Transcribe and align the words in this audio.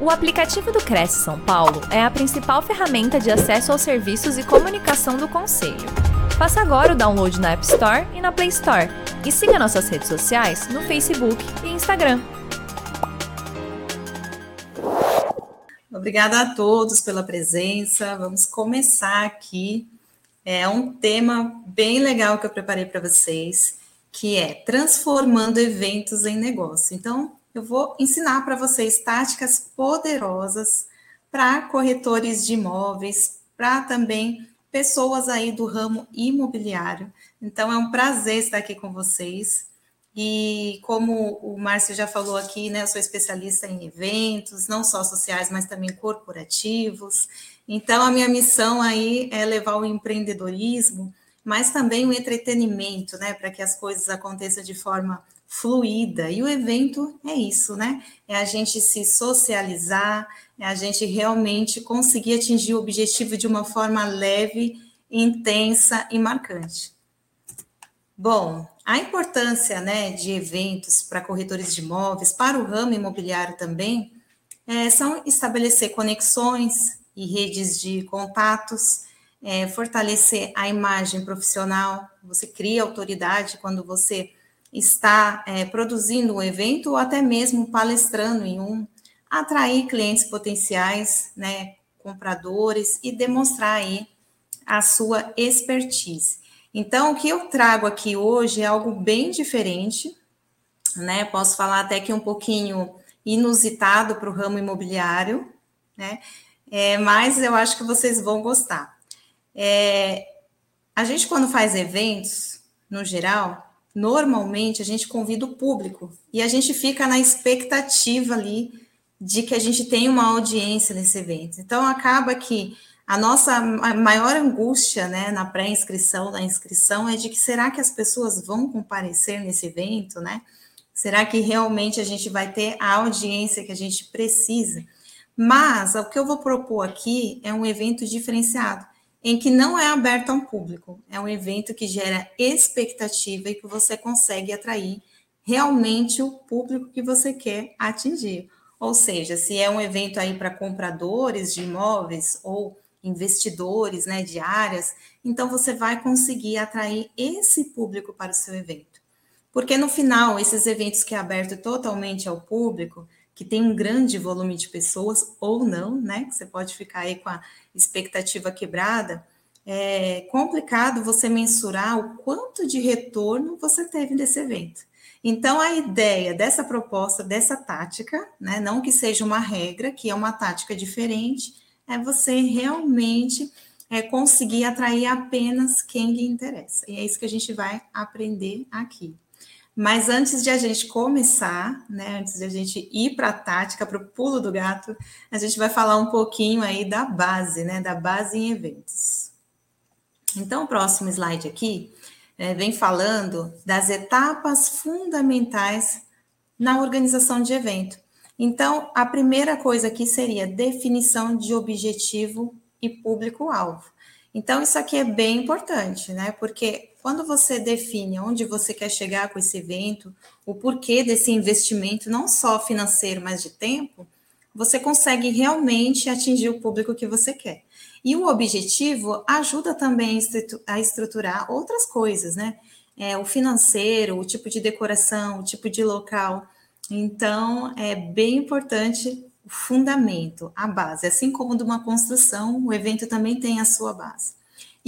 O 0.00 0.10
aplicativo 0.10 0.70
do 0.70 0.78
Cresce 0.78 1.24
São 1.24 1.40
Paulo 1.40 1.80
é 1.90 2.00
a 2.00 2.08
principal 2.08 2.62
ferramenta 2.62 3.18
de 3.18 3.32
acesso 3.32 3.72
aos 3.72 3.82
serviços 3.82 4.38
e 4.38 4.44
comunicação 4.44 5.16
do 5.16 5.26
Conselho. 5.26 5.74
Faça 6.38 6.60
agora 6.60 6.92
o 6.92 6.96
download 6.96 7.40
na 7.40 7.50
App 7.50 7.64
Store 7.64 8.06
e 8.14 8.20
na 8.20 8.30
Play 8.30 8.46
Store. 8.46 8.88
E 9.26 9.32
siga 9.32 9.58
nossas 9.58 9.88
redes 9.88 10.06
sociais 10.06 10.68
no 10.68 10.82
Facebook 10.82 11.44
e 11.64 11.70
Instagram. 11.70 12.20
Obrigada 15.92 16.42
a 16.42 16.54
todos 16.54 17.00
pela 17.00 17.24
presença. 17.24 18.16
Vamos 18.16 18.46
começar 18.46 19.26
aqui. 19.26 19.88
É 20.44 20.68
um 20.68 20.92
tema 20.92 21.60
bem 21.66 21.98
legal 21.98 22.38
que 22.38 22.46
eu 22.46 22.50
preparei 22.50 22.86
para 22.86 23.00
vocês, 23.00 23.80
que 24.12 24.36
é 24.36 24.54
transformando 24.54 25.58
eventos 25.58 26.24
em 26.24 26.36
negócio. 26.36 26.94
Então, 26.94 27.32
eu 27.54 27.62
vou 27.62 27.96
ensinar 27.98 28.44
para 28.44 28.56
vocês 28.56 28.98
táticas 29.00 29.70
poderosas 29.76 30.86
para 31.30 31.62
corretores 31.62 32.46
de 32.46 32.54
imóveis, 32.54 33.40
para 33.56 33.82
também 33.82 34.48
pessoas 34.70 35.28
aí 35.28 35.52
do 35.52 35.66
ramo 35.66 36.06
imobiliário. 36.12 37.12
Então, 37.40 37.72
é 37.72 37.76
um 37.76 37.90
prazer 37.90 38.36
estar 38.36 38.58
aqui 38.58 38.74
com 38.74 38.92
vocês. 38.92 39.66
E 40.14 40.80
como 40.82 41.38
o 41.42 41.56
Márcio 41.58 41.94
já 41.94 42.06
falou 42.06 42.36
aqui, 42.36 42.70
né, 42.70 42.82
eu 42.82 42.86
sou 42.86 43.00
especialista 43.00 43.66
em 43.66 43.86
eventos, 43.86 44.66
não 44.66 44.82
só 44.82 45.04
sociais, 45.04 45.50
mas 45.50 45.66
também 45.66 45.92
corporativos. 45.92 47.28
Então, 47.66 48.02
a 48.02 48.10
minha 48.10 48.28
missão 48.28 48.82
aí 48.82 49.28
é 49.32 49.44
levar 49.44 49.76
o 49.76 49.84
empreendedorismo, 49.84 51.14
mas 51.44 51.70
também 51.70 52.04
o 52.04 52.12
entretenimento, 52.12 53.16
né, 53.18 53.32
para 53.32 53.50
que 53.50 53.62
as 53.62 53.76
coisas 53.76 54.08
aconteçam 54.08 54.62
de 54.62 54.74
forma 54.74 55.22
fluida. 55.48 56.30
E 56.30 56.42
o 56.42 56.48
evento 56.48 57.18
é 57.26 57.32
isso, 57.32 57.74
né? 57.74 58.04
É 58.28 58.36
a 58.36 58.44
gente 58.44 58.80
se 58.82 59.04
socializar, 59.04 60.28
é 60.58 60.66
a 60.66 60.74
gente 60.74 61.06
realmente 61.06 61.80
conseguir 61.80 62.34
atingir 62.34 62.74
o 62.74 62.78
objetivo 62.78 63.36
de 63.36 63.46
uma 63.46 63.64
forma 63.64 64.04
leve, 64.04 64.80
intensa 65.10 66.06
e 66.12 66.18
marcante. 66.18 66.92
Bom, 68.16 68.68
a 68.84 68.98
importância 68.98 69.80
né, 69.80 70.10
de 70.12 70.32
eventos 70.32 71.02
para 71.02 71.22
corretores 71.22 71.74
de 71.74 71.80
imóveis, 71.80 72.32
para 72.32 72.58
o 72.58 72.64
ramo 72.64 72.92
imobiliário 72.92 73.56
também, 73.56 74.12
é, 74.66 74.90
são 74.90 75.22
estabelecer 75.24 75.90
conexões 75.90 76.98
e 77.16 77.26
redes 77.26 77.80
de 77.80 78.02
contatos, 78.02 79.04
é, 79.42 79.66
fortalecer 79.68 80.52
a 80.54 80.68
imagem 80.68 81.24
profissional. 81.24 82.06
Você 82.22 82.46
cria 82.46 82.82
autoridade 82.82 83.56
quando 83.58 83.82
você 83.82 84.32
está 84.72 85.44
é, 85.46 85.64
produzindo 85.64 86.34
um 86.34 86.42
evento 86.42 86.90
ou 86.90 86.96
até 86.96 87.22
mesmo 87.22 87.70
palestrando 87.70 88.44
em 88.44 88.60
um, 88.60 88.86
atrair 89.30 89.86
clientes 89.86 90.24
potenciais, 90.24 91.32
né, 91.36 91.74
compradores 91.98 92.98
e 93.02 93.12
demonstrar 93.12 93.76
aí 93.76 94.06
a 94.66 94.82
sua 94.82 95.32
expertise. 95.36 96.38
Então, 96.72 97.12
o 97.12 97.14
que 97.14 97.28
eu 97.28 97.48
trago 97.48 97.86
aqui 97.86 98.16
hoje 98.16 98.62
é 98.62 98.66
algo 98.66 98.92
bem 98.92 99.30
diferente, 99.30 100.14
né? 100.96 101.24
Posso 101.24 101.56
falar 101.56 101.80
até 101.80 101.98
que 101.98 102.12
um 102.12 102.20
pouquinho 102.20 102.94
inusitado 103.24 104.16
para 104.16 104.28
o 104.28 104.32
ramo 104.32 104.58
imobiliário, 104.58 105.50
né? 105.96 106.20
É, 106.70 106.98
mas 106.98 107.38
eu 107.38 107.54
acho 107.54 107.76
que 107.78 107.84
vocês 107.84 108.20
vão 108.20 108.42
gostar. 108.42 108.98
É, 109.54 110.26
a 110.94 111.04
gente, 111.04 111.26
quando 111.26 111.48
faz 111.48 111.74
eventos, 111.74 112.60
no 112.90 113.04
geral, 113.04 113.67
normalmente 113.94 114.82
a 114.82 114.84
gente 114.84 115.08
convida 115.08 115.44
o 115.44 115.54
público 115.54 116.12
e 116.32 116.42
a 116.42 116.48
gente 116.48 116.72
fica 116.74 117.06
na 117.06 117.18
expectativa 117.18 118.34
ali 118.34 118.72
de 119.20 119.42
que 119.42 119.54
a 119.54 119.58
gente 119.58 119.84
tenha 119.86 120.10
uma 120.10 120.28
audiência 120.28 120.94
nesse 120.94 121.18
evento. 121.18 121.60
Então 121.60 121.84
acaba 121.84 122.34
que 122.34 122.76
a 123.06 123.16
nossa 123.16 123.60
maior 123.60 124.36
angústia, 124.36 125.08
né, 125.08 125.30
na 125.30 125.44
pré-inscrição, 125.44 126.30
na 126.30 126.42
inscrição, 126.42 127.08
é 127.08 127.16
de 127.16 127.28
que 127.30 127.38
será 127.38 127.70
que 127.70 127.80
as 127.80 127.90
pessoas 127.90 128.44
vão 128.44 128.70
comparecer 128.70 129.40
nesse 129.40 129.66
evento, 129.66 130.20
né? 130.20 130.42
Será 130.92 131.24
que 131.24 131.40
realmente 131.40 132.00
a 132.00 132.04
gente 132.04 132.28
vai 132.28 132.52
ter 132.52 132.76
a 132.78 132.96
audiência 132.96 133.64
que 133.64 133.72
a 133.72 133.76
gente 133.76 134.04
precisa? 134.06 134.84
Mas 135.36 135.94
o 135.94 136.04
que 136.04 136.18
eu 136.18 136.26
vou 136.26 136.38
propor 136.38 136.82
aqui 136.86 137.40
é 137.42 137.54
um 137.54 137.64
evento 137.64 138.04
diferenciado 138.04 138.84
em 139.28 139.38
que 139.38 139.50
não 139.50 139.78
é 139.78 139.88
aberto 139.88 140.30
ao 140.30 140.40
público. 140.40 140.98
É 141.10 141.20
um 141.20 141.28
evento 141.28 141.74
que 141.74 141.86
gera 141.86 142.26
expectativa 142.38 143.50
e 143.50 143.54
que 143.54 143.66
você 143.66 143.94
consegue 143.94 144.54
atrair 144.54 145.02
realmente 145.42 146.22
o 146.22 146.30
público 146.30 146.88
que 146.88 147.02
você 147.02 147.34
quer 147.34 147.74
atingir. 147.78 148.48
Ou 148.80 148.94
seja, 148.94 149.36
se 149.36 149.58
é 149.58 149.68
um 149.68 149.78
evento 149.78 150.18
aí 150.18 150.38
para 150.38 150.48
compradores 150.48 151.52
de 151.52 151.62
imóveis 151.62 152.40
ou 152.42 152.78
investidores, 153.04 154.06
né, 154.06 154.22
de 154.22 154.38
áreas, 154.38 154.94
então 155.22 155.50
você 155.50 155.74
vai 155.74 156.02
conseguir 156.02 156.56
atrair 156.56 157.10
esse 157.14 157.64
público 157.64 158.14
para 158.14 158.30
o 158.30 158.34
seu 158.34 158.54
evento. 158.54 158.98
Porque 159.52 159.76
no 159.76 159.90
final, 159.90 160.38
esses 160.38 160.66
eventos 160.66 161.04
que 161.04 161.14
é 161.14 161.18
aberto 161.18 161.60
totalmente 161.60 162.30
ao 162.30 162.40
público, 162.40 163.06
que 163.38 163.44
tem 163.44 163.62
um 163.62 163.76
grande 163.76 164.18
volume 164.18 164.56
de 164.56 164.68
pessoas, 164.68 165.36
ou 165.38 165.64
não, 165.64 166.00
né? 166.00 166.24
Que 166.24 166.34
você 166.34 166.44
pode 166.44 166.74
ficar 166.74 167.00
aí 167.00 167.14
com 167.14 167.28
a 167.28 167.40
expectativa 167.78 168.50
quebrada. 168.50 169.26
É 169.64 170.22
complicado 170.30 171.04
você 171.04 171.28
mensurar 171.28 171.98
o 171.98 172.18
quanto 172.18 172.66
de 172.66 172.80
retorno 172.80 173.56
você 173.56 173.84
teve 173.84 174.14
desse 174.14 174.40
evento. 174.40 174.86
Então, 175.22 175.60
a 175.60 175.74
ideia 175.74 176.32
dessa 176.32 176.64
proposta, 176.64 177.24
dessa 177.24 177.56
tática, 177.56 178.28
né, 178.40 178.60
não 178.60 178.80
que 178.80 178.92
seja 178.92 179.24
uma 179.24 179.38
regra, 179.38 179.90
que 179.90 180.08
é 180.08 180.14
uma 180.14 180.32
tática 180.32 180.74
diferente, 180.74 181.54
é 181.86 181.98
você 181.98 182.40
realmente 182.40 183.52
é, 183.90 184.02
conseguir 184.02 184.64
atrair 184.64 185.06
apenas 185.06 185.82
quem 185.82 186.12
lhe 186.12 186.26
interessa. 186.26 186.84
E 186.88 186.96
é 186.96 187.04
isso 187.04 187.18
que 187.18 187.24
a 187.24 187.30
gente 187.30 187.52
vai 187.52 187.80
aprender 187.92 188.66
aqui. 188.70 189.14
Mas 189.80 190.08
antes 190.08 190.42
de 190.42 190.50
a 190.50 190.58
gente 190.58 190.88
começar, 190.88 191.86
né, 191.88 192.18
antes 192.18 192.38
de 192.38 192.44
a 192.44 192.48
gente 192.48 192.88
ir 192.92 193.14
para 193.14 193.28
a 193.28 193.32
tática, 193.32 193.86
para 193.86 193.96
o 193.96 194.06
pulo 194.06 194.40
do 194.40 194.50
gato, 194.50 194.96
a 195.30 195.38
gente 195.38 195.56
vai 195.56 195.68
falar 195.68 195.96
um 195.98 196.06
pouquinho 196.06 196.62
aí 196.62 196.84
da 196.84 197.04
base, 197.04 197.62
né, 197.62 197.80
da 197.80 197.94
base 197.94 198.36
em 198.36 198.50
eventos. 198.50 199.30
Então, 200.36 200.64
o 200.64 200.66
próximo 200.66 201.08
slide 201.08 201.46
aqui 201.46 201.94
é, 202.36 202.54
vem 202.54 202.72
falando 202.72 203.54
das 203.64 203.88
etapas 203.88 204.80
fundamentais 204.80 206.02
na 206.58 206.82
organização 206.82 207.40
de 207.40 207.52
evento. 207.52 208.00
Então, 208.36 208.90
a 208.96 209.06
primeira 209.06 209.56
coisa 209.56 209.86
aqui 209.86 210.08
seria 210.08 210.44
definição 210.44 211.36
de 211.36 211.54
objetivo 211.54 212.52
e 212.82 212.88
público-alvo. 212.88 213.84
Então, 214.34 214.60
isso 214.60 214.76
aqui 214.76 214.96
é 214.96 215.04
bem 215.04 215.44
importante, 215.44 216.12
né? 216.12 216.32
Porque 216.32 216.87
quando 217.02 217.24
você 217.24 217.58
define 217.58 218.18
onde 218.18 218.44
você 218.44 218.74
quer 218.74 218.90
chegar 218.90 219.28
com 219.28 219.38
esse 219.38 219.56
evento, 219.56 220.14
o 220.44 220.54
porquê 220.54 221.02
desse 221.02 221.30
investimento, 221.30 222.10
não 222.10 222.26
só 222.26 222.58
financeiro, 222.58 223.20
mas 223.20 223.42
de 223.42 223.50
tempo, 223.50 224.06
você 224.54 224.80
consegue 224.80 225.30
realmente 225.30 226.10
atingir 226.10 226.48
o 226.48 226.60
público 226.60 226.94
que 226.94 227.06
você 227.06 227.32
quer. 227.32 227.62
E 228.04 228.16
o 228.16 228.26
objetivo 228.26 229.22
ajuda 229.26 229.74
também 229.74 230.18
a 230.66 230.80
estruturar 230.80 231.50
outras 231.50 231.86
coisas, 231.86 232.36
né? 232.36 232.58
É, 232.96 233.16
o 233.16 233.24
financeiro, 233.24 234.18
o 234.18 234.24
tipo 234.24 234.50
de 234.50 234.60
decoração, 234.60 235.40
o 235.40 235.44
tipo 235.44 235.70
de 235.70 235.84
local. 235.84 236.46
Então, 236.90 237.72
é 237.76 237.94
bem 237.94 238.36
importante 238.36 239.24
o 239.44 239.48
fundamento, 239.48 240.50
a 240.56 240.66
base. 240.66 241.06
Assim 241.06 241.30
como 241.30 241.56
de 241.56 241.62
uma 241.62 241.84
construção, 241.84 242.60
o 242.66 242.72
evento 242.72 243.06
também 243.06 243.38
tem 243.38 243.60
a 243.60 243.64
sua 243.64 243.92
base. 243.92 244.37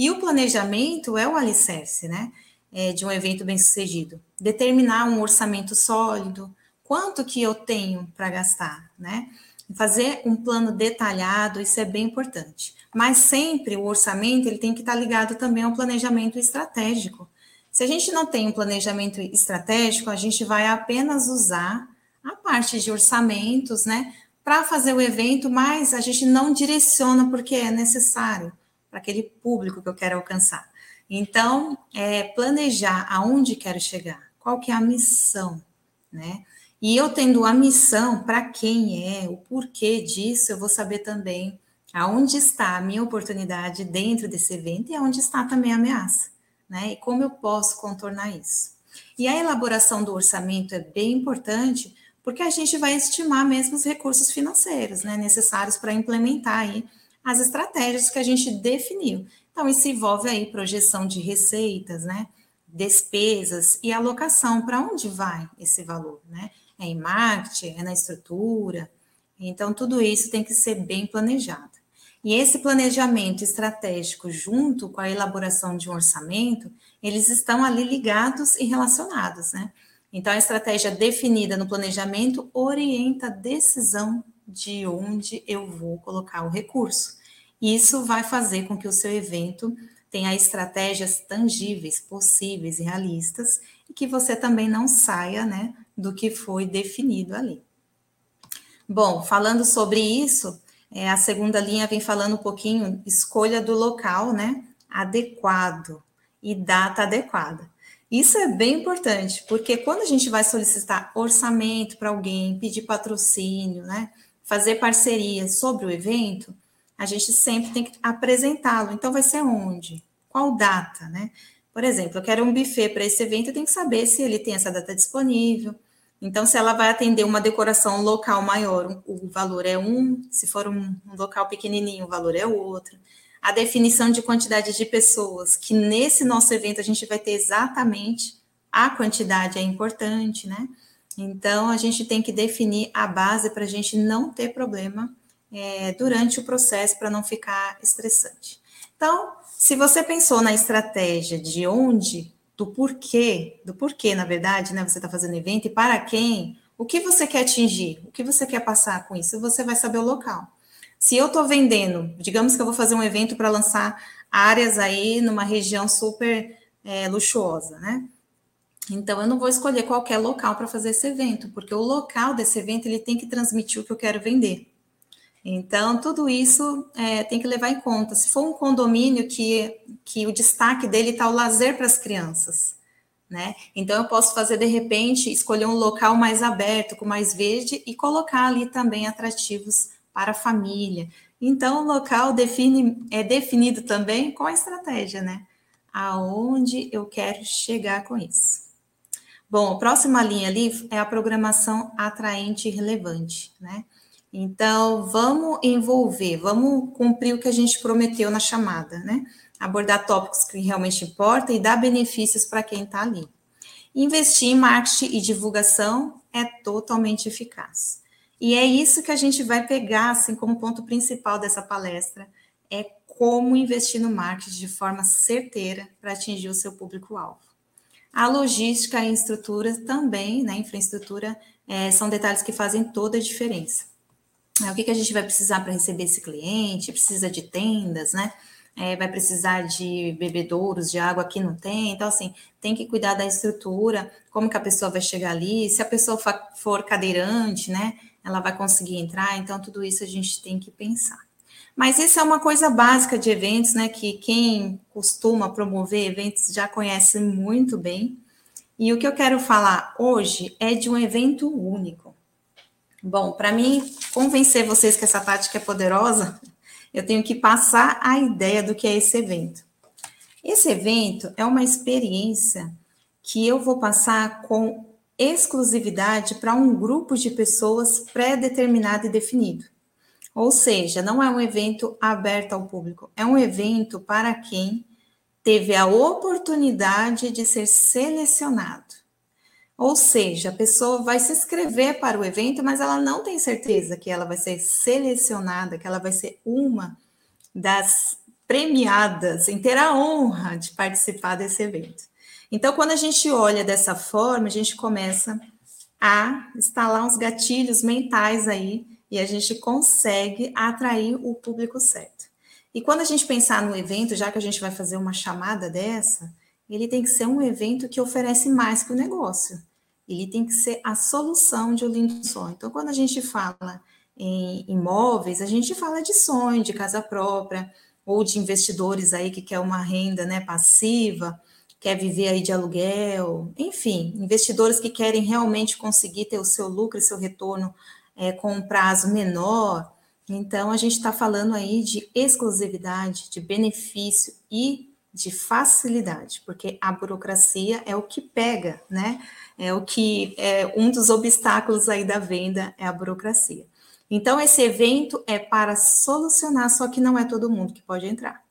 E 0.01 0.09
o 0.09 0.17
planejamento 0.19 1.15
é 1.15 1.27
o 1.27 1.35
alicerce, 1.35 2.07
né? 2.07 2.31
É, 2.73 2.91
de 2.91 3.05
um 3.05 3.11
evento 3.11 3.45
bem 3.45 3.55
sucedido. 3.59 4.19
Determinar 4.39 5.05
um 5.05 5.21
orçamento 5.21 5.75
sólido, 5.75 6.51
quanto 6.83 7.23
que 7.23 7.39
eu 7.39 7.53
tenho 7.53 8.11
para 8.17 8.31
gastar, 8.31 8.89
né? 8.97 9.27
Fazer 9.75 10.23
um 10.25 10.35
plano 10.35 10.71
detalhado, 10.71 11.61
isso 11.61 11.79
é 11.79 11.85
bem 11.85 12.05
importante. 12.05 12.73
Mas 12.95 13.19
sempre 13.19 13.77
o 13.77 13.85
orçamento 13.85 14.47
ele 14.47 14.57
tem 14.57 14.73
que 14.73 14.79
estar 14.79 14.95
ligado 14.95 15.35
também 15.35 15.63
ao 15.63 15.75
planejamento 15.75 16.39
estratégico. 16.39 17.29
Se 17.71 17.83
a 17.83 17.87
gente 17.87 18.11
não 18.11 18.25
tem 18.25 18.47
um 18.47 18.51
planejamento 18.51 19.21
estratégico, 19.21 20.09
a 20.09 20.15
gente 20.15 20.43
vai 20.43 20.65
apenas 20.65 21.27
usar 21.27 21.87
a 22.23 22.35
parte 22.37 22.79
de 22.79 22.91
orçamentos, 22.91 23.85
né, 23.85 24.15
para 24.43 24.63
fazer 24.63 24.93
o 24.93 25.01
evento, 25.01 25.47
mas 25.47 25.93
a 25.93 26.01
gente 26.01 26.25
não 26.25 26.51
direciona 26.53 27.29
porque 27.29 27.53
é 27.53 27.69
necessário 27.69 28.51
para 28.91 28.99
aquele 28.99 29.23
público 29.23 29.81
que 29.81 29.89
eu 29.89 29.95
quero 29.95 30.17
alcançar. 30.17 30.69
Então, 31.09 31.77
é 31.95 32.23
planejar 32.23 33.07
aonde 33.09 33.55
quero 33.55 33.79
chegar, 33.79 34.31
qual 34.37 34.59
que 34.59 34.69
é 34.69 34.75
a 34.75 34.81
missão, 34.81 35.63
né? 36.11 36.43
E 36.81 36.97
eu 36.97 37.09
tendo 37.09 37.45
a 37.45 37.53
missão, 37.53 38.23
para 38.23 38.49
quem 38.49 39.23
é, 39.23 39.29
o 39.29 39.37
porquê 39.37 40.01
disso, 40.01 40.51
eu 40.51 40.57
vou 40.57 40.69
saber 40.69 40.99
também 40.99 41.59
aonde 41.93 42.37
está 42.37 42.77
a 42.77 42.81
minha 42.81 43.03
oportunidade 43.03 43.83
dentro 43.83 44.27
desse 44.27 44.53
evento 44.53 44.91
e 44.91 44.95
aonde 44.95 45.19
está 45.19 45.43
também 45.43 45.71
a 45.71 45.75
ameaça, 45.75 46.31
né? 46.69 46.93
E 46.93 46.95
como 46.97 47.23
eu 47.23 47.29
posso 47.29 47.79
contornar 47.79 48.35
isso. 48.35 48.71
E 49.17 49.27
a 49.27 49.37
elaboração 49.37 50.03
do 50.03 50.13
orçamento 50.13 50.73
é 50.73 50.79
bem 50.79 51.13
importante, 51.13 51.95
porque 52.23 52.41
a 52.41 52.49
gente 52.49 52.77
vai 52.77 52.95
estimar 52.95 53.45
mesmo 53.45 53.75
os 53.75 53.83
recursos 53.83 54.31
financeiros 54.31 55.03
né, 55.03 55.17
necessários 55.17 55.77
para 55.77 55.93
implementar 55.93 56.59
aí 56.59 56.85
as 57.23 57.39
estratégias 57.39 58.09
que 58.09 58.19
a 58.19 58.23
gente 58.23 58.51
definiu. 58.51 59.25
Então, 59.51 59.67
isso 59.67 59.87
envolve 59.87 60.29
aí 60.29 60.45
projeção 60.51 61.07
de 61.07 61.19
receitas, 61.19 62.03
né, 62.03 62.27
despesas 62.67 63.79
e 63.83 63.91
alocação, 63.91 64.65
para 64.65 64.79
onde 64.79 65.07
vai 65.09 65.47
esse 65.59 65.83
valor, 65.83 66.21
né? 66.29 66.49
É 66.79 66.85
em 66.85 66.97
marketing, 66.97 67.75
é 67.77 67.83
na 67.83 67.93
estrutura. 67.93 68.89
Então, 69.39 69.73
tudo 69.73 70.01
isso 70.01 70.31
tem 70.31 70.43
que 70.43 70.53
ser 70.53 70.75
bem 70.75 71.05
planejado. 71.05 71.69
E 72.23 72.35
esse 72.35 72.59
planejamento 72.59 73.43
estratégico, 73.43 74.29
junto 74.29 74.89
com 74.89 75.01
a 75.01 75.09
elaboração 75.09 75.75
de 75.75 75.89
um 75.89 75.93
orçamento, 75.93 76.71
eles 77.01 77.29
estão 77.29 77.63
ali 77.63 77.83
ligados 77.83 78.55
e 78.55 78.65
relacionados, 78.65 79.53
né? 79.53 79.71
Então, 80.13 80.31
a 80.31 80.37
estratégia 80.37 80.91
definida 80.91 81.57
no 81.57 81.67
planejamento 81.67 82.49
orienta 82.53 83.27
a 83.27 83.29
decisão 83.29 84.23
de 84.51 84.85
onde 84.85 85.43
eu 85.47 85.67
vou 85.67 85.97
colocar 85.99 86.43
o 86.43 86.49
recurso. 86.49 87.17
Isso 87.61 88.05
vai 88.05 88.23
fazer 88.23 88.67
com 88.67 88.77
que 88.77 88.87
o 88.87 88.91
seu 88.91 89.11
evento 89.11 89.75
tenha 90.09 90.35
estratégias 90.35 91.21
tangíveis, 91.21 91.99
possíveis 91.99 92.79
e 92.79 92.83
realistas, 92.83 93.61
e 93.89 93.93
que 93.93 94.05
você 94.05 94.35
também 94.35 94.67
não 94.67 94.87
saia 94.87 95.45
né, 95.45 95.73
do 95.95 96.13
que 96.13 96.29
foi 96.29 96.65
definido 96.65 97.35
ali. 97.35 97.63
Bom, 98.87 99.23
falando 99.23 99.63
sobre 99.63 100.01
isso, 100.01 100.59
é, 100.91 101.09
a 101.09 101.15
segunda 101.15 101.61
linha 101.61 101.87
vem 101.87 102.01
falando 102.01 102.33
um 102.33 102.43
pouquinho 102.43 103.01
escolha 103.05 103.61
do 103.61 103.73
local, 103.73 104.33
né? 104.33 104.65
Adequado 104.89 106.03
e 106.43 106.53
data 106.53 107.03
adequada. 107.03 107.69
Isso 108.11 108.37
é 108.37 108.49
bem 108.49 108.81
importante, 108.81 109.45
porque 109.47 109.77
quando 109.77 110.01
a 110.01 110.05
gente 110.05 110.29
vai 110.29 110.43
solicitar 110.43 111.11
orçamento 111.15 111.97
para 111.97 112.09
alguém, 112.09 112.59
pedir 112.59 112.81
patrocínio, 112.81 113.83
né, 113.83 114.11
fazer 114.43 114.75
parceria 114.75 115.47
sobre 115.47 115.85
o 115.85 115.91
evento, 115.91 116.53
a 116.97 117.05
gente 117.05 117.31
sempre 117.31 117.71
tem 117.71 117.83
que 117.83 117.97
apresentá-lo. 118.01 118.91
Então, 118.91 119.11
vai 119.11 119.23
ser 119.23 119.41
onde? 119.41 120.03
Qual 120.29 120.55
data, 120.55 121.07
né? 121.09 121.31
Por 121.73 121.83
exemplo, 121.83 122.17
eu 122.17 122.21
quero 122.21 122.43
um 122.43 122.53
buffet 122.53 122.89
para 122.89 123.05
esse 123.05 123.23
evento, 123.23 123.47
eu 123.47 123.53
tenho 123.53 123.65
que 123.65 123.71
saber 123.71 124.05
se 124.05 124.21
ele 124.21 124.39
tem 124.39 124.53
essa 124.53 124.71
data 124.71 124.93
disponível. 124.93 125.73
Então, 126.21 126.45
se 126.45 126.57
ela 126.57 126.73
vai 126.73 126.89
atender 126.89 127.23
uma 127.23 127.41
decoração 127.41 128.01
local 128.01 128.41
maior, 128.41 129.01
o 129.07 129.27
valor 129.29 129.65
é 129.65 129.77
um, 129.77 130.21
se 130.29 130.45
for 130.45 130.67
um, 130.67 130.95
um 131.07 131.15
local 131.17 131.47
pequenininho, 131.47 132.05
o 132.05 132.09
valor 132.09 132.35
é 132.35 132.45
outro 132.45 132.97
a 133.41 133.51
definição 133.51 134.11
de 134.11 134.21
quantidade 134.21 134.77
de 134.77 134.85
pessoas, 134.85 135.55
que 135.55 135.73
nesse 135.73 136.23
nosso 136.23 136.53
evento 136.53 136.79
a 136.79 136.83
gente 136.83 137.05
vai 137.07 137.17
ter 137.17 137.31
exatamente 137.31 138.39
a 138.71 138.91
quantidade 138.91 139.57
é 139.57 139.61
importante, 139.61 140.47
né? 140.47 140.69
Então 141.17 141.69
a 141.69 141.77
gente 141.77 142.05
tem 142.05 142.21
que 142.21 142.31
definir 142.31 142.89
a 142.93 143.07
base 143.07 143.49
para 143.49 143.63
a 143.63 143.67
gente 143.67 143.97
não 143.97 144.31
ter 144.31 144.53
problema 144.53 145.13
é, 145.51 145.91
durante 145.93 146.39
o 146.39 146.43
processo, 146.43 146.97
para 146.97 147.09
não 147.09 147.23
ficar 147.23 147.77
estressante. 147.81 148.59
Então, 148.95 149.33
se 149.57 149.75
você 149.75 150.01
pensou 150.03 150.41
na 150.41 150.53
estratégia 150.53 151.39
de 151.39 151.67
onde, 151.67 152.33
do 152.55 152.67
porquê, 152.67 153.59
do 153.65 153.73
porquê, 153.73 154.15
na 154.15 154.25
verdade, 154.25 154.73
né? 154.73 154.87
Você 154.87 154.99
está 154.99 155.09
fazendo 155.09 155.35
evento 155.35 155.65
e 155.65 155.69
para 155.69 155.99
quem, 155.99 156.57
o 156.77 156.85
que 156.85 156.99
você 156.99 157.27
quer 157.27 157.41
atingir, 157.41 157.99
o 158.05 158.11
que 158.11 158.23
você 158.23 158.45
quer 158.45 158.59
passar 158.61 159.07
com 159.07 159.15
isso, 159.15 159.39
você 159.39 159.63
vai 159.63 159.75
saber 159.75 159.97
o 159.97 160.03
local. 160.03 160.47
Se 160.99 161.17
eu 161.17 161.27
estou 161.27 161.47
vendendo, 161.47 162.13
digamos 162.19 162.55
que 162.55 162.61
eu 162.61 162.65
vou 162.65 162.75
fazer 162.75 162.93
um 162.93 163.01
evento 163.01 163.35
para 163.35 163.49
lançar 163.49 163.99
áreas 164.31 164.77
aí 164.77 165.19
numa 165.19 165.43
região 165.43 165.87
super 165.87 166.55
é, 166.85 167.07
luxuosa, 167.07 167.79
né? 167.79 168.07
Então 168.91 169.21
eu 169.21 169.27
não 169.27 169.39
vou 169.39 169.47
escolher 169.47 169.83
qualquer 169.83 170.17
local 170.17 170.55
para 170.55 170.67
fazer 170.67 170.89
esse 170.89 171.07
evento, 171.07 171.49
porque 171.49 171.73
o 171.73 171.81
local 171.81 172.33
desse 172.33 172.59
evento 172.59 172.87
ele 172.87 172.99
tem 172.99 173.17
que 173.17 173.25
transmitir 173.25 173.81
o 173.81 173.85
que 173.85 173.91
eu 173.91 173.97
quero 173.97 174.19
vender. 174.19 174.67
Então, 175.43 175.99
tudo 175.99 176.29
isso 176.29 176.87
é, 176.95 177.23
tem 177.23 177.39
que 177.39 177.47
levar 177.47 177.69
em 177.69 177.79
conta. 177.81 178.13
Se 178.13 178.29
for 178.29 178.41
um 178.43 178.53
condomínio 178.53 179.27
que, 179.27 179.75
que 180.05 180.27
o 180.27 180.31
destaque 180.31 180.87
dele 180.87 181.11
está 181.11 181.27
o 181.27 181.33
lazer 181.33 181.77
para 181.77 181.85
as 181.87 181.97
crianças, 181.97 182.75
né? 183.27 183.55
Então, 183.75 183.97
eu 183.97 184.07
posso 184.07 184.35
fazer, 184.35 184.57
de 184.57 184.67
repente, 184.67 185.31
escolher 185.31 185.65
um 185.65 185.73
local 185.73 186.15
mais 186.15 186.43
aberto, 186.43 186.95
com 186.95 187.05
mais 187.05 187.33
verde, 187.33 187.81
e 187.87 187.95
colocar 187.95 188.45
ali 188.45 188.67
também 188.67 189.07
atrativos 189.07 189.89
para 190.13 190.31
a 190.31 190.35
família. 190.35 191.09
Então, 191.41 191.81
o 191.81 191.87
local 191.87 192.33
define, 192.33 193.03
é 193.09 193.23
definido 193.23 193.81
também 193.81 194.31
com 194.31 194.43
a 194.43 194.53
estratégia, 194.53 195.23
né? 195.23 195.47
Aonde 195.91 196.87
eu 196.91 197.05
quero 197.07 197.43
chegar 197.43 198.03
com 198.03 198.15
isso. 198.15 198.70
Bom, 199.51 199.73
a 199.73 199.77
próxima 199.77 200.23
linha 200.23 200.47
ali 200.47 200.87
é 200.89 200.97
a 200.97 201.05
programação 201.05 201.91
atraente 201.97 202.69
e 202.69 202.71
relevante, 202.71 203.51
né? 203.59 203.83
Então, 204.31 205.07
vamos 205.07 205.59
envolver, 205.61 206.37
vamos 206.37 206.95
cumprir 206.95 207.35
o 207.35 207.37
que 207.37 207.49
a 207.49 207.51
gente 207.51 207.81
prometeu 207.81 208.31
na 208.31 208.39
chamada, 208.39 208.99
né? 208.99 209.25
Abordar 209.59 210.05
tópicos 210.05 210.45
que 210.45 210.57
realmente 210.61 211.03
importam 211.03 211.53
e 211.53 211.59
dar 211.59 211.75
benefícios 211.75 212.45
para 212.45 212.63
quem 212.63 212.83
está 212.83 213.01
ali. 213.01 213.27
Investir 213.93 214.47
em 214.47 214.55
marketing 214.55 215.17
e 215.17 215.19
divulgação 215.19 216.21
é 216.31 216.45
totalmente 216.63 217.27
eficaz. 217.27 218.01
E 218.39 218.55
é 218.55 218.65
isso 218.65 219.03
que 219.03 219.11
a 219.11 219.17
gente 219.17 219.43
vai 219.43 219.67
pegar 219.67 220.11
assim 220.11 220.33
como 220.33 220.61
ponto 220.61 220.83
principal 220.83 221.37
dessa 221.37 221.61
palestra, 221.61 222.25
é 222.69 222.85
como 223.05 223.57
investir 223.57 223.99
no 223.99 224.09
marketing 224.09 224.59
de 224.59 224.67
forma 224.69 225.03
certeira 225.03 225.89
para 225.99 226.13
atingir 226.13 226.47
o 226.47 226.53
seu 226.53 226.71
público-alvo. 226.71 227.50
A 228.13 228.27
logística 228.27 228.99
e 228.99 229.07
a 229.07 229.11
estrutura 229.11 229.75
também, 229.85 230.43
né, 230.43 230.57
infraestrutura, 230.57 231.37
é, 231.67 231.91
são 231.91 232.09
detalhes 232.09 232.41
que 232.41 232.51
fazem 232.51 232.83
toda 232.83 233.17
a 233.17 233.21
diferença. 233.21 233.85
É, 234.65 234.71
o 234.71 234.75
que, 234.75 234.83
que 234.83 234.91
a 234.91 234.95
gente 234.95 235.13
vai 235.13 235.23
precisar 235.23 235.61
para 235.61 235.73
receber 235.73 236.03
esse 236.03 236.21
cliente? 236.21 236.91
Precisa 236.91 237.29
de 237.29 237.43
tendas, 237.43 238.13
né? 238.13 238.33
É, 238.75 238.95
vai 238.95 239.09
precisar 239.09 239.63
de 239.63 240.15
bebedouros 240.19 240.91
de 240.91 240.97
água 240.97 241.23
que 241.25 241.39
não 241.39 241.55
tem. 241.55 241.91
Então, 241.91 242.07
assim, 242.07 242.33
tem 242.59 242.75
que 242.75 242.85
cuidar 242.85 243.15
da 243.15 243.25
estrutura, 243.25 244.11
como 244.29 244.49
que 244.49 244.57
a 244.57 244.61
pessoa 244.61 244.91
vai 244.91 245.01
chegar 245.01 245.31
ali, 245.31 245.69
se 245.69 245.81
a 245.81 245.85
pessoa 245.85 246.19
for 246.55 246.83
cadeirante, 246.83 247.71
né? 247.71 247.97
ela 248.23 248.39
vai 248.39 248.55
conseguir 248.55 248.97
entrar, 248.97 249.37
então 249.37 249.59
tudo 249.59 249.83
isso 249.83 250.03
a 250.03 250.07
gente 250.07 250.41
tem 250.41 250.59
que 250.59 250.71
pensar. 250.71 251.19
Mas 251.75 251.99
isso 251.99 252.19
é 252.19 252.23
uma 252.23 252.39
coisa 252.39 252.69
básica 252.69 253.17
de 253.17 253.29
eventos, 253.29 253.73
né, 253.73 253.87
que 253.87 254.13
quem 254.13 254.79
costuma 254.93 255.49
promover 255.49 256.11
eventos 256.11 256.53
já 256.53 256.67
conhece 256.67 257.19
muito 257.19 257.77
bem. 257.77 258.17
E 258.77 258.91
o 258.91 258.97
que 258.97 259.07
eu 259.07 259.13
quero 259.13 259.39
falar 259.39 259.95
hoje 259.97 260.55
é 260.59 260.73
de 260.73 260.89
um 260.89 260.97
evento 260.97 261.47
único. 261.47 262.15
Bom, 263.01 263.31
para 263.31 263.51
mim 263.51 263.93
convencer 264.13 264.65
vocês 264.65 264.95
que 264.95 265.05
essa 265.05 265.19
tática 265.19 265.57
é 265.57 265.61
poderosa, 265.61 266.39
eu 266.93 267.05
tenho 267.05 267.23
que 267.23 267.35
passar 267.35 267.99
a 268.01 268.19
ideia 268.19 268.61
do 268.61 268.75
que 268.75 268.87
é 268.87 268.95
esse 268.95 269.17
evento. 269.17 269.63
Esse 270.43 270.69
evento 270.69 271.31
é 271.37 271.45
uma 271.45 271.63
experiência 271.63 272.71
que 273.21 273.47
eu 273.47 273.59
vou 273.59 273.79
passar 273.79 274.41
com 274.43 274.91
exclusividade 275.17 276.35
para 276.35 276.55
um 276.55 276.75
grupo 276.75 277.15
de 277.15 277.29
pessoas 277.29 277.99
pré-determinado 277.99 279.05
e 279.05 279.09
definido. 279.09 279.65
Ou 280.33 280.51
seja, 280.51 281.01
não 281.01 281.21
é 281.21 281.29
um 281.29 281.39
evento 281.39 281.97
aberto 281.99 282.53
ao 282.53 282.67
público, 282.67 283.11
é 283.15 283.25
um 283.25 283.37
evento 283.37 283.99
para 283.99 284.33
quem 284.33 284.85
teve 285.43 285.75
a 285.75 285.85
oportunidade 285.85 287.31
de 287.31 287.45
ser 287.45 287.65
selecionado. 287.65 289.01
Ou 289.77 289.95
seja, 289.95 290.49
a 290.49 290.53
pessoa 290.53 291.01
vai 291.01 291.19
se 291.19 291.31
inscrever 291.31 291.99
para 291.99 292.19
o 292.19 292.23
evento, 292.23 292.63
mas 292.63 292.79
ela 292.79 293.01
não 293.01 293.23
tem 293.23 293.39
certeza 293.39 293.97
que 293.97 294.11
ela 294.11 294.25
vai 294.25 294.37
ser 294.37 294.59
selecionada, 294.59 295.77
que 295.77 295.87
ela 295.87 295.97
vai 295.97 296.11
ser 296.11 296.39
uma 296.45 296.95
das 297.53 298.17
premiadas 298.47 299.47
em 299.47 299.59
ter 299.59 299.77
a 299.77 299.95
honra 299.95 300.55
de 300.57 300.71
participar 300.73 301.35
desse 301.35 301.63
evento. 301.63 302.03
Então, 302.51 302.73
quando 302.73 302.91
a 302.91 302.95
gente 302.95 303.29
olha 303.31 303.63
dessa 303.63 303.95
forma, 303.95 304.47
a 304.47 304.51
gente 304.51 304.75
começa 304.75 305.39
a 305.99 306.51
instalar 306.55 307.03
uns 307.03 307.17
gatilhos 307.17 307.81
mentais 307.81 308.47
aí 308.47 308.85
e 309.11 309.19
a 309.19 309.25
gente 309.25 309.55
consegue 309.55 310.53
atrair 310.55 311.15
o 311.15 311.35
público 311.35 311.79
certo. 311.79 312.31
E 312.73 312.81
quando 312.81 313.01
a 313.01 313.03
gente 313.03 313.25
pensar 313.25 313.61
no 313.61 313.75
evento, 313.75 314.15
já 314.15 314.31
que 314.31 314.37
a 314.37 314.41
gente 314.41 314.61
vai 314.61 314.71
fazer 314.71 314.95
uma 314.95 315.11
chamada 315.11 315.69
dessa, 315.69 316.33
ele 316.69 316.87
tem 316.87 317.03
que 317.03 317.09
ser 317.09 317.25
um 317.25 317.41
evento 317.41 317.89
que 317.89 317.99
oferece 317.99 318.47
mais 318.47 318.81
que 318.81 318.93
o 318.93 318.95
negócio. 318.95 319.61
Ele 320.07 320.25
tem 320.27 320.45
que 320.45 320.53
ser 320.53 320.79
a 320.83 320.95
solução 320.95 321.75
de 321.75 321.83
um 321.83 321.89
lindo 321.89 322.25
sonho. 322.25 322.55
Então, 322.57 322.71
quando 322.71 322.87
a 322.87 322.93
gente 322.93 323.21
fala 323.21 323.81
em 324.17 324.63
imóveis, 324.69 325.41
a 325.41 325.45
gente 325.45 325.75
fala 325.75 326.01
de 326.01 326.13
sonho, 326.13 326.63
de 326.63 326.71
casa 326.71 327.01
própria, 327.01 327.69
ou 328.05 328.23
de 328.23 328.39
investidores 328.39 329.13
aí 329.13 329.29
que 329.29 329.41
quer 329.41 329.59
uma 329.59 329.81
renda 329.81 330.25
né, 330.25 330.39
passiva, 330.39 331.39
quer 331.79 331.95
viver 331.95 332.29
aí 332.29 332.41
de 332.41 332.51
aluguel, 332.51 333.51
enfim, 333.57 334.13
investidores 334.15 334.79
que 334.79 334.89
querem 334.89 335.23
realmente 335.23 335.77
conseguir 335.77 336.25
ter 336.25 336.39
o 336.39 336.45
seu 336.45 336.67
lucro 336.67 336.99
e 336.99 337.01
seu 337.01 337.17
retorno 337.17 337.73
é, 338.21 338.31
com 338.31 338.53
um 338.53 338.61
prazo 338.61 339.11
menor. 339.11 339.91
Então, 340.29 340.69
a 340.69 340.77
gente 340.77 340.91
está 340.91 341.11
falando 341.11 341.55
aí 341.55 341.83
de 341.83 342.07
exclusividade, 342.13 343.31
de 343.31 343.41
benefício 343.41 344.35
e 344.49 344.93
de 345.11 345.31
facilidade, 345.31 346.43
porque 346.45 346.77
a 346.79 346.91
burocracia 346.91 347.81
é 347.83 347.95
o 347.95 348.03
que 348.03 348.21
pega, 348.21 348.79
né? 348.87 349.19
É 349.57 349.73
o 349.73 349.83
que 349.83 350.35
é 350.37 350.71
um 350.77 350.91
dos 350.91 351.09
obstáculos 351.09 351.89
aí 351.89 352.05
da 352.05 352.19
venda 352.19 352.75
é 352.77 352.85
a 352.85 352.93
burocracia. 352.93 353.65
Então 354.09 354.39
esse 354.39 354.61
evento 354.61 355.21
é 355.25 355.39
para 355.39 355.75
solucionar, 355.75 356.69
só 356.69 356.87
que 356.87 357.01
não 357.01 357.17
é 357.17 357.25
todo 357.25 357.49
mundo 357.49 357.73
que 357.73 357.81
pode 357.81 358.05
entrar. 358.05 358.41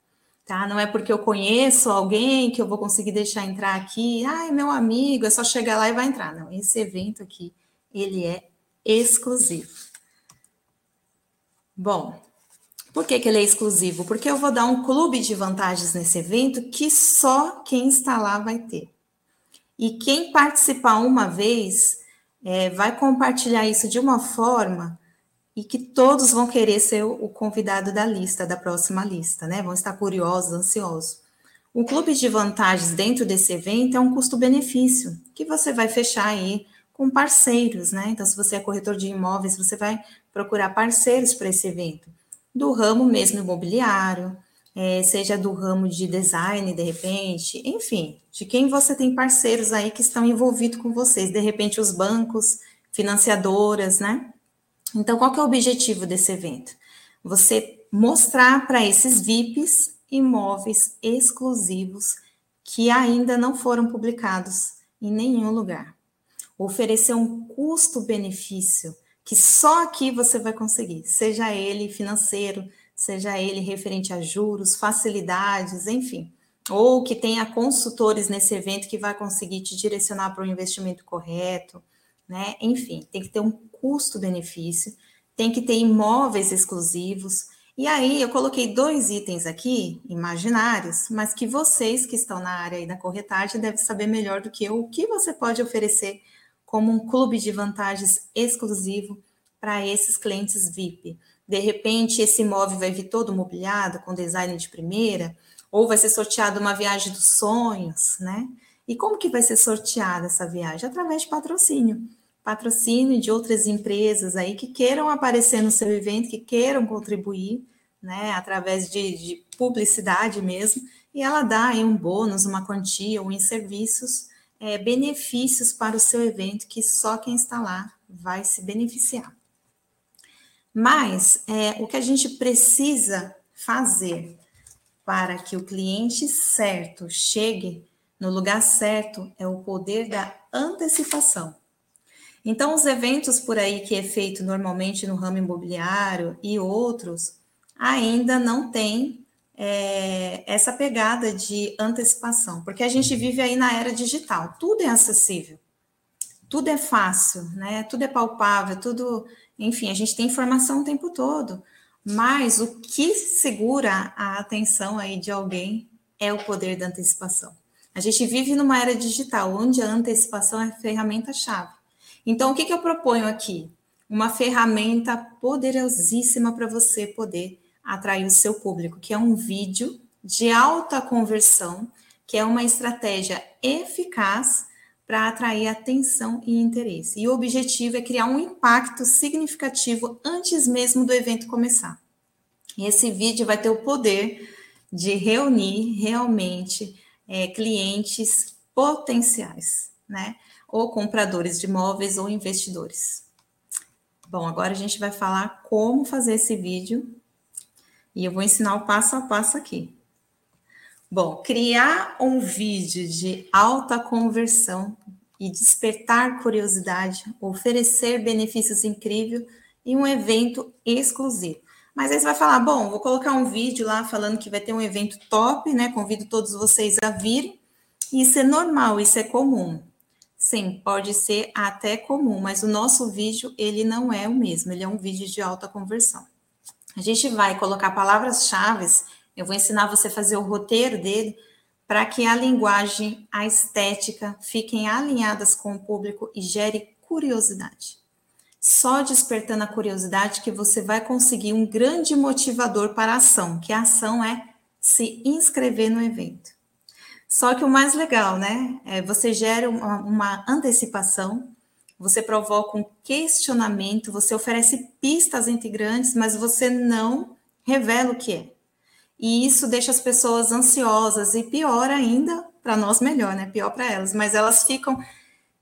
Tá? 0.45 0.67
Não 0.67 0.79
é 0.79 0.87
porque 0.87 1.13
eu 1.13 1.19
conheço 1.19 1.91
alguém 1.91 2.51
que 2.51 2.61
eu 2.61 2.67
vou 2.67 2.77
conseguir 2.77 3.13
deixar 3.13 3.47
entrar 3.47 3.77
aqui, 3.77 4.27
ah, 4.27 4.49
é 4.49 4.51
meu 4.51 4.71
amigo, 4.71 5.25
é 5.25 5.31
só 5.31 5.45
chegar 5.45 5.79
lá 5.79 5.89
e 5.89 5.95
vai 5.95 6.07
entrar. 6.07 6.35
Não, 6.35 6.53
esse 6.53 6.79
evento 6.79 7.23
aqui, 7.23 7.55
ele 7.95 8.25
é 8.25 8.50
exclusivo. 8.85 9.71
Bom, 11.77 12.21
por 12.93 13.05
que, 13.05 13.19
que 13.21 13.29
ele 13.29 13.39
é 13.39 13.43
exclusivo? 13.43 14.05
Porque 14.05 14.31
eu 14.31 14.37
vou 14.37 14.51
dar 14.51 14.65
um 14.65 14.83
clube 14.83 15.21
de 15.21 15.35
vantagens 15.35 15.95
nesse 15.95 16.19
evento 16.19 16.71
que 16.71 16.91
só 16.91 17.63
quem 17.63 17.89
está 17.89 18.19
lá 18.19 18.39
vai 18.39 18.59
ter. 18.59 18.91
E 19.79 19.99
quem 19.99 20.33
participar 20.33 20.99
uma 20.99 21.27
vez 21.27 21.99
é, 22.45 22.69
vai 22.71 22.99
compartilhar 22.99 23.67
isso 23.67 23.89
de 23.89 23.99
uma 23.99 24.19
forma 24.19 24.99
e 25.55 25.65
que 25.65 25.79
todos 25.79 26.31
vão 26.33 26.47
querer 26.47 26.81
ser 26.81 27.05
o 27.05 27.29
convidado 27.29 27.93
da 27.93 28.05
lista, 28.05 28.47
da 28.47 28.57
próxima 28.57 29.05
lista, 29.05 29.47
né? 29.47 29.63
Vão 29.63 29.73
estar 29.73 29.95
curiosos, 29.95 30.53
ansiosos. 30.53 31.21
O 31.73 31.85
clube 31.85 32.15
de 32.15 32.29
vantagens 32.29 32.93
dentro 32.93 33.25
desse 33.25 33.53
evento 33.53 33.97
é 33.97 34.01
um 34.01 34.13
custo-benefício 34.13 35.19
que 35.35 35.45
você 35.45 35.73
vai 35.73 35.89
fechar 35.89 36.27
aí 36.27 36.67
com 37.01 37.09
parceiros, 37.09 37.93
né? 37.93 38.09
Então, 38.09 38.27
se 38.27 38.37
você 38.37 38.57
é 38.57 38.61
corretor 38.61 38.95
de 38.95 39.07
imóveis, 39.07 39.57
você 39.57 39.75
vai 39.75 39.99
procurar 40.31 40.75
parceiros 40.75 41.33
para 41.33 41.49
esse 41.49 41.67
evento 41.67 42.11
do 42.55 42.73
ramo 42.73 43.07
mesmo 43.07 43.39
imobiliário, 43.39 44.37
é, 44.77 45.03
seja 45.03 45.39
do 45.39 45.51
ramo 45.55 45.89
de 45.89 46.07
design, 46.07 46.75
de 46.75 46.83
repente, 46.83 47.63
enfim, 47.65 48.21
de 48.31 48.45
quem 48.45 48.69
você 48.69 48.95
tem 48.95 49.15
parceiros 49.15 49.73
aí 49.73 49.91
que 49.91 50.03
estão 50.03 50.27
envolvidos 50.27 50.79
com 50.79 50.93
vocês, 50.93 51.33
de 51.33 51.41
repente 51.41 51.81
os 51.81 51.91
bancos, 51.91 52.59
financiadoras, 52.93 53.99
né? 53.99 54.35
Então, 54.95 55.17
qual 55.17 55.33
que 55.33 55.41
é 55.41 55.43
o 55.43 55.47
objetivo 55.47 56.05
desse 56.05 56.33
evento? 56.33 56.73
Você 57.25 57.83
mostrar 57.91 58.67
para 58.67 58.85
esses 58.85 59.23
VIPs 59.23 59.95
imóveis 60.11 60.99
exclusivos 61.03 62.17
que 62.63 62.91
ainda 62.91 63.39
não 63.39 63.57
foram 63.57 63.87
publicados 63.87 64.75
em 65.01 65.11
nenhum 65.11 65.51
lugar. 65.51 65.99
Oferecer 66.63 67.15
um 67.15 67.47
custo-benefício 67.47 68.95
que 69.25 69.35
só 69.35 69.85
aqui 69.85 70.11
você 70.11 70.39
vai 70.39 70.53
conseguir, 70.53 71.07
seja 71.07 71.55
ele 71.55 71.89
financeiro, 71.89 72.69
seja 72.95 73.39
ele 73.41 73.61
referente 73.61 74.13
a 74.13 74.21
juros, 74.21 74.77
facilidades, 74.77 75.87
enfim, 75.87 76.31
ou 76.69 77.03
que 77.03 77.15
tenha 77.15 77.47
consultores 77.47 78.29
nesse 78.29 78.55
evento 78.55 78.89
que 78.91 78.99
vai 78.99 79.15
conseguir 79.17 79.63
te 79.63 79.75
direcionar 79.75 80.35
para 80.35 80.45
o 80.45 80.47
investimento 80.47 81.03
correto, 81.03 81.83
né? 82.29 82.57
Enfim, 82.61 83.09
tem 83.11 83.23
que 83.23 83.31
ter 83.31 83.41
um 83.41 83.51
custo-benefício, 83.51 84.95
tem 85.35 85.51
que 85.51 85.63
ter 85.63 85.79
imóveis 85.79 86.53
exclusivos. 86.53 87.47
E 87.75 87.87
aí 87.87 88.21
eu 88.21 88.29
coloquei 88.29 88.75
dois 88.75 89.09
itens 89.09 89.47
aqui, 89.47 89.99
imaginários, 90.07 91.09
mas 91.09 91.33
que 91.33 91.47
vocês 91.47 92.05
que 92.05 92.17
estão 92.17 92.39
na 92.39 92.51
área 92.51 92.87
da 92.87 92.99
corretagem 92.99 93.59
devem 93.59 93.79
saber 93.79 94.07
melhor 94.07 94.43
do 94.43 94.51
que 94.51 94.65
eu 94.65 94.79
o 94.79 94.91
que 94.91 95.07
você 95.07 95.33
pode 95.33 95.63
oferecer 95.63 96.21
como 96.71 96.93
um 96.93 97.05
clube 97.05 97.37
de 97.37 97.51
vantagens 97.51 98.29
exclusivo 98.33 99.21
para 99.61 99.85
esses 99.85 100.17
clientes 100.17 100.73
VIP. 100.73 101.19
De 101.47 101.59
repente, 101.59 102.23
esse 102.23 102.43
imóvel 102.43 102.79
vai 102.79 102.93
vir 102.93 103.09
todo 103.09 103.35
mobiliado, 103.35 103.99
com 103.99 104.15
design 104.15 104.57
de 104.57 104.69
primeira, 104.69 105.37
ou 105.69 105.89
vai 105.89 105.99
ser 105.99 106.11
sorteado 106.11 106.61
uma 106.61 106.73
viagem 106.73 107.13
dos 107.13 107.39
sonhos, 107.39 108.19
né? 108.21 108.47
E 108.87 108.95
como 108.95 109.19
que 109.19 109.29
vai 109.29 109.43
ser 109.43 109.57
sorteada 109.57 110.27
essa 110.27 110.47
viagem? 110.47 110.89
Através 110.89 111.23
de 111.23 111.29
patrocínio. 111.29 112.09
Patrocínio 112.45 113.21
de 113.21 113.33
outras 113.33 113.67
empresas 113.67 114.37
aí 114.37 114.55
que 114.55 114.69
queiram 114.69 115.09
aparecer 115.11 115.63
no 115.63 115.73
seu 115.73 115.93
evento, 115.93 116.31
que 116.31 116.39
queiram 116.39 116.87
contribuir, 116.87 117.67
né? 118.01 118.31
Através 118.31 118.89
de, 118.89 119.19
de 119.19 119.45
publicidade 119.59 120.41
mesmo. 120.41 120.83
E 121.13 121.21
ela 121.21 121.43
dá 121.43 121.71
aí 121.71 121.83
um 121.83 121.97
bônus, 121.97 122.47
uma 122.47 122.65
quantia, 122.65 123.21
ou 123.21 123.33
em 123.33 123.41
serviços 123.41 124.30
é, 124.61 124.77
benefícios 124.77 125.73
para 125.73 125.97
o 125.97 126.01
seu 126.01 126.23
evento 126.23 126.69
que 126.69 126.83
só 126.83 127.17
quem 127.17 127.35
está 127.35 127.61
lá 127.61 127.93
vai 128.09 128.45
se 128.45 128.63
beneficiar. 128.63 129.35
Mas 130.73 131.43
é, 131.49 131.83
o 131.83 131.87
que 131.87 131.97
a 131.97 132.01
gente 132.01 132.29
precisa 132.31 133.35
fazer 133.53 134.39
para 135.05 135.39
que 135.39 135.57
o 135.57 135.65
cliente 135.65 136.29
certo 136.29 137.09
chegue 137.09 137.89
no 138.19 138.31
lugar 138.31 138.63
certo 138.63 139.33
é 139.39 139.47
o 139.47 139.63
poder 139.63 140.09
da 140.09 140.39
antecipação. 140.53 141.57
Então, 142.45 142.75
os 142.75 142.87
eventos 142.87 143.41
por 143.41 143.59
aí 143.59 143.81
que 143.81 143.95
é 143.95 144.03
feito 144.03 144.45
normalmente 144.45 145.07
no 145.07 145.15
ramo 145.15 145.39
imobiliário 145.39 146.39
e 146.43 146.59
outros 146.59 147.39
ainda 147.79 148.39
não 148.39 148.71
têm 148.71 149.27
é, 149.63 150.43
essa 150.47 150.73
pegada 150.73 151.35
de 151.35 151.77
antecipação, 151.79 152.65
porque 152.65 152.83
a 152.83 152.89
gente 152.89 153.15
vive 153.15 153.43
aí 153.43 153.57
na 153.57 153.79
era 153.79 153.93
digital, 153.93 154.57
tudo 154.59 154.83
é 154.83 154.87
acessível, 154.87 155.59
tudo 156.49 156.69
é 156.69 156.79
fácil, 156.79 157.43
né? 157.51 157.83
Tudo 157.83 158.05
é 158.05 158.09
palpável, 158.09 158.81
tudo, 158.81 159.27
enfim, 159.59 159.91
a 159.91 159.95
gente 159.95 160.17
tem 160.17 160.25
informação 160.25 160.81
o 160.81 160.85
tempo 160.85 161.11
todo, 161.11 161.63
mas 162.03 162.59
o 162.59 162.81
que 162.81 163.15
segura 163.15 164.15
a 164.17 164.39
atenção 164.39 164.99
aí 164.99 165.21
de 165.21 165.31
alguém 165.31 165.91
é 166.19 166.33
o 166.33 166.43
poder 166.43 166.77
da 166.77 166.87
antecipação. 166.87 167.55
A 167.95 168.01
gente 168.01 168.25
vive 168.25 168.55
numa 168.55 168.81
era 168.81 168.95
digital, 168.95 169.55
onde 169.55 169.83
a 169.83 169.87
antecipação 169.87 170.63
é 170.63 170.69
a 170.69 170.77
ferramenta-chave. 170.77 171.75
Então, 172.25 172.53
o 172.53 172.55
que, 172.55 172.65
que 172.65 172.73
eu 172.73 172.81
proponho 172.81 173.27
aqui? 173.27 173.71
Uma 174.09 174.31
ferramenta 174.31 175.19
poderosíssima 175.19 176.55
para 176.55 176.67
você 176.67 177.07
poder 177.07 177.60
atrair 177.85 178.25
o 178.25 178.31
seu 178.31 178.55
público, 178.55 178.99
que 179.01 179.13
é 179.13 179.19
um 179.19 179.35
vídeo 179.35 180.01
de 180.23 180.51
alta 180.51 181.01
conversão, 181.01 181.91
que 182.27 182.37
é 182.37 182.45
uma 182.45 182.63
estratégia 182.63 183.43
eficaz 183.63 184.67
para 185.07 185.29
atrair 185.29 185.67
atenção 185.67 186.41
e 186.47 186.61
interesse. 186.61 187.21
E 187.21 187.27
o 187.27 187.35
objetivo 187.35 187.97
é 187.97 188.03
criar 188.03 188.27
um 188.27 188.39
impacto 188.39 189.05
significativo 189.05 190.21
antes 190.25 190.69
mesmo 190.69 191.05
do 191.05 191.13
evento 191.13 191.49
começar. 191.49 192.01
E 192.79 192.87
esse 192.87 193.11
vídeo 193.11 193.45
vai 193.45 193.61
ter 193.61 193.71
o 193.71 193.83
poder 193.83 194.57
de 194.93 195.15
reunir 195.15 196.01
realmente 196.01 196.97
é, 197.27 197.49
clientes 197.49 198.57
potenciais, 198.75 199.91
né? 200.09 200.37
Ou 200.69 200.91
compradores 200.91 201.59
de 201.59 201.67
imóveis 201.67 202.17
ou 202.17 202.29
investidores. 202.29 203.25
Bom, 204.29 204.47
agora 204.47 204.71
a 204.71 204.77
gente 204.77 205.01
vai 205.01 205.11
falar 205.11 205.63
como 205.65 206.05
fazer 206.05 206.35
esse 206.35 206.55
vídeo 206.55 207.20
e 208.15 208.25
eu 208.25 208.33
vou 208.33 208.43
ensinar 208.43 208.75
o 208.75 208.87
passo 208.87 209.17
a 209.17 209.23
passo 209.23 209.57
aqui. 209.57 209.95
Bom, 211.11 211.37
criar 211.37 212.17
um 212.21 212.39
vídeo 212.41 213.09
de 213.09 213.49
alta 213.53 213.99
conversão 213.99 214.97
e 215.41 215.51
despertar 215.51 216.43
curiosidade, 216.43 217.25
oferecer 217.41 218.23
benefícios 218.23 218.85
incríveis 218.85 219.45
em 219.85 219.97
um 219.97 220.07
evento 220.07 220.73
exclusivo. 220.85 221.59
Mas 221.95 222.13
aí 222.13 222.21
você 222.21 222.27
vai 222.27 222.35
falar, 222.35 222.61
bom, 222.61 222.91
vou 222.91 223.01
colocar 223.01 223.33
um 223.33 223.47
vídeo 223.47 223.87
lá 223.87 224.05
falando 224.05 224.39
que 224.39 224.51
vai 224.51 224.61
ter 224.61 224.73
um 224.73 224.81
evento 224.81 225.19
top, 225.29 225.73
né? 225.73 225.91
Convido 225.93 226.27
todos 226.27 226.53
vocês 226.53 226.97
a 227.03 227.11
virem. 227.11 227.59
Isso 228.13 228.39
é 228.39 228.43
normal, 228.43 229.01
isso 229.01 229.19
é 229.19 229.25
comum. 229.25 229.83
Sim, 230.39 230.81
pode 230.85 231.13
ser 231.13 231.51
até 231.55 231.97
comum, 231.97 232.41
mas 232.41 232.63
o 232.63 232.69
nosso 232.69 233.11
vídeo, 233.11 233.53
ele 233.59 233.85
não 233.85 234.13
é 234.13 234.27
o 234.27 234.35
mesmo, 234.35 234.73
ele 234.73 234.83
é 234.83 234.89
um 234.89 234.97
vídeo 234.97 235.27
de 235.27 235.43
alta 235.43 235.69
conversão. 235.69 236.27
A 236.97 237.01
gente 237.01 237.29
vai 237.29 237.59
colocar 237.59 237.91
palavras-chave, 237.93 238.87
eu 239.37 239.47
vou 239.47 239.55
ensinar 239.55 239.87
você 239.87 240.09
a 240.09 240.11
fazer 240.11 240.37
o 240.37 240.43
roteiro 240.43 241.01
dele, 241.01 241.37
para 241.87 242.07
que 242.07 242.27
a 242.27 242.37
linguagem, 242.37 243.29
a 243.33 243.47
estética 243.47 244.37
fiquem 244.41 244.89
alinhadas 244.89 245.55
com 245.55 245.75
o 245.75 245.79
público 245.79 246.31
e 246.35 246.41
gere 246.41 246.97
curiosidade. 247.01 247.99
Só 248.61 249.03
despertando 249.03 249.65
a 249.65 249.67
curiosidade 249.67 250.43
que 250.43 250.51
você 250.51 250.83
vai 250.83 251.01
conseguir 251.01 251.53
um 251.53 251.67
grande 251.67 252.15
motivador 252.15 252.95
para 252.95 253.15
a 253.15 253.17
ação, 253.17 253.59
que 253.59 253.73
a 253.73 253.81
ação 253.81 254.23
é 254.23 254.51
se 254.81 255.23
inscrever 255.25 255.91
no 255.91 256.01
evento. 256.01 256.51
Só 257.29 257.55
que 257.55 257.65
o 257.65 257.69
mais 257.69 257.95
legal, 257.95 258.39
né? 258.39 258.81
É 258.85 259.01
você 259.01 259.33
gera 259.33 259.71
uma, 259.71 260.01
uma 260.01 260.45
antecipação 260.49 261.55
você 262.01 262.23
provoca 262.23 262.79
um 262.79 262.85
questionamento, 263.05 264.11
você 264.11 264.35
oferece 264.35 264.89
pistas 265.03 265.47
integrantes, 265.47 266.15
mas 266.15 266.35
você 266.35 266.71
não 266.71 267.37
revela 267.63 268.13
o 268.13 268.17
que 268.17 268.33
é. 268.33 268.53
E 269.19 269.47
isso 269.47 269.69
deixa 269.69 269.91
as 269.91 270.01
pessoas 270.01 270.51
ansiosas 270.51 271.35
e 271.35 271.43
pior 271.43 271.91
ainda, 271.91 272.43
para 272.63 272.75
nós 272.75 273.01
melhor, 273.01 273.37
né? 273.37 273.51
Pior 273.53 273.69
para 273.69 273.93
elas, 273.93 274.15
mas 274.15 274.35
elas 274.35 274.65
ficam 274.65 274.99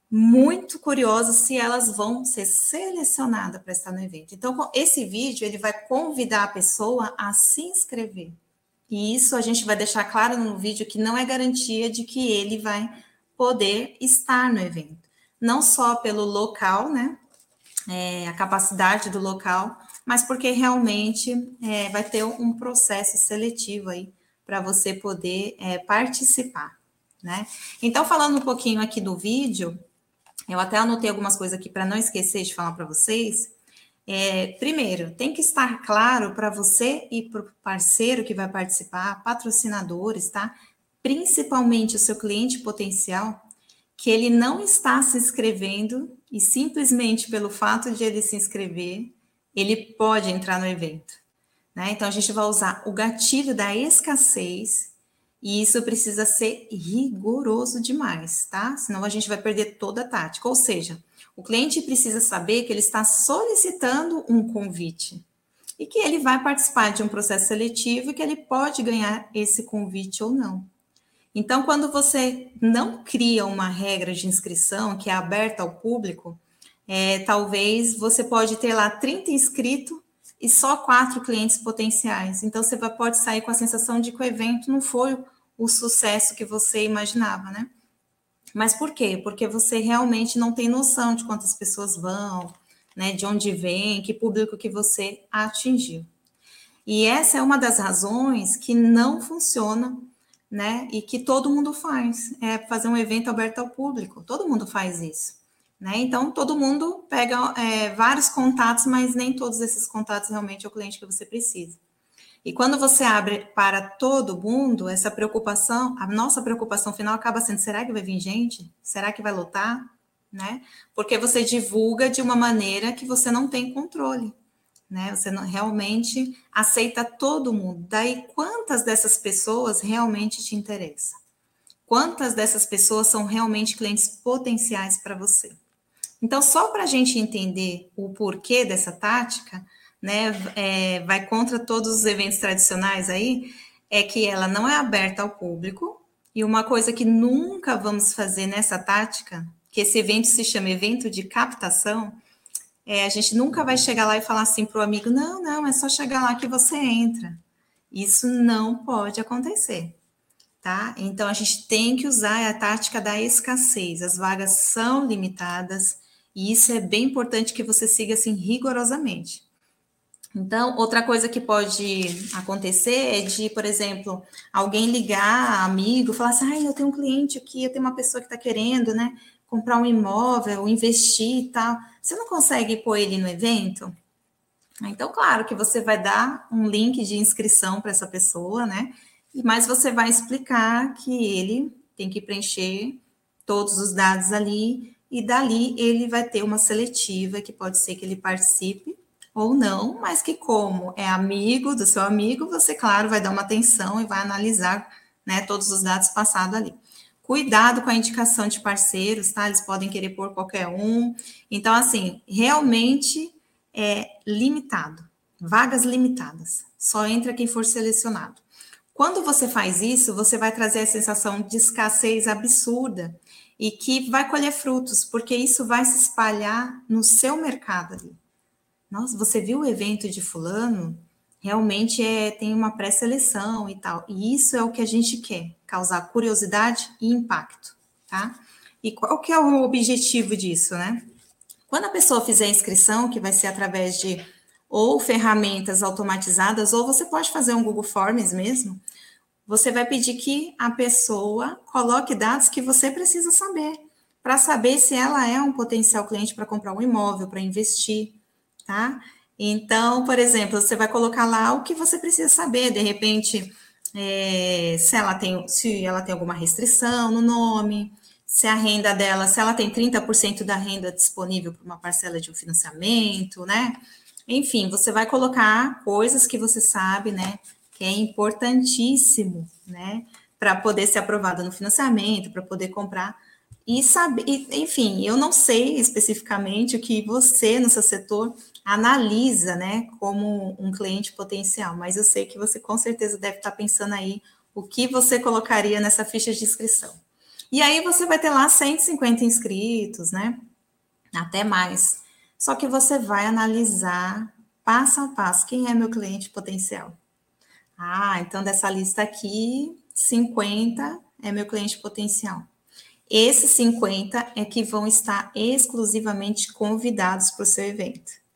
muito 0.08 0.78
curiosas 0.78 1.36
se 1.36 1.58
elas 1.58 1.94
vão 1.96 2.24
ser 2.24 2.46
selecionadas 2.46 3.60
para 3.60 3.72
estar 3.72 3.90
no 3.90 4.00
evento. 4.00 4.32
Então, 4.32 4.70
esse 4.72 5.04
vídeo 5.04 5.44
ele 5.44 5.58
vai 5.58 5.72
convidar 5.72 6.44
a 6.44 6.48
pessoa 6.48 7.12
a 7.18 7.32
se 7.32 7.62
inscrever. 7.62 8.32
E 8.88 9.14
isso 9.14 9.34
a 9.34 9.40
gente 9.40 9.64
vai 9.64 9.74
deixar 9.74 10.04
claro 10.04 10.38
no 10.38 10.56
vídeo 10.56 10.86
que 10.86 10.98
não 10.98 11.18
é 11.18 11.24
garantia 11.24 11.90
de 11.90 12.04
que 12.04 12.30
ele 12.30 12.58
vai 12.58 12.88
poder 13.36 13.96
estar 14.00 14.52
no 14.52 14.60
evento. 14.60 15.07
Não 15.40 15.62
só 15.62 15.96
pelo 15.96 16.24
local, 16.24 16.90
né? 16.90 17.18
É, 17.88 18.28
a 18.28 18.34
capacidade 18.34 19.08
do 19.08 19.18
local, 19.18 19.78
mas 20.04 20.22
porque 20.22 20.50
realmente 20.50 21.34
é, 21.62 21.88
vai 21.88 22.04
ter 22.04 22.24
um 22.24 22.52
processo 22.54 23.16
seletivo 23.16 23.88
aí 23.88 24.12
para 24.44 24.60
você 24.60 24.94
poder 24.94 25.56
é, 25.60 25.78
participar, 25.78 26.78
né? 27.22 27.46
Então, 27.82 28.04
falando 28.04 28.38
um 28.38 28.42
pouquinho 28.42 28.80
aqui 28.80 29.00
do 29.00 29.16
vídeo, 29.16 29.78
eu 30.48 30.58
até 30.58 30.78
anotei 30.78 31.10
algumas 31.10 31.36
coisas 31.36 31.58
aqui 31.58 31.68
para 31.68 31.84
não 31.84 31.96
esquecer 31.96 32.42
de 32.42 32.54
falar 32.54 32.72
para 32.72 32.86
vocês. 32.86 33.52
É, 34.06 34.46
primeiro, 34.58 35.10
tem 35.10 35.34
que 35.34 35.42
estar 35.42 35.82
claro 35.82 36.34
para 36.34 36.48
você 36.48 37.06
e 37.10 37.28
para 37.28 37.42
o 37.42 37.50
parceiro 37.62 38.24
que 38.24 38.32
vai 38.32 38.48
participar, 38.48 39.22
patrocinadores, 39.22 40.30
tá? 40.30 40.54
Principalmente 41.02 41.96
o 41.96 41.98
seu 41.98 42.16
cliente 42.16 42.60
potencial, 42.60 43.46
que 43.98 44.10
ele 44.10 44.30
não 44.30 44.60
está 44.60 45.02
se 45.02 45.18
inscrevendo 45.18 46.16
e 46.30 46.40
simplesmente 46.40 47.28
pelo 47.28 47.50
fato 47.50 47.90
de 47.90 48.04
ele 48.04 48.22
se 48.22 48.36
inscrever, 48.36 49.12
ele 49.54 49.76
pode 49.98 50.30
entrar 50.30 50.60
no 50.60 50.66
evento. 50.66 51.14
Né? 51.74 51.90
Então, 51.90 52.06
a 52.06 52.10
gente 52.12 52.32
vai 52.32 52.44
usar 52.44 52.80
o 52.86 52.92
gatilho 52.92 53.56
da 53.56 53.74
escassez 53.74 54.92
e 55.42 55.60
isso 55.60 55.82
precisa 55.82 56.24
ser 56.24 56.68
rigoroso 56.70 57.82
demais, 57.82 58.46
tá? 58.48 58.76
Senão 58.76 59.04
a 59.04 59.08
gente 59.08 59.28
vai 59.28 59.40
perder 59.40 59.78
toda 59.78 60.02
a 60.02 60.08
tática. 60.08 60.48
Ou 60.48 60.54
seja, 60.54 61.02
o 61.36 61.42
cliente 61.42 61.82
precisa 61.82 62.20
saber 62.20 62.62
que 62.64 62.72
ele 62.72 62.80
está 62.80 63.02
solicitando 63.02 64.24
um 64.28 64.52
convite 64.52 65.24
e 65.76 65.86
que 65.86 65.98
ele 65.98 66.20
vai 66.20 66.40
participar 66.40 66.92
de 66.92 67.02
um 67.02 67.08
processo 67.08 67.48
seletivo 67.48 68.10
e 68.10 68.14
que 68.14 68.22
ele 68.22 68.36
pode 68.36 68.80
ganhar 68.80 69.28
esse 69.34 69.64
convite 69.64 70.22
ou 70.22 70.30
não. 70.30 70.64
Então, 71.38 71.62
quando 71.62 71.92
você 71.92 72.50
não 72.60 73.04
cria 73.04 73.46
uma 73.46 73.68
regra 73.68 74.12
de 74.12 74.26
inscrição 74.26 74.98
que 74.98 75.08
é 75.08 75.12
aberta 75.12 75.62
ao 75.62 75.76
público, 75.76 76.36
é, 76.84 77.20
talvez 77.20 77.96
você 77.96 78.24
pode 78.24 78.56
ter 78.56 78.74
lá 78.74 78.90
30 78.90 79.30
inscritos 79.30 79.96
e 80.40 80.48
só 80.48 80.78
quatro 80.78 81.20
clientes 81.20 81.56
potenciais. 81.56 82.42
Então, 82.42 82.60
você 82.60 82.76
pode 82.76 83.18
sair 83.18 83.40
com 83.40 83.52
a 83.52 83.54
sensação 83.54 84.00
de 84.00 84.10
que 84.10 84.20
o 84.20 84.24
evento 84.24 84.68
não 84.68 84.80
foi 84.80 85.16
o 85.56 85.68
sucesso 85.68 86.34
que 86.34 86.44
você 86.44 86.82
imaginava, 86.82 87.52
né? 87.52 87.70
Mas 88.52 88.74
por 88.74 88.90
quê? 88.90 89.16
Porque 89.16 89.46
você 89.46 89.78
realmente 89.78 90.40
não 90.40 90.50
tem 90.50 90.68
noção 90.68 91.14
de 91.14 91.22
quantas 91.22 91.54
pessoas 91.54 91.96
vão, 91.96 92.52
né? 92.96 93.12
De 93.12 93.24
onde 93.24 93.52
vem, 93.52 94.02
que 94.02 94.12
público 94.12 94.58
que 94.58 94.68
você 94.68 95.22
atingiu. 95.30 96.04
E 96.84 97.04
essa 97.04 97.38
é 97.38 97.42
uma 97.42 97.58
das 97.58 97.78
razões 97.78 98.56
que 98.56 98.74
não 98.74 99.20
funciona, 99.20 99.96
né? 100.50 100.88
E 100.90 101.02
que 101.02 101.18
todo 101.18 101.50
mundo 101.50 101.72
faz, 101.72 102.34
é 102.40 102.58
fazer 102.58 102.88
um 102.88 102.96
evento 102.96 103.28
aberto 103.28 103.58
ao 103.58 103.70
público. 103.70 104.22
Todo 104.22 104.48
mundo 104.48 104.66
faz 104.66 105.02
isso. 105.02 105.38
Né? 105.80 105.92
Então, 105.96 106.32
todo 106.32 106.58
mundo 106.58 107.04
pega 107.08 107.54
é, 107.56 107.94
vários 107.94 108.28
contatos, 108.28 108.86
mas 108.86 109.14
nem 109.14 109.32
todos 109.34 109.60
esses 109.60 109.86
contatos 109.86 110.30
realmente 110.30 110.66
é 110.66 110.68
o 110.68 110.72
cliente 110.72 110.98
que 110.98 111.06
você 111.06 111.24
precisa. 111.24 111.78
E 112.44 112.52
quando 112.52 112.78
você 112.78 113.04
abre 113.04 113.46
para 113.54 113.82
todo 113.82 114.40
mundo, 114.40 114.88
essa 114.88 115.10
preocupação, 115.10 115.94
a 115.98 116.06
nossa 116.06 116.42
preocupação 116.42 116.92
final 116.92 117.14
acaba 117.14 117.40
sendo: 117.40 117.58
será 117.58 117.84
que 117.84 117.92
vai 117.92 118.02
vir 118.02 118.18
gente? 118.20 118.72
Será 118.82 119.12
que 119.12 119.22
vai 119.22 119.32
lotar? 119.32 119.84
Né? 120.32 120.62
Porque 120.94 121.16
você 121.16 121.42
divulga 121.42 122.08
de 122.08 122.20
uma 122.20 122.36
maneira 122.36 122.92
que 122.92 123.06
você 123.06 123.30
não 123.30 123.48
tem 123.48 123.72
controle. 123.72 124.34
Né? 124.90 125.14
Você 125.14 125.30
não, 125.30 125.44
realmente 125.44 126.36
aceita 126.52 127.04
todo 127.04 127.52
mundo. 127.52 127.86
Daí, 127.88 128.24
quantas 128.34 128.82
dessas 128.82 129.18
pessoas 129.18 129.80
realmente 129.80 130.42
te 130.42 130.56
interessam? 130.56 131.18
Quantas 131.84 132.34
dessas 132.34 132.66
pessoas 132.66 133.06
são 133.06 133.24
realmente 133.24 133.76
clientes 133.76 134.08
potenciais 134.22 134.98
para 135.02 135.14
você? 135.14 135.52
Então, 136.20 136.42
só 136.42 136.68
para 136.68 136.82
a 136.82 136.86
gente 136.86 137.18
entender 137.18 137.90
o 137.96 138.10
porquê 138.10 138.64
dessa 138.64 138.92
tática, 138.92 139.64
né, 140.00 140.32
é, 140.56 141.00
vai 141.00 141.26
contra 141.26 141.58
todos 141.58 141.90
os 141.90 142.04
eventos 142.04 142.38
tradicionais 142.38 143.08
aí, 143.08 143.52
é 143.90 144.02
que 144.02 144.26
ela 144.26 144.48
não 144.48 144.68
é 144.68 144.76
aberta 144.76 145.22
ao 145.22 145.30
público. 145.30 146.02
E 146.34 146.44
uma 146.44 146.62
coisa 146.62 146.92
que 146.92 147.04
nunca 147.04 147.76
vamos 147.76 148.12
fazer 148.12 148.46
nessa 148.46 148.78
tática, 148.78 149.46
que 149.70 149.80
esse 149.80 149.98
evento 149.98 150.26
se 150.26 150.44
chama 150.44 150.70
evento 150.70 151.08
de 151.10 151.22
captação, 151.22 152.12
é, 152.90 153.04
a 153.04 153.08
gente 153.10 153.36
nunca 153.36 153.62
vai 153.62 153.76
chegar 153.76 154.06
lá 154.06 154.16
e 154.16 154.22
falar 154.22 154.40
assim 154.40 154.64
para 154.64 154.78
o 154.78 154.82
amigo: 154.82 155.10
não, 155.10 155.42
não, 155.42 155.66
é 155.66 155.72
só 155.72 155.90
chegar 155.90 156.22
lá 156.22 156.34
que 156.34 156.48
você 156.48 156.74
entra. 156.74 157.38
Isso 157.92 158.26
não 158.26 158.76
pode 158.76 159.20
acontecer. 159.20 159.94
Tá? 160.62 160.94
Então 160.96 161.28
a 161.28 161.34
gente 161.34 161.68
tem 161.68 161.96
que 161.96 162.06
usar 162.06 162.48
a 162.48 162.54
tática 162.54 162.98
da 162.98 163.20
escassez. 163.20 164.00
As 164.00 164.16
vagas 164.16 164.60
são 164.60 165.06
limitadas, 165.06 165.98
e 166.34 166.50
isso 166.50 166.72
é 166.72 166.80
bem 166.80 167.04
importante 167.04 167.52
que 167.52 167.62
você 167.62 167.86
siga 167.86 168.14
assim 168.14 168.32
rigorosamente. 168.32 169.46
Então, 170.34 170.76
outra 170.76 171.02
coisa 171.02 171.28
que 171.28 171.40
pode 171.40 172.30
acontecer 172.34 173.16
é 173.16 173.20
de, 173.20 173.50
por 173.50 173.66
exemplo, 173.66 174.22
alguém 174.50 174.90
ligar, 174.90 175.62
amigo, 175.62 176.14
falar 176.14 176.30
assim: 176.30 176.52
ah, 176.52 176.60
eu 176.60 176.72
tenho 176.72 176.88
um 176.88 176.92
cliente 176.92 177.36
aqui, 177.36 177.64
eu 177.64 177.70
tenho 177.70 177.84
uma 177.84 177.94
pessoa 177.94 178.20
que 178.20 178.26
está 178.26 178.38
querendo, 178.38 178.94
né, 178.94 179.14
comprar 179.48 179.78
um 179.78 179.86
imóvel, 179.86 180.68
investir 180.68 181.46
e 181.46 181.48
tal. 181.48 181.76
Você 182.00 182.14
não 182.14 182.28
consegue 182.28 182.76
pôr 182.76 182.96
ele 182.96 183.18
no 183.18 183.26
evento? 183.26 183.92
Então, 184.82 185.10
claro 185.10 185.44
que 185.44 185.54
você 185.54 185.80
vai 185.80 186.00
dar 186.00 186.46
um 186.52 186.68
link 186.68 187.04
de 187.04 187.16
inscrição 187.16 187.80
para 187.80 187.90
essa 187.90 188.06
pessoa, 188.06 188.64
né? 188.64 188.92
Mas 189.42 189.66
você 189.66 189.90
vai 189.90 190.08
explicar 190.08 190.94
que 190.94 191.38
ele 191.38 191.74
tem 191.96 192.08
que 192.08 192.20
preencher 192.20 192.96
todos 193.44 193.78
os 193.78 193.92
dados 193.92 194.32
ali 194.32 194.96
e 195.10 195.24
dali 195.26 195.74
ele 195.78 196.06
vai 196.06 196.22
ter 196.22 196.42
uma 196.42 196.58
seletiva 196.58 197.40
que 197.40 197.52
pode 197.52 197.78
ser 197.78 197.96
que 197.96 198.04
ele 198.04 198.14
participe 198.14 198.96
ou 199.34 199.54
não, 199.54 199.98
mas 200.00 200.20
que 200.20 200.34
como 200.34 200.92
é 200.96 201.08
amigo 201.08 201.74
do 201.74 201.86
seu 201.86 202.02
amigo, 202.02 202.46
você 202.46 202.74
claro 202.74 203.08
vai 203.08 203.20
dar 203.20 203.30
uma 203.30 203.42
atenção 203.42 204.00
e 204.00 204.06
vai 204.06 204.20
analisar, 204.20 204.88
né, 205.24 205.42
todos 205.42 205.70
os 205.70 205.82
dados 205.82 206.08
passados 206.08 206.54
ali. 206.54 206.74
Cuidado 207.28 207.82
com 207.82 207.90
a 207.90 207.94
indicação 207.94 208.48
de 208.48 208.58
parceiros, 208.58 209.32
tá? 209.32 209.46
Eles 209.46 209.60
podem 209.60 209.90
querer 209.90 210.08
pôr 210.16 210.32
qualquer 210.32 210.66
um. 210.66 211.14
Então, 211.50 211.74
assim, 211.74 212.22
realmente 212.26 213.30
é 213.70 214.08
limitado, 214.26 215.06
vagas 215.38 215.84
limitadas. 215.84 216.64
Só 216.78 217.06
entra 217.06 217.34
quem 217.34 217.46
for 217.46 217.66
selecionado. 217.66 218.40
Quando 218.94 219.22
você 219.22 219.46
faz 219.46 219.82
isso, 219.82 220.14
você 220.14 220.38
vai 220.38 220.52
trazer 220.52 220.78
a 220.78 220.86
sensação 220.86 221.42
de 221.42 221.58
escassez 221.58 222.26
absurda 222.26 223.14
e 223.58 223.72
que 223.72 224.08
vai 224.08 224.26
colher 224.30 224.50
frutos, 224.50 225.04
porque 225.04 225.36
isso 225.36 225.66
vai 225.66 225.84
se 225.84 225.98
espalhar 225.98 226.82
no 226.88 227.04
seu 227.04 227.36
mercado 227.36 227.92
ali. 227.92 228.16
Nossa, 228.90 229.18
você 229.18 229.38
viu 229.38 229.60
o 229.60 229.66
evento 229.66 230.08
de 230.08 230.22
fulano? 230.22 230.98
Realmente 231.40 232.04
é, 232.04 232.30
tem 232.30 232.52
uma 232.52 232.76
pré-seleção 232.76 233.68
e 233.68 233.76
tal. 233.76 234.04
E 234.08 234.34
isso 234.34 234.56
é 234.56 234.62
o 234.62 234.72
que 234.72 234.82
a 234.82 234.86
gente 234.86 235.18
quer, 235.18 235.54
causar 235.66 236.12
curiosidade 236.12 236.90
e 237.00 237.08
impacto, 237.08 237.76
tá? 238.06 238.38
E 238.82 238.92
qual 238.92 239.20
que 239.20 239.32
é 239.32 239.38
o 239.38 239.62
objetivo 239.62 240.36
disso, 240.36 240.74
né? 240.74 241.02
Quando 241.68 241.84
a 241.84 241.90
pessoa 241.90 242.24
fizer 242.24 242.46
a 242.46 242.50
inscrição, 242.50 243.10
que 243.10 243.20
vai 243.20 243.32
ser 243.32 243.46
através 243.48 243.98
de 243.98 244.24
ou 244.68 245.00
ferramentas 245.00 245.82
automatizadas, 245.82 246.72
ou 246.72 246.86
você 246.86 247.04
pode 247.06 247.30
fazer 247.30 247.54
um 247.54 247.64
Google 247.64 247.82
Forms 247.82 248.32
mesmo, 248.32 248.78
você 249.46 249.72
vai 249.72 249.86
pedir 249.86 250.14
que 250.14 250.54
a 250.58 250.70
pessoa 250.70 251.58
coloque 251.66 252.14
dados 252.14 252.50
que 252.50 252.60
você 252.60 252.90
precisa 252.90 253.30
saber, 253.30 253.78
para 254.22 254.36
saber 254.36 254.78
se 254.78 254.94
ela 254.94 255.26
é 255.26 255.40
um 255.40 255.52
potencial 255.52 256.06
cliente 256.06 256.34
para 256.34 256.44
comprar 256.44 256.74
um 256.74 256.82
imóvel, 256.82 257.28
para 257.28 257.40
investir, 257.40 258.12
tá? 258.66 259.00
Então, 259.38 260.04
por 260.04 260.18
exemplo, 260.18 260.60
você 260.60 260.74
vai 260.74 260.88
colocar 260.88 261.24
lá 261.24 261.52
o 261.52 261.62
que 261.62 261.74
você 261.74 261.98
precisa 261.98 262.28
saber, 262.28 262.72
de 262.72 262.80
repente, 262.80 263.52
é, 263.94 264.76
se 264.78 264.96
ela 264.96 265.14
tem, 265.14 265.46
se 265.46 265.84
ela 265.84 266.02
tem 266.02 266.12
alguma 266.12 266.34
restrição 266.34 267.10
no 267.10 267.20
nome, 267.20 267.92
se 268.26 268.46
a 268.46 268.54
renda 268.54 268.94
dela, 268.94 269.26
se 269.26 269.40
ela 269.40 269.54
tem 269.54 269.70
30% 269.70 270.44
da 270.44 270.56
renda 270.56 270.92
disponível 270.92 271.52
para 271.52 271.64
uma 271.64 271.78
parcela 271.78 272.20
de 272.20 272.30
um 272.30 272.34
financiamento, 272.34 273.46
né? 273.46 273.74
Enfim, 274.26 274.68
você 274.68 274.92
vai 274.92 275.06
colocar 275.06 275.82
coisas 275.84 276.26
que 276.26 276.36
você 276.36 276.60
sabe, 276.60 277.12
né? 277.12 277.38
que 277.78 277.84
é 277.84 277.90
importantíssimo, 277.92 279.48
né, 279.64 280.04
para 280.36 280.56
poder 280.56 280.86
ser 280.88 280.98
aprovada 280.98 281.44
no 281.44 281.52
financiamento, 281.52 282.30
para 282.32 282.42
poder 282.42 282.68
comprar 282.68 283.16
e 283.64 283.84
saber, 283.84 284.24
enfim, 284.26 285.06
eu 285.06 285.16
não 285.16 285.30
sei 285.30 285.76
especificamente 285.76 286.74
o 286.74 286.80
que 286.80 287.02
você 287.02 287.60
no 287.60 287.68
seu 287.68 287.82
setor 287.82 288.34
analisa, 288.68 289.56
né, 289.56 289.88
como 289.98 290.54
um 290.58 290.70
cliente 290.70 291.14
potencial, 291.14 291.74
mas 291.74 291.96
eu 291.96 292.04
sei 292.04 292.26
que 292.26 292.36
você 292.36 292.60
com 292.60 292.76
certeza 292.76 293.16
deve 293.16 293.38
estar 293.38 293.52
pensando 293.52 293.94
aí 293.94 294.20
o 294.54 294.62
que 294.62 294.86
você 294.86 295.18
colocaria 295.18 295.80
nessa 295.80 296.04
ficha 296.04 296.34
de 296.34 296.44
inscrição. 296.44 296.94
E 297.50 297.62
aí 297.62 297.80
você 297.80 298.04
vai 298.04 298.18
ter 298.18 298.28
lá 298.28 298.46
150 298.46 299.24
inscritos, 299.24 300.12
né? 300.12 300.38
Até 301.14 301.44
mais. 301.44 302.02
Só 302.36 302.54
que 302.54 302.68
você 302.68 302.98
vai 302.98 303.24
analisar 303.24 304.34
passo 304.62 305.00
a 305.00 305.08
passo 305.08 305.46
quem 305.46 305.70
é 305.70 305.74
meu 305.74 305.88
cliente 305.88 306.28
potencial. 306.28 306.94
Ah, 307.78 308.20
então 308.20 308.44
dessa 308.44 308.68
lista 308.68 309.00
aqui, 309.00 309.82
50 309.94 311.00
é 311.22 311.32
meu 311.32 311.46
cliente 311.46 311.78
potencial. 311.78 312.42
Esses 313.10 313.52
50 313.52 314.32
é 314.36 314.44
que 314.44 314.62
vão 314.62 314.86
estar 314.86 315.32
exclusivamente 315.34 316.52
convidados 316.52 317.30
para 317.30 317.44
o 317.44 317.46
seu 317.46 317.64
evento. 317.64 318.27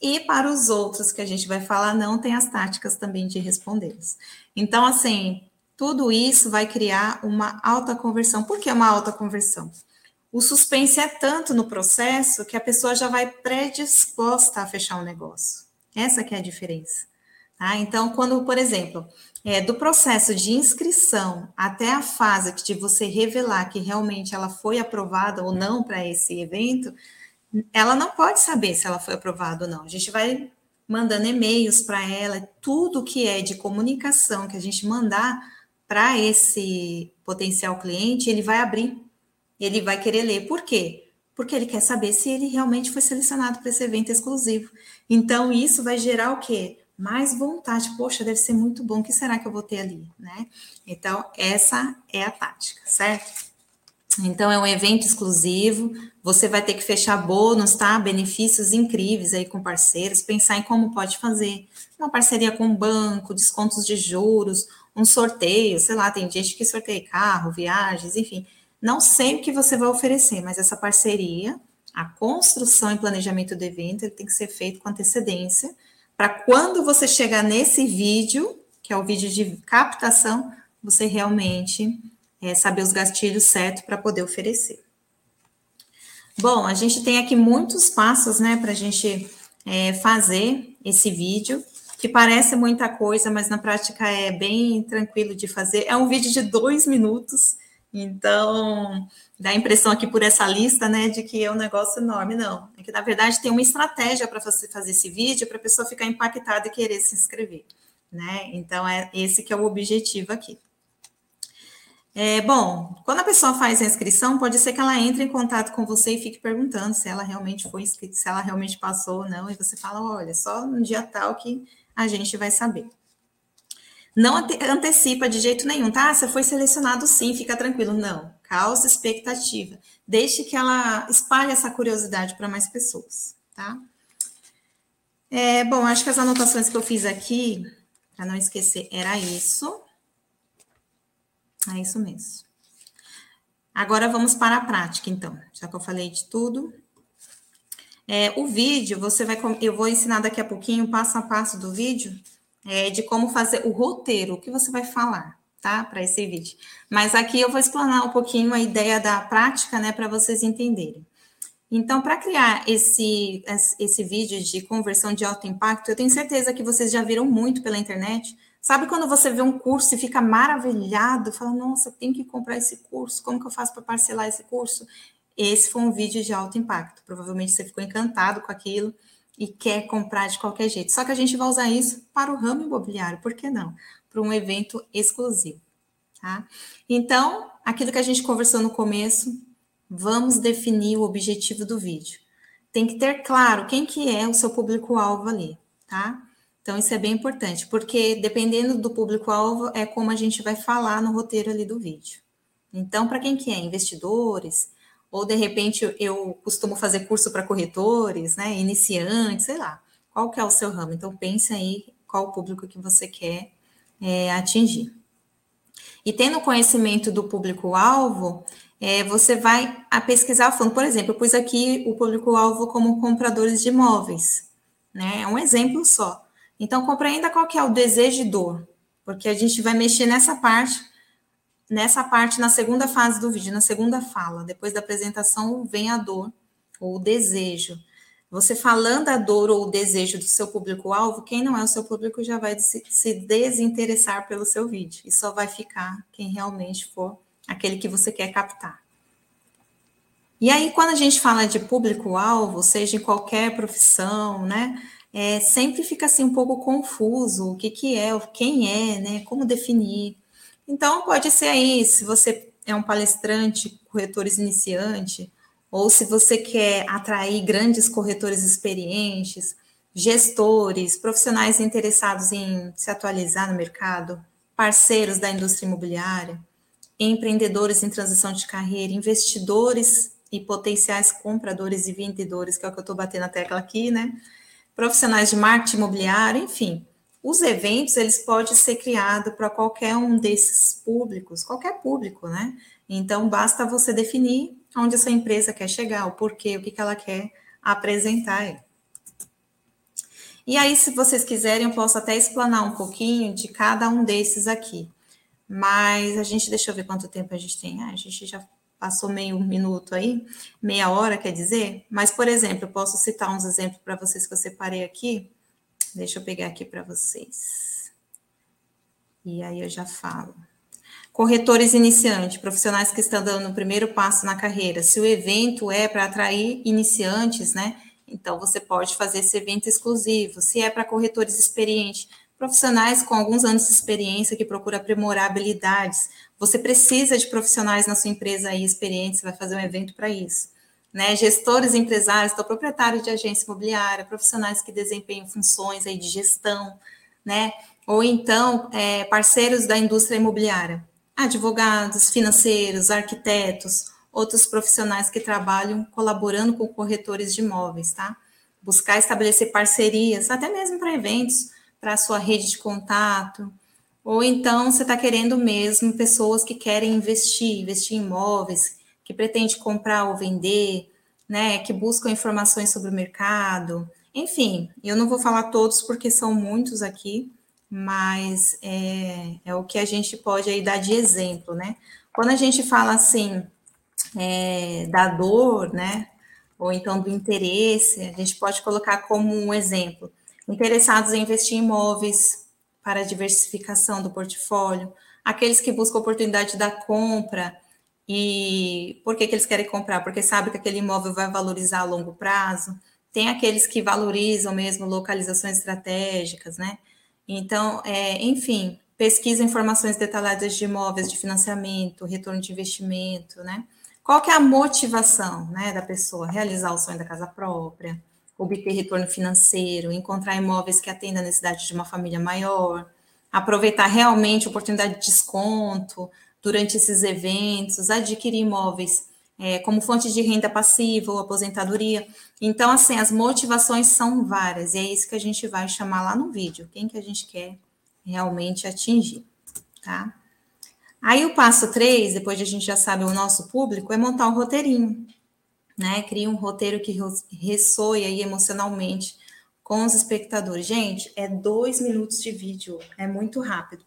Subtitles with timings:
[0.00, 3.38] E para os outros que a gente vai falar, não tem as táticas também de
[3.38, 4.16] respondê-los.
[4.54, 5.42] Então, assim,
[5.76, 8.42] tudo isso vai criar uma alta conversão.
[8.42, 9.70] Por que uma alta conversão?
[10.30, 15.00] O suspense é tanto no processo que a pessoa já vai predisposta a fechar o
[15.00, 15.64] um negócio.
[15.94, 17.06] Essa que é a diferença.
[17.58, 17.76] Tá?
[17.76, 19.06] Então, quando, por exemplo,
[19.42, 24.78] é, do processo de inscrição até a fase de você revelar que realmente ela foi
[24.78, 26.92] aprovada ou não para esse evento,
[27.72, 29.84] ela não pode saber se ela foi aprovada ou não.
[29.84, 30.50] A gente vai
[30.88, 35.40] mandando e-mails para ela, tudo que é de comunicação que a gente mandar
[35.88, 38.96] para esse potencial cliente, ele vai abrir,
[39.58, 40.46] ele vai querer ler.
[40.46, 41.10] Por quê?
[41.34, 44.70] Porque ele quer saber se ele realmente foi selecionado para esse evento exclusivo.
[45.08, 46.78] Então, isso vai gerar o quê?
[46.96, 47.94] mais vontade.
[47.96, 49.00] Poxa, deve ser muito bom.
[49.00, 50.46] O que será que eu vou ter ali, né?
[50.86, 53.50] Então, essa é a tática, certo?
[54.24, 55.92] Então, é um evento exclusivo.
[56.22, 57.98] Você vai ter que fechar bônus, tá?
[57.98, 60.22] Benefícios incríveis aí com parceiros.
[60.22, 61.68] Pensar em como pode fazer.
[61.98, 65.78] Uma parceria com um banco, descontos de juros, um sorteio.
[65.78, 68.46] Sei lá, tem gente que sorteia carro, viagens, enfim.
[68.80, 71.58] Não sei o que você vai oferecer, mas essa parceria,
[71.92, 75.74] a construção e planejamento do evento, ele tem que ser feito com antecedência
[76.16, 80.50] para quando você chegar nesse vídeo, que é o vídeo de captação,
[80.82, 82.00] você realmente
[82.40, 84.84] é, saber os gatilhos certos para poder oferecer.
[86.38, 89.28] Bom, a gente tem aqui muitos passos, né, para a gente
[89.64, 91.64] é, fazer esse vídeo,
[91.98, 95.84] que parece muita coisa, mas na prática é bem tranquilo de fazer.
[95.88, 97.56] É um vídeo de dois minutos,
[97.92, 99.08] então,
[99.40, 102.34] dá a impressão aqui por essa lista, né, de que é um negócio enorme.
[102.34, 105.60] Não, é que na verdade tem uma estratégia para você fazer esse vídeo para a
[105.60, 107.64] pessoa ficar impactada e querer se inscrever,
[108.12, 108.50] né?
[108.52, 110.58] Então, é esse que é o objetivo aqui.
[112.18, 115.74] É, bom, quando a pessoa faz a inscrição, pode ser que ela entre em contato
[115.74, 119.28] com você e fique perguntando se ela realmente foi inscrita, se ela realmente passou ou
[119.28, 122.88] não, e você fala, olha, só no dia tal que a gente vai saber.
[124.16, 126.14] Não antecipa de jeito nenhum, tá?
[126.14, 127.92] Você foi selecionado sim, fica tranquilo.
[127.92, 129.78] Não, causa expectativa.
[130.08, 133.78] Deixe que ela espalhe essa curiosidade para mais pessoas, tá?
[135.30, 137.70] É, bom, acho que as anotações que eu fiz aqui,
[138.16, 139.82] para não esquecer, era isso.
[141.74, 142.46] É isso mesmo.
[143.74, 145.38] Agora vamos para a prática, então.
[145.52, 146.72] Já que eu falei de tudo.
[148.08, 149.38] É, o vídeo, você vai.
[149.60, 152.18] Eu vou ensinar daqui a pouquinho, passo a passo do vídeo
[152.66, 155.84] é, de como fazer o roteiro, o que você vai falar, tá?
[155.84, 156.56] Para esse vídeo.
[156.90, 161.06] Mas aqui eu vou explanar um pouquinho a ideia da prática, né, para vocês entenderem.
[161.70, 163.44] Então, para criar esse,
[163.78, 167.62] esse vídeo de conversão de alto impacto, eu tenho certeza que vocês já viram muito
[167.62, 168.36] pela internet.
[168.66, 172.78] Sabe quando você vê um curso e fica maravilhado, fala, nossa, tem que comprar esse
[172.78, 174.84] curso, como que eu faço para parcelar esse curso?
[175.36, 177.00] Esse foi um vídeo de alto impacto.
[177.06, 178.92] Provavelmente você ficou encantado com aquilo
[179.38, 180.90] e quer comprar de qualquer jeito.
[180.90, 183.72] Só que a gente vai usar isso para o ramo imobiliário, por que não?
[184.10, 185.60] Para um evento exclusivo,
[186.20, 186.44] tá?
[186.88, 189.32] Então, aquilo que a gente conversou no começo,
[189.88, 192.18] vamos definir o objetivo do vídeo.
[192.72, 196.25] Tem que ter claro quem que é o seu público-alvo ali, tá?
[196.66, 201.00] Então, isso é bem importante, porque dependendo do público-alvo, é como a gente vai falar
[201.00, 202.20] no roteiro ali do vídeo.
[202.74, 203.58] Então, para quem que é?
[203.60, 204.72] Investidores,
[205.08, 209.80] ou de repente eu costumo fazer curso para corretores, né, iniciantes, sei lá,
[210.12, 210.92] qual que é o seu ramo?
[210.92, 213.52] Então pense aí qual o público que você quer
[214.00, 214.92] é, atingir.
[216.04, 218.44] E tendo conhecimento do público-alvo,
[218.80, 220.72] é, você vai a pesquisar fundo.
[220.72, 224.50] Por exemplo, eu pus aqui o público-alvo como compradores de imóveis,
[224.92, 225.22] né?
[225.22, 226.25] É um exemplo só.
[226.58, 228.66] Então, compreenda qual que é o desejo e dor,
[229.04, 230.84] porque a gente vai mexer nessa parte
[231.70, 235.96] nessa parte, na segunda fase do vídeo, na segunda fala, depois da apresentação, vem a
[235.96, 236.32] dor
[236.80, 237.78] ou o desejo.
[238.30, 241.84] Você falando a dor ou o desejo do seu público-alvo, quem não é o seu
[241.84, 247.18] público já vai se desinteressar pelo seu vídeo e só vai ficar quem realmente for
[247.46, 248.82] aquele que você quer captar.
[250.40, 254.82] E aí, quando a gente fala de público-alvo, seja em qualquer profissão, né?
[255.12, 259.20] É, sempre fica assim um pouco confuso o que, que é, quem é, né?
[259.24, 260.16] Como definir.
[260.68, 265.32] Então, pode ser aí, se você é um palestrante, corretores iniciante,
[265.70, 269.56] ou se você quer atrair grandes corretores experientes,
[269.94, 274.22] gestores, profissionais interessados em se atualizar no mercado,
[274.54, 276.38] parceiros da indústria imobiliária,
[276.98, 282.78] empreendedores em transição de carreira, investidores e potenciais compradores e vendedores, que é o que
[282.78, 284.12] eu estou batendo a tecla aqui, né?
[284.76, 286.86] Profissionais de marketing imobiliário, enfim
[287.22, 292.54] Os eventos, eles podem ser criados para qualquer um desses públicos, qualquer público, né?
[292.88, 296.94] Então, basta você definir onde essa empresa quer chegar, o porquê, o que, que ela
[296.94, 298.62] quer apresentar.
[300.46, 304.46] E aí, se vocês quiserem, eu posso até explanar um pouquinho de cada um desses
[304.46, 304.88] aqui.
[305.48, 307.82] Mas a gente, deixa eu ver quanto tempo a gente tem.
[307.82, 308.46] Ah, a gente já
[308.78, 310.26] passou meio minuto aí,
[310.62, 311.86] meia hora, quer dizer.
[311.90, 315.30] Mas, por exemplo, eu posso citar uns exemplos para vocês que eu separei aqui.
[315.94, 317.90] Deixa eu pegar aqui para vocês.
[319.24, 320.34] E aí eu já falo.
[321.12, 324.82] Corretores iniciantes, profissionais que estão dando o primeiro passo na carreira.
[324.82, 327.80] Se o evento é para atrair iniciantes, né?
[328.06, 330.40] Então, você pode fazer esse evento exclusivo.
[330.40, 332.06] Se é para corretores experientes,
[332.38, 337.94] profissionais com alguns anos de experiência que procuram aprimorar habilidades, você precisa de profissionais na
[337.94, 340.50] sua empresa aí experientes, vai fazer um evento para isso.
[340.92, 341.14] Né?
[341.16, 346.78] Gestores empresários, então, proprietários de agência imobiliária, profissionais que desempenham funções aí de gestão,
[347.24, 347.52] né?
[347.86, 350.82] Ou então, é, parceiros da indústria imobiliária,
[351.14, 358.16] advogados, financeiros, arquitetos, outros profissionais que trabalham colaborando com corretores de imóveis, tá?
[358.62, 363.52] Buscar estabelecer parcerias, até mesmo para eventos, para a sua rede de contato.
[364.06, 369.56] Ou então você está querendo mesmo pessoas que querem investir, investir em imóveis, que pretende
[369.56, 370.88] comprar ou vender,
[371.28, 371.58] né?
[371.58, 373.90] Que buscam informações sobre o mercado.
[374.14, 377.32] Enfim, eu não vou falar todos porque são muitos aqui,
[377.68, 381.74] mas é, é o que a gente pode aí dar de exemplo, né?
[382.14, 383.42] Quando a gente fala assim,
[384.16, 386.10] é, da dor, né?
[386.56, 390.12] Ou então do interesse, a gente pode colocar como um exemplo.
[390.46, 392.45] Interessados em investir em imóveis
[392.86, 394.92] para diversificação do portfólio,
[395.24, 397.52] aqueles que buscam oportunidade da compra
[398.08, 400.04] e por que, que eles querem comprar?
[400.04, 402.78] Porque sabe que aquele imóvel vai valorizar a longo prazo.
[403.12, 406.78] Tem aqueles que valorizam mesmo localizações estratégicas, né?
[407.26, 413.64] Então, é, enfim, pesquisa informações detalhadas de imóveis, de financiamento, retorno de investimento, né?
[414.00, 416.30] Qual que é a motivação né, da pessoa?
[416.30, 418.00] Realizar o sonho da casa própria,
[418.38, 422.86] obter retorno financeiro, encontrar imóveis que atendam a necessidade de uma família maior,
[423.32, 426.10] aproveitar realmente a oportunidade de desconto
[426.42, 432.06] durante esses eventos, adquirir imóveis é, como fonte de renda passiva ou aposentadoria.
[432.40, 436.16] Então, assim, as motivações são várias, e é isso que a gente vai chamar lá
[436.16, 437.58] no vídeo, quem que a gente quer
[438.04, 439.24] realmente atingir,
[439.82, 440.14] tá?
[441.02, 444.28] Aí o passo 3, depois de a gente já sabe o nosso público, é montar
[444.28, 445.06] um roteirinho,
[445.76, 446.02] né?
[446.02, 446.98] Cria um roteiro que
[447.32, 449.16] ressoe aí emocionalmente
[449.62, 450.66] com os espectadores.
[450.66, 453.84] Gente, é dois minutos de vídeo, é muito rápido.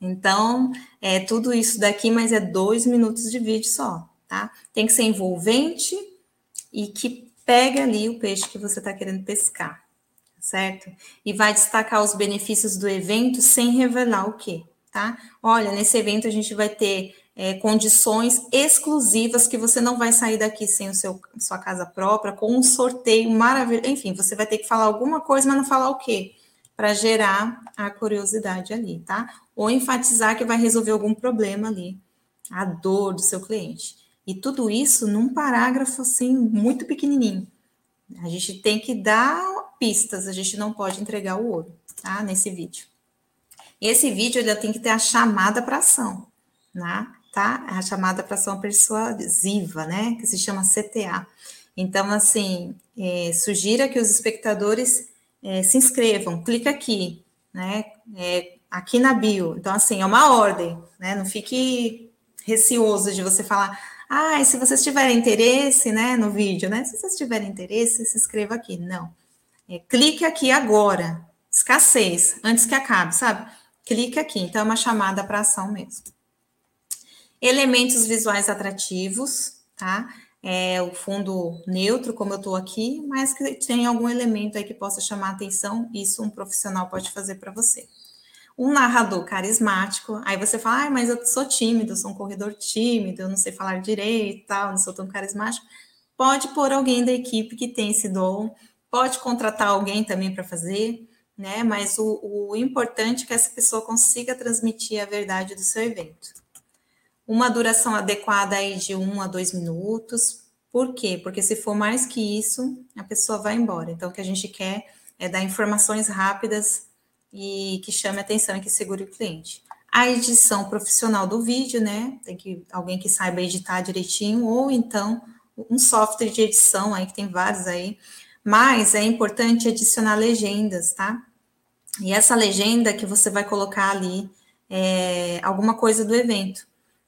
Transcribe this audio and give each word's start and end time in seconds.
Então, 0.00 0.72
é 1.00 1.20
tudo 1.20 1.52
isso 1.52 1.80
daqui, 1.80 2.10
mas 2.10 2.32
é 2.32 2.40
dois 2.40 2.86
minutos 2.86 3.30
de 3.30 3.38
vídeo 3.38 3.68
só, 3.68 4.08
tá? 4.28 4.50
Tem 4.72 4.86
que 4.86 4.92
ser 4.92 5.02
envolvente 5.02 5.96
e 6.72 6.88
que 6.88 7.32
pegue 7.44 7.80
ali 7.80 8.08
o 8.08 8.18
peixe 8.18 8.48
que 8.48 8.58
você 8.58 8.78
está 8.78 8.92
querendo 8.92 9.24
pescar, 9.24 9.84
certo? 10.38 10.90
E 11.24 11.32
vai 11.32 11.54
destacar 11.54 12.02
os 12.02 12.14
benefícios 12.14 12.76
do 12.76 12.88
evento 12.88 13.40
sem 13.40 13.70
revelar 13.70 14.28
o 14.28 14.34
quê? 14.34 14.64
tá? 14.96 15.18
Olha, 15.42 15.72
nesse 15.72 15.98
evento 15.98 16.26
a 16.26 16.30
gente 16.30 16.54
vai 16.54 16.70
ter 16.70 17.14
é, 17.36 17.52
condições 17.52 18.40
exclusivas 18.50 19.46
que 19.46 19.58
você 19.58 19.78
não 19.78 19.98
vai 19.98 20.10
sair 20.10 20.38
daqui 20.38 20.66
sem 20.66 20.88
o 20.88 20.94
seu 20.94 21.20
sua 21.38 21.58
casa 21.58 21.84
própria, 21.84 22.32
com 22.32 22.56
um 22.56 22.62
sorteio 22.62 23.30
maravilhoso. 23.30 23.90
Enfim, 23.90 24.14
você 24.14 24.34
vai 24.34 24.46
ter 24.46 24.56
que 24.56 24.66
falar 24.66 24.84
alguma 24.84 25.20
coisa, 25.20 25.46
mas 25.46 25.58
não 25.58 25.64
falar 25.64 25.90
o 25.90 25.98
quê? 25.98 26.34
Para 26.74 26.94
gerar 26.94 27.60
a 27.76 27.90
curiosidade 27.90 28.72
ali, 28.72 29.00
tá? 29.00 29.28
Ou 29.54 29.70
enfatizar 29.70 30.36
que 30.36 30.46
vai 30.46 30.56
resolver 30.56 30.92
algum 30.92 31.12
problema 31.12 31.68
ali, 31.68 31.98
a 32.50 32.64
dor 32.64 33.12
do 33.12 33.20
seu 33.20 33.40
cliente. 33.40 33.96
E 34.26 34.34
tudo 34.34 34.70
isso 34.70 35.06
num 35.06 35.32
parágrafo 35.32 36.02
assim 36.02 36.34
muito 36.34 36.86
pequenininho. 36.86 37.46
A 38.22 38.28
gente 38.30 38.60
tem 38.62 38.80
que 38.80 38.94
dar 38.94 39.44
pistas, 39.78 40.26
a 40.26 40.32
gente 40.32 40.56
não 40.56 40.72
pode 40.72 41.02
entregar 41.02 41.36
o 41.36 41.50
ouro, 41.50 41.74
tá? 42.02 42.22
Nesse 42.22 42.50
vídeo. 42.50 42.86
Esse 43.78 44.10
vídeo 44.10 44.38
ele 44.38 44.54
tem 44.56 44.72
que 44.72 44.80
ter 44.80 44.88
a 44.88 44.98
chamada 44.98 45.60
para 45.60 45.78
ação, 45.78 46.26
né? 46.74 47.06
Tá? 47.36 47.66
A 47.68 47.82
chamada 47.82 48.22
para 48.22 48.34
ação 48.34 48.58
persuasiva, 48.58 49.84
né? 49.84 50.16
Que 50.18 50.26
se 50.26 50.38
chama 50.38 50.62
CTA. 50.62 51.26
Então, 51.76 52.10
assim, 52.10 52.74
é, 52.96 53.30
sugira 53.34 53.90
que 53.90 53.98
os 53.98 54.08
espectadores 54.08 55.10
é, 55.42 55.62
se 55.62 55.76
inscrevam, 55.76 56.42
clica 56.42 56.70
aqui, 56.70 57.22
né? 57.52 57.84
É, 58.16 58.54
aqui 58.70 58.98
na 58.98 59.12
bio. 59.12 59.54
Então, 59.58 59.74
assim, 59.74 60.00
é 60.00 60.06
uma 60.06 60.34
ordem, 60.34 60.82
né? 60.98 61.14
Não 61.14 61.26
fique 61.26 62.10
receoso 62.46 63.12
de 63.12 63.22
você 63.22 63.44
falar, 63.44 63.78
ah, 64.08 64.42
se 64.42 64.56
vocês 64.56 64.82
tiverem 64.82 65.18
interesse, 65.18 65.92
né, 65.92 66.16
no 66.16 66.30
vídeo, 66.30 66.70
né? 66.70 66.84
Se 66.84 66.96
vocês 66.96 67.16
tiverem 67.16 67.50
interesse, 67.50 68.06
se 68.06 68.16
inscreva 68.16 68.54
aqui. 68.54 68.78
Não. 68.78 69.12
É, 69.68 69.78
clique 69.78 70.24
aqui 70.24 70.50
agora. 70.50 71.20
Escassez, 71.52 72.40
antes 72.42 72.64
que 72.64 72.74
acabe, 72.74 73.14
sabe? 73.14 73.46
clique 73.84 74.18
aqui. 74.18 74.40
Então, 74.40 74.62
é 74.62 74.64
uma 74.64 74.74
chamada 74.76 75.22
para 75.22 75.40
ação 75.40 75.70
mesmo. 75.70 76.15
Elementos 77.46 78.06
visuais 78.06 78.48
atrativos, 78.48 79.60
tá? 79.76 80.08
É 80.42 80.80
o 80.82 80.94
fundo 80.94 81.62
neutro, 81.66 82.14
como 82.14 82.32
eu 82.32 82.38
estou 82.38 82.56
aqui, 82.56 83.02
mas 83.06 83.34
que 83.34 83.54
tem 83.66 83.86
algum 83.86 84.08
elemento 84.08 84.58
aí 84.58 84.64
que 84.64 84.74
possa 84.74 85.00
chamar 85.00 85.30
atenção, 85.30 85.90
isso 85.92 86.22
um 86.22 86.30
profissional 86.30 86.88
pode 86.88 87.10
fazer 87.10 87.36
para 87.36 87.52
você. 87.52 87.88
Um 88.56 88.72
narrador 88.72 89.24
carismático, 89.24 90.20
aí 90.24 90.36
você 90.36 90.58
fala, 90.58 90.86
ah, 90.86 90.90
mas 90.90 91.08
eu 91.08 91.24
sou 91.26 91.46
tímido, 91.46 91.96
sou 91.96 92.12
um 92.12 92.14
corredor 92.14 92.54
tímido, 92.54 93.22
eu 93.22 93.28
não 93.28 93.36
sei 93.36 93.52
falar 93.52 93.80
direito, 93.80 94.46
tal, 94.46 94.70
não 94.70 94.78
sou 94.78 94.94
tão 94.94 95.06
carismático. 95.06 95.66
Pode 96.16 96.48
pôr 96.48 96.72
alguém 96.72 97.04
da 97.04 97.12
equipe 97.12 97.56
que 97.56 97.68
tem 97.68 97.90
esse 97.90 98.08
dom, 98.08 98.54
pode 98.90 99.18
contratar 99.18 99.68
alguém 99.68 100.04
também 100.04 100.34
para 100.34 100.44
fazer 100.44 101.06
né? 101.36 101.62
Mas 101.62 101.98
o, 101.98 102.20
o 102.22 102.56
importante 102.56 103.24
é 103.24 103.26
que 103.26 103.34
essa 103.34 103.50
pessoa 103.50 103.82
consiga 103.82 104.34
transmitir 104.34 105.02
a 105.02 105.04
verdade 105.04 105.54
do 105.54 105.60
seu 105.60 105.82
evento. 105.82 106.34
Uma 107.26 107.48
duração 107.48 107.94
adequada 107.94 108.56
aí 108.56 108.76
de 108.76 108.94
um 108.94 109.20
a 109.20 109.26
dois 109.26 109.52
minutos. 109.52 110.44
Por 110.70 110.94
quê? 110.94 111.18
Porque 111.22 111.42
se 111.42 111.56
for 111.56 111.74
mais 111.74 112.06
que 112.06 112.38
isso, 112.38 112.78
a 112.96 113.02
pessoa 113.02 113.38
vai 113.38 113.54
embora. 113.54 113.90
Então, 113.90 114.10
o 114.10 114.12
que 114.12 114.20
a 114.20 114.24
gente 114.24 114.46
quer 114.48 114.86
é 115.18 115.28
dar 115.28 115.42
informações 115.42 116.08
rápidas 116.08 116.86
e 117.32 117.80
que 117.84 117.90
chame 117.90 118.20
atenção 118.20 118.56
e 118.56 118.60
que 118.60 118.70
segure 118.70 119.04
o 119.04 119.10
cliente. 119.10 119.62
A 119.90 120.08
edição 120.08 120.68
profissional 120.68 121.26
do 121.26 121.42
vídeo, 121.42 121.80
né? 121.80 122.18
Tem 122.24 122.36
que 122.36 122.64
alguém 122.70 122.98
que 122.98 123.08
saiba 123.08 123.40
editar 123.40 123.80
direitinho, 123.80 124.44
ou 124.44 124.70
então 124.70 125.22
um 125.70 125.78
software 125.78 126.30
de 126.30 126.42
edição 126.42 126.94
aí, 126.94 127.06
que 127.06 127.14
tem 127.14 127.28
vários 127.28 127.66
aí. 127.66 127.98
Mas 128.44 128.94
é 128.94 129.02
importante 129.02 129.68
adicionar 129.68 130.14
legendas, 130.14 130.92
tá? 130.92 131.22
E 132.00 132.12
essa 132.12 132.34
legenda 132.34 132.92
que 132.92 133.06
você 133.06 133.30
vai 133.30 133.44
colocar 133.44 133.90
ali 133.90 134.30
é, 134.68 135.40
alguma 135.42 135.74
coisa 135.74 136.04
do 136.04 136.14
evento, 136.14 136.66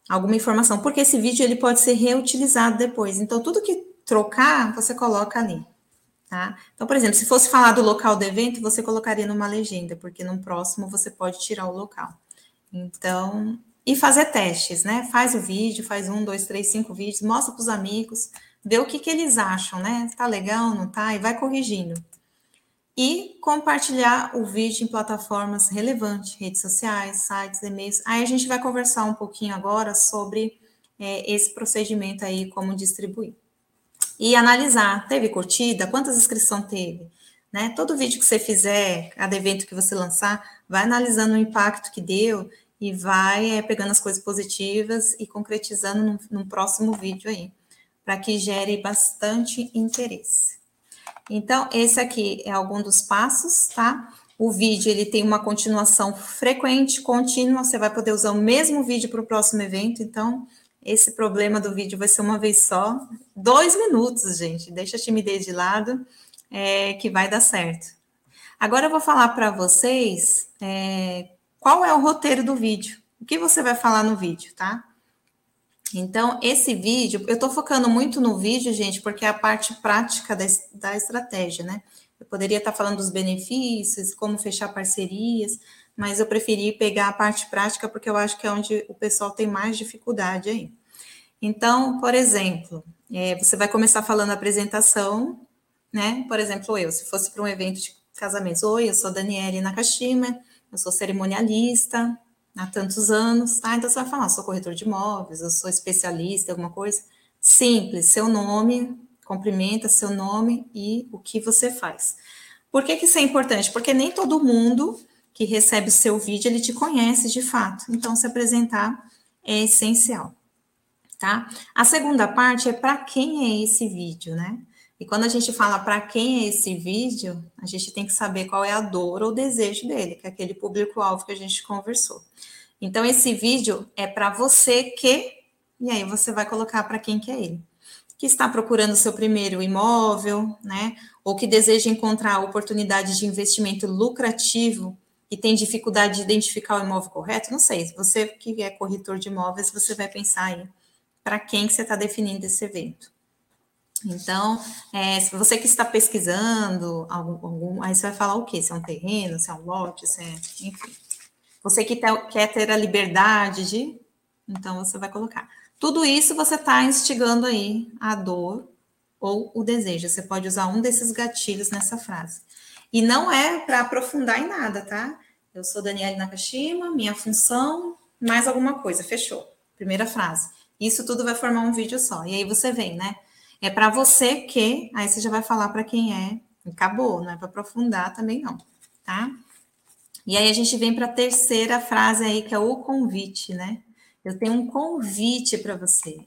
alguma 0.09 0.37
informação, 0.37 0.79
porque 0.79 1.01
esse 1.01 1.21
vídeo 1.21 1.44
ele 1.44 1.57
pode 1.57 1.81
ser 1.81 1.92
reutilizado 1.92 2.79
depois. 2.79 3.21
Então, 3.21 3.40
tudo 3.40 3.62
que 3.62 3.77
trocar, 4.05 4.75
você 4.75 4.94
coloca 4.94 5.38
ali. 5.38 5.64
Tá? 6.29 6.59
Então, 6.75 6.87
por 6.87 6.97
exemplo, 6.97 7.16
se 7.16 7.27
fosse 7.27 7.49
falar 7.49 7.73
do 7.73 7.83
local 7.83 8.14
do 8.16 8.23
evento, 8.23 8.61
você 8.61 8.83
colocaria 8.83 9.27
numa 9.27 9.47
legenda, 9.47 9.97
porque 9.97 10.23
no 10.23 10.38
próximo 10.38 10.88
você 10.88 11.11
pode 11.11 11.40
tirar 11.40 11.66
o 11.66 11.77
local. 11.77 12.12
Então, 12.73 13.59
e 13.87 13.97
fazer 13.97 14.27
testes, 14.27 14.85
né? 14.85 15.09
Faz 15.11 15.35
o 15.35 15.40
vídeo, 15.40 15.83
faz 15.83 16.09
um, 16.11 16.23
dois, 16.23 16.47
três, 16.47 16.66
cinco 16.66 16.92
vídeos, 16.92 17.23
mostra 17.23 17.55
para 17.55 17.62
os 17.62 17.68
amigos, 17.68 18.31
vê 18.62 18.79
o 18.79 18.85
que, 18.85 18.99
que 18.99 19.09
eles 19.09 19.38
acham, 19.38 19.81
né? 19.81 20.11
Tá 20.14 20.27
legal, 20.27 20.75
não 20.75 20.87
tá? 20.87 21.14
E 21.14 21.18
vai 21.18 21.38
corrigindo. 21.38 21.94
E 23.00 23.38
compartilhar 23.40 24.34
o 24.34 24.44
vídeo 24.44 24.82
em 24.82 24.88
plataformas 24.88 25.68
relevantes, 25.68 26.34
redes 26.34 26.61
sociais, 26.61 27.18
sites, 27.18 27.62
e-mails. 27.62 28.02
Aí 28.04 28.24
a 28.24 28.26
gente 28.26 28.48
vai 28.48 28.61
conversar 28.61 29.04
um 29.04 29.14
pouquinho 29.14 29.54
agora 29.54 29.94
sobre 29.94 30.61
é, 30.98 31.32
esse 31.32 31.54
procedimento 31.54 32.24
aí, 32.24 32.50
como 32.50 32.74
distribuir. 32.74 33.34
E 34.18 34.34
analisar, 34.34 35.06
teve 35.06 35.28
curtida? 35.28 35.87
Quantas 35.87 36.16
inscrições 36.16 36.66
teve? 36.66 37.06
Né? 37.52 37.72
Todo 37.76 37.96
vídeo 37.96 38.18
que 38.18 38.24
você 38.24 38.37
fizer, 38.37 39.11
cada 39.11 39.37
evento 39.37 39.64
que 39.64 39.76
você 39.76 39.94
lançar, 39.94 40.42
vai 40.68 40.82
analisando 40.82 41.34
o 41.34 41.38
impacto 41.38 41.92
que 41.92 42.00
deu 42.00 42.50
e 42.80 42.92
vai 42.92 43.58
é, 43.58 43.62
pegando 43.62 43.92
as 43.92 44.00
coisas 44.00 44.20
positivas 44.20 45.14
e 45.20 45.24
concretizando 45.24 46.02
no, 46.02 46.40
no 46.40 46.46
próximo 46.46 46.94
vídeo 46.94 47.30
aí, 47.30 47.52
para 48.04 48.18
que 48.18 48.40
gere 48.40 48.76
bastante 48.78 49.70
interesse. 49.72 50.58
Então, 51.31 51.69
esse 51.73 52.01
aqui 52.01 52.43
é 52.45 52.51
algum 52.51 52.83
dos 52.83 53.03
passos, 53.03 53.69
tá? 53.75 54.12
O 54.38 54.53
vídeo 54.53 54.91
ele 54.91 55.05
tem 55.05 55.23
uma 55.23 55.43
continuação 55.43 56.14
frequente, 56.14 57.03
contínua. 57.03 57.64
Você 57.64 57.77
vai 57.77 57.93
poder 57.93 58.12
usar 58.12 58.31
o 58.31 58.37
mesmo 58.37 58.85
vídeo 58.85 59.09
para 59.09 59.21
o 59.21 59.27
próximo 59.27 59.61
evento. 59.62 60.03
Então, 60.03 60.47
esse 60.83 61.12
problema 61.12 61.61
do 61.61 61.75
vídeo 61.75 61.99
vai 61.99 62.09
ser 62.09 62.23
uma 62.23 62.38
vez 62.38 62.67
só. 62.67 63.01
Dois 63.35 63.77
minutos, 63.77 64.38
gente. 64.38 64.71
Deixa 64.71 64.97
a 64.97 65.01
timidez 65.01 65.45
de 65.45 65.53
lado, 65.53 66.07
é, 66.51 66.95
que 66.95 67.11
vai 67.11 67.29
dar 67.29 67.41
certo. 67.41 67.99
Agora 68.59 68.87
eu 68.87 68.91
vou 68.91 69.01
falar 69.01 69.29
para 69.31 69.51
vocês 69.51 70.49
é, 70.61 71.29
qual 71.61 71.85
é 71.85 71.93
o 71.93 72.01
roteiro 72.01 72.43
do 72.43 72.55
vídeo? 72.55 72.99
O 73.21 73.25
que 73.25 73.38
você 73.38 73.62
vai 73.62 73.75
falar 73.75 74.03
no 74.03 74.17
vídeo, 74.17 74.55
tá? 74.55 74.85
Então, 75.94 76.38
esse 76.42 76.74
vídeo, 76.74 77.24
eu 77.27 77.35
estou 77.35 77.51
focando 77.51 77.88
muito 77.88 78.20
no 78.20 78.37
vídeo, 78.38 78.72
gente, 78.72 79.01
porque 79.01 79.24
é 79.24 79.29
a 79.29 79.35
parte 79.35 79.74
prática 79.74 80.37
da, 80.37 80.44
da 80.74 80.96
estratégia, 80.96 81.64
né? 81.64 81.83
Eu 82.20 82.27
poderia 82.27 82.59
estar 82.59 82.72
tá 82.72 82.77
falando 82.77 82.96
dos 82.96 83.11
benefícios, 83.11 84.14
como 84.14 84.38
fechar 84.38 84.68
parcerias, 84.68 85.59
mas 85.96 86.20
eu 86.20 86.27
preferi 86.27 86.72
pegar 86.72 87.09
a 87.09 87.12
parte 87.12 87.48
prática 87.48 87.88
porque 87.88 88.09
eu 88.09 88.16
acho 88.16 88.38
que 88.38 88.46
é 88.46 88.53
onde 88.53 88.85
o 88.88 88.94
pessoal 88.94 89.31
tem 89.31 89.46
mais 89.46 89.79
dificuldade 89.79 90.51
aí. 90.51 90.72
Então, 91.40 91.98
por 92.01 92.14
exemplo, 92.14 92.85
é, 93.12 93.37
você 93.37 93.57
vai 93.57 93.68
começar 93.68 94.03
falando 94.03 94.31
a 94.31 94.35
apresentação, 94.35 95.40
né? 95.92 96.24
Por 96.29 96.38
exemplo, 96.38 96.77
eu, 96.77 96.92
se 96.92 97.09
fosse 97.09 97.31
para 97.31 97.42
um 97.42 97.48
evento 97.48 97.81
de 97.81 97.94
casamento, 98.14 98.66
oi, 98.66 98.90
eu 98.90 98.94
sou 98.94 99.12
Daniele 99.12 99.61
Nakashima, 99.61 100.38
eu 100.70 100.77
sou 100.77 100.92
cerimonialista 100.92 102.18
há 102.59 102.66
tantos 102.66 103.09
anos, 103.09 103.61
tá? 103.61 103.77
Então 103.77 103.88
você 103.88 104.01
vai 104.01 104.11
falar, 104.11 104.29
sou 104.29 104.42
corretor 104.42 104.75
de 104.75 104.85
imóveis, 104.85 105.40
eu 105.40 105.49
sou 105.49 105.71
especialista 105.71 106.51
alguma 106.51 106.71
coisa. 106.71 107.03
Simples, 107.40 108.07
seu 108.07 108.29
nome, 108.29 108.99
cumprimenta 109.25 109.88
seu 109.88 110.11
nome 110.11 110.68
e 110.75 111.09
o 111.12 111.18
que 111.21 111.38
você 111.40 111.71
faz. 111.71 112.16
Por 112.71 112.83
que, 112.83 112.97
que 112.97 113.05
isso 113.05 113.16
é 113.16 113.23
importante? 113.23 113.71
Porque 113.71 113.94
nem 113.94 114.11
todo 114.11 114.42
mundo 114.42 115.01
que 115.33 115.44
recebe 115.44 115.88
o 115.88 115.92
seu 115.92 116.18
vídeo, 116.18 116.49
ele 116.49 116.61
te 116.61 116.73
conhece 116.73 117.29
de 117.29 117.42
fato. 117.42 117.85
Então, 117.90 118.16
se 118.16 118.27
apresentar 118.27 119.09
é 119.44 119.62
essencial, 119.62 120.35
tá? 121.16 121.49
A 121.75 121.85
segunda 121.85 122.27
parte 122.27 122.68
é 122.68 122.73
para 122.73 122.97
quem 122.97 123.44
é 123.44 123.64
esse 123.64 123.88
vídeo, 123.88 124.35
né? 124.35 124.59
E 125.00 125.06
quando 125.06 125.24
a 125.24 125.28
gente 125.28 125.52
fala 125.52 125.78
para 125.78 126.00
quem 126.00 126.44
é 126.44 126.48
esse 126.48 126.74
vídeo, 126.74 127.44
a 127.56 127.66
gente 127.66 127.92
tem 127.92 128.04
que 128.04 128.12
saber 128.12 128.46
qual 128.46 128.64
é 128.64 128.72
a 128.72 128.80
dor 128.80 129.22
ou 129.22 129.32
desejo 129.32 129.87
dele, 129.87 130.16
que 130.16 130.26
é 130.26 130.30
aquele 130.30 130.54
público-alvo 130.54 131.24
que 131.24 131.32
a 131.32 131.37
gente 131.37 131.62
conversou. 131.62 132.22
Então, 132.80 133.04
esse 133.04 133.32
vídeo 133.34 133.88
é 133.96 134.06
para 134.06 134.30
você 134.30 134.84
que, 134.84 135.32
e 135.80 135.90
aí 135.90 136.02
você 136.04 136.32
vai 136.32 136.48
colocar 136.48 136.82
para 136.84 136.98
quem 136.98 137.20
que 137.20 137.30
é 137.30 137.40
ele. 137.40 137.62
Que 138.16 138.26
está 138.26 138.48
procurando 138.48 138.96
seu 138.96 139.12
primeiro 139.12 139.62
imóvel, 139.62 140.56
né? 140.64 140.96
Ou 141.22 141.37
que 141.37 141.46
deseja 141.46 141.88
encontrar 141.88 142.40
oportunidade 142.40 143.16
de 143.16 143.26
investimento 143.26 143.87
lucrativo 143.87 144.98
e 145.30 145.37
tem 145.37 145.54
dificuldade 145.54 146.16
de 146.16 146.22
identificar 146.22 146.80
o 146.80 146.84
imóvel 146.84 147.11
correto. 147.11 147.52
Não 147.52 147.61
sei, 147.61 147.87
se 147.87 147.94
você 147.94 148.26
que 148.26 148.61
é 148.62 148.70
corretor 148.70 149.18
de 149.18 149.28
imóveis, 149.28 149.70
você 149.70 149.94
vai 149.94 150.08
pensar 150.08 150.46
aí 150.46 150.68
para 151.22 151.38
quem 151.38 151.68
que 151.68 151.72
você 151.72 151.82
está 151.82 151.94
definindo 151.94 152.46
esse 152.46 152.64
evento. 152.64 153.12
Então, 154.04 154.62
é, 154.92 155.20
se 155.20 155.34
você 155.34 155.58
que 155.58 155.66
está 155.66 155.84
pesquisando 155.84 157.06
algum, 157.11 157.46
algum, 157.46 157.82
aí 157.82 157.94
você 157.94 158.02
vai 158.08 158.16
falar 158.16 158.34
o 158.37 158.44
quê? 158.44 158.62
Se 158.62 158.72
é 158.72 158.74
um 158.74 158.82
terreno, 158.82 159.38
se 159.38 159.50
é 159.50 159.54
um 159.54 159.64
lote, 159.64 160.06
se 160.06 160.20
é, 160.20 160.28
enfim. 160.28 160.72
Você 161.62 161.84
que 161.84 161.96
quer 162.30 162.52
ter 162.52 162.70
a 162.70 162.76
liberdade 162.76 163.68
de, 163.68 164.00
então 164.48 164.76
você 164.76 164.96
vai 164.98 165.11
colocar. 165.11 165.48
Tudo 165.78 166.04
isso 166.04 166.34
você 166.34 166.54
está 166.54 166.82
instigando 166.82 167.46
aí 167.46 167.92
a 168.00 168.14
dor 168.14 168.68
ou 169.20 169.50
o 169.54 169.64
desejo. 169.64 170.08
Você 170.08 170.22
pode 170.22 170.48
usar 170.48 170.66
um 170.66 170.80
desses 170.80 171.11
gatilhos 171.12 171.70
nessa 171.70 171.96
frase. 171.96 172.42
E 172.92 173.02
não 173.02 173.30
é 173.30 173.61
para 173.61 173.80
aprofundar 173.80 174.40
em 174.40 174.48
nada, 174.48 174.82
tá? 174.82 175.18
Eu 175.54 175.62
sou 175.64 175.82
Daniela 175.82 176.16
Nakashima, 176.16 176.90
minha 176.90 177.14
função, 177.14 177.96
mais 178.20 178.46
alguma 178.46 178.80
coisa, 178.80 179.02
fechou. 179.02 179.46
Primeira 179.76 180.06
frase. 180.06 180.50
Isso 180.80 181.04
tudo 181.04 181.24
vai 181.24 181.34
formar 181.34 181.61
um 181.61 181.72
vídeo 181.72 181.98
só. 181.98 182.24
E 182.24 182.34
aí 182.34 182.44
você 182.44 182.72
vem, 182.72 182.96
né? 182.96 183.16
É 183.61 183.71
para 183.71 183.90
você 183.90 184.42
que, 184.42 184.90
aí 184.94 185.09
você 185.09 185.21
já 185.21 185.31
vai 185.31 185.42
falar 185.42 185.68
para 185.71 185.83
quem 185.85 186.14
é, 186.14 186.40
acabou, 186.66 187.23
não 187.23 187.31
é 187.31 187.37
para 187.37 187.49
aprofundar 187.49 188.14
também 188.14 188.40
não, 188.40 188.59
tá? 189.05 189.31
E 190.27 190.37
aí 190.37 190.49
a 190.49 190.53
gente 190.53 190.77
vem 190.77 190.94
para 190.94 191.07
a 191.07 191.12
terceira 191.12 191.81
frase 191.81 192.25
aí, 192.25 192.42
que 192.42 192.55
é 192.55 192.59
o 192.59 192.77
convite, 192.77 193.55
né? 193.55 193.83
Eu 194.25 194.38
tenho 194.38 194.53
um 194.53 194.66
convite 194.66 195.57
para 195.59 195.75
você. 195.75 196.18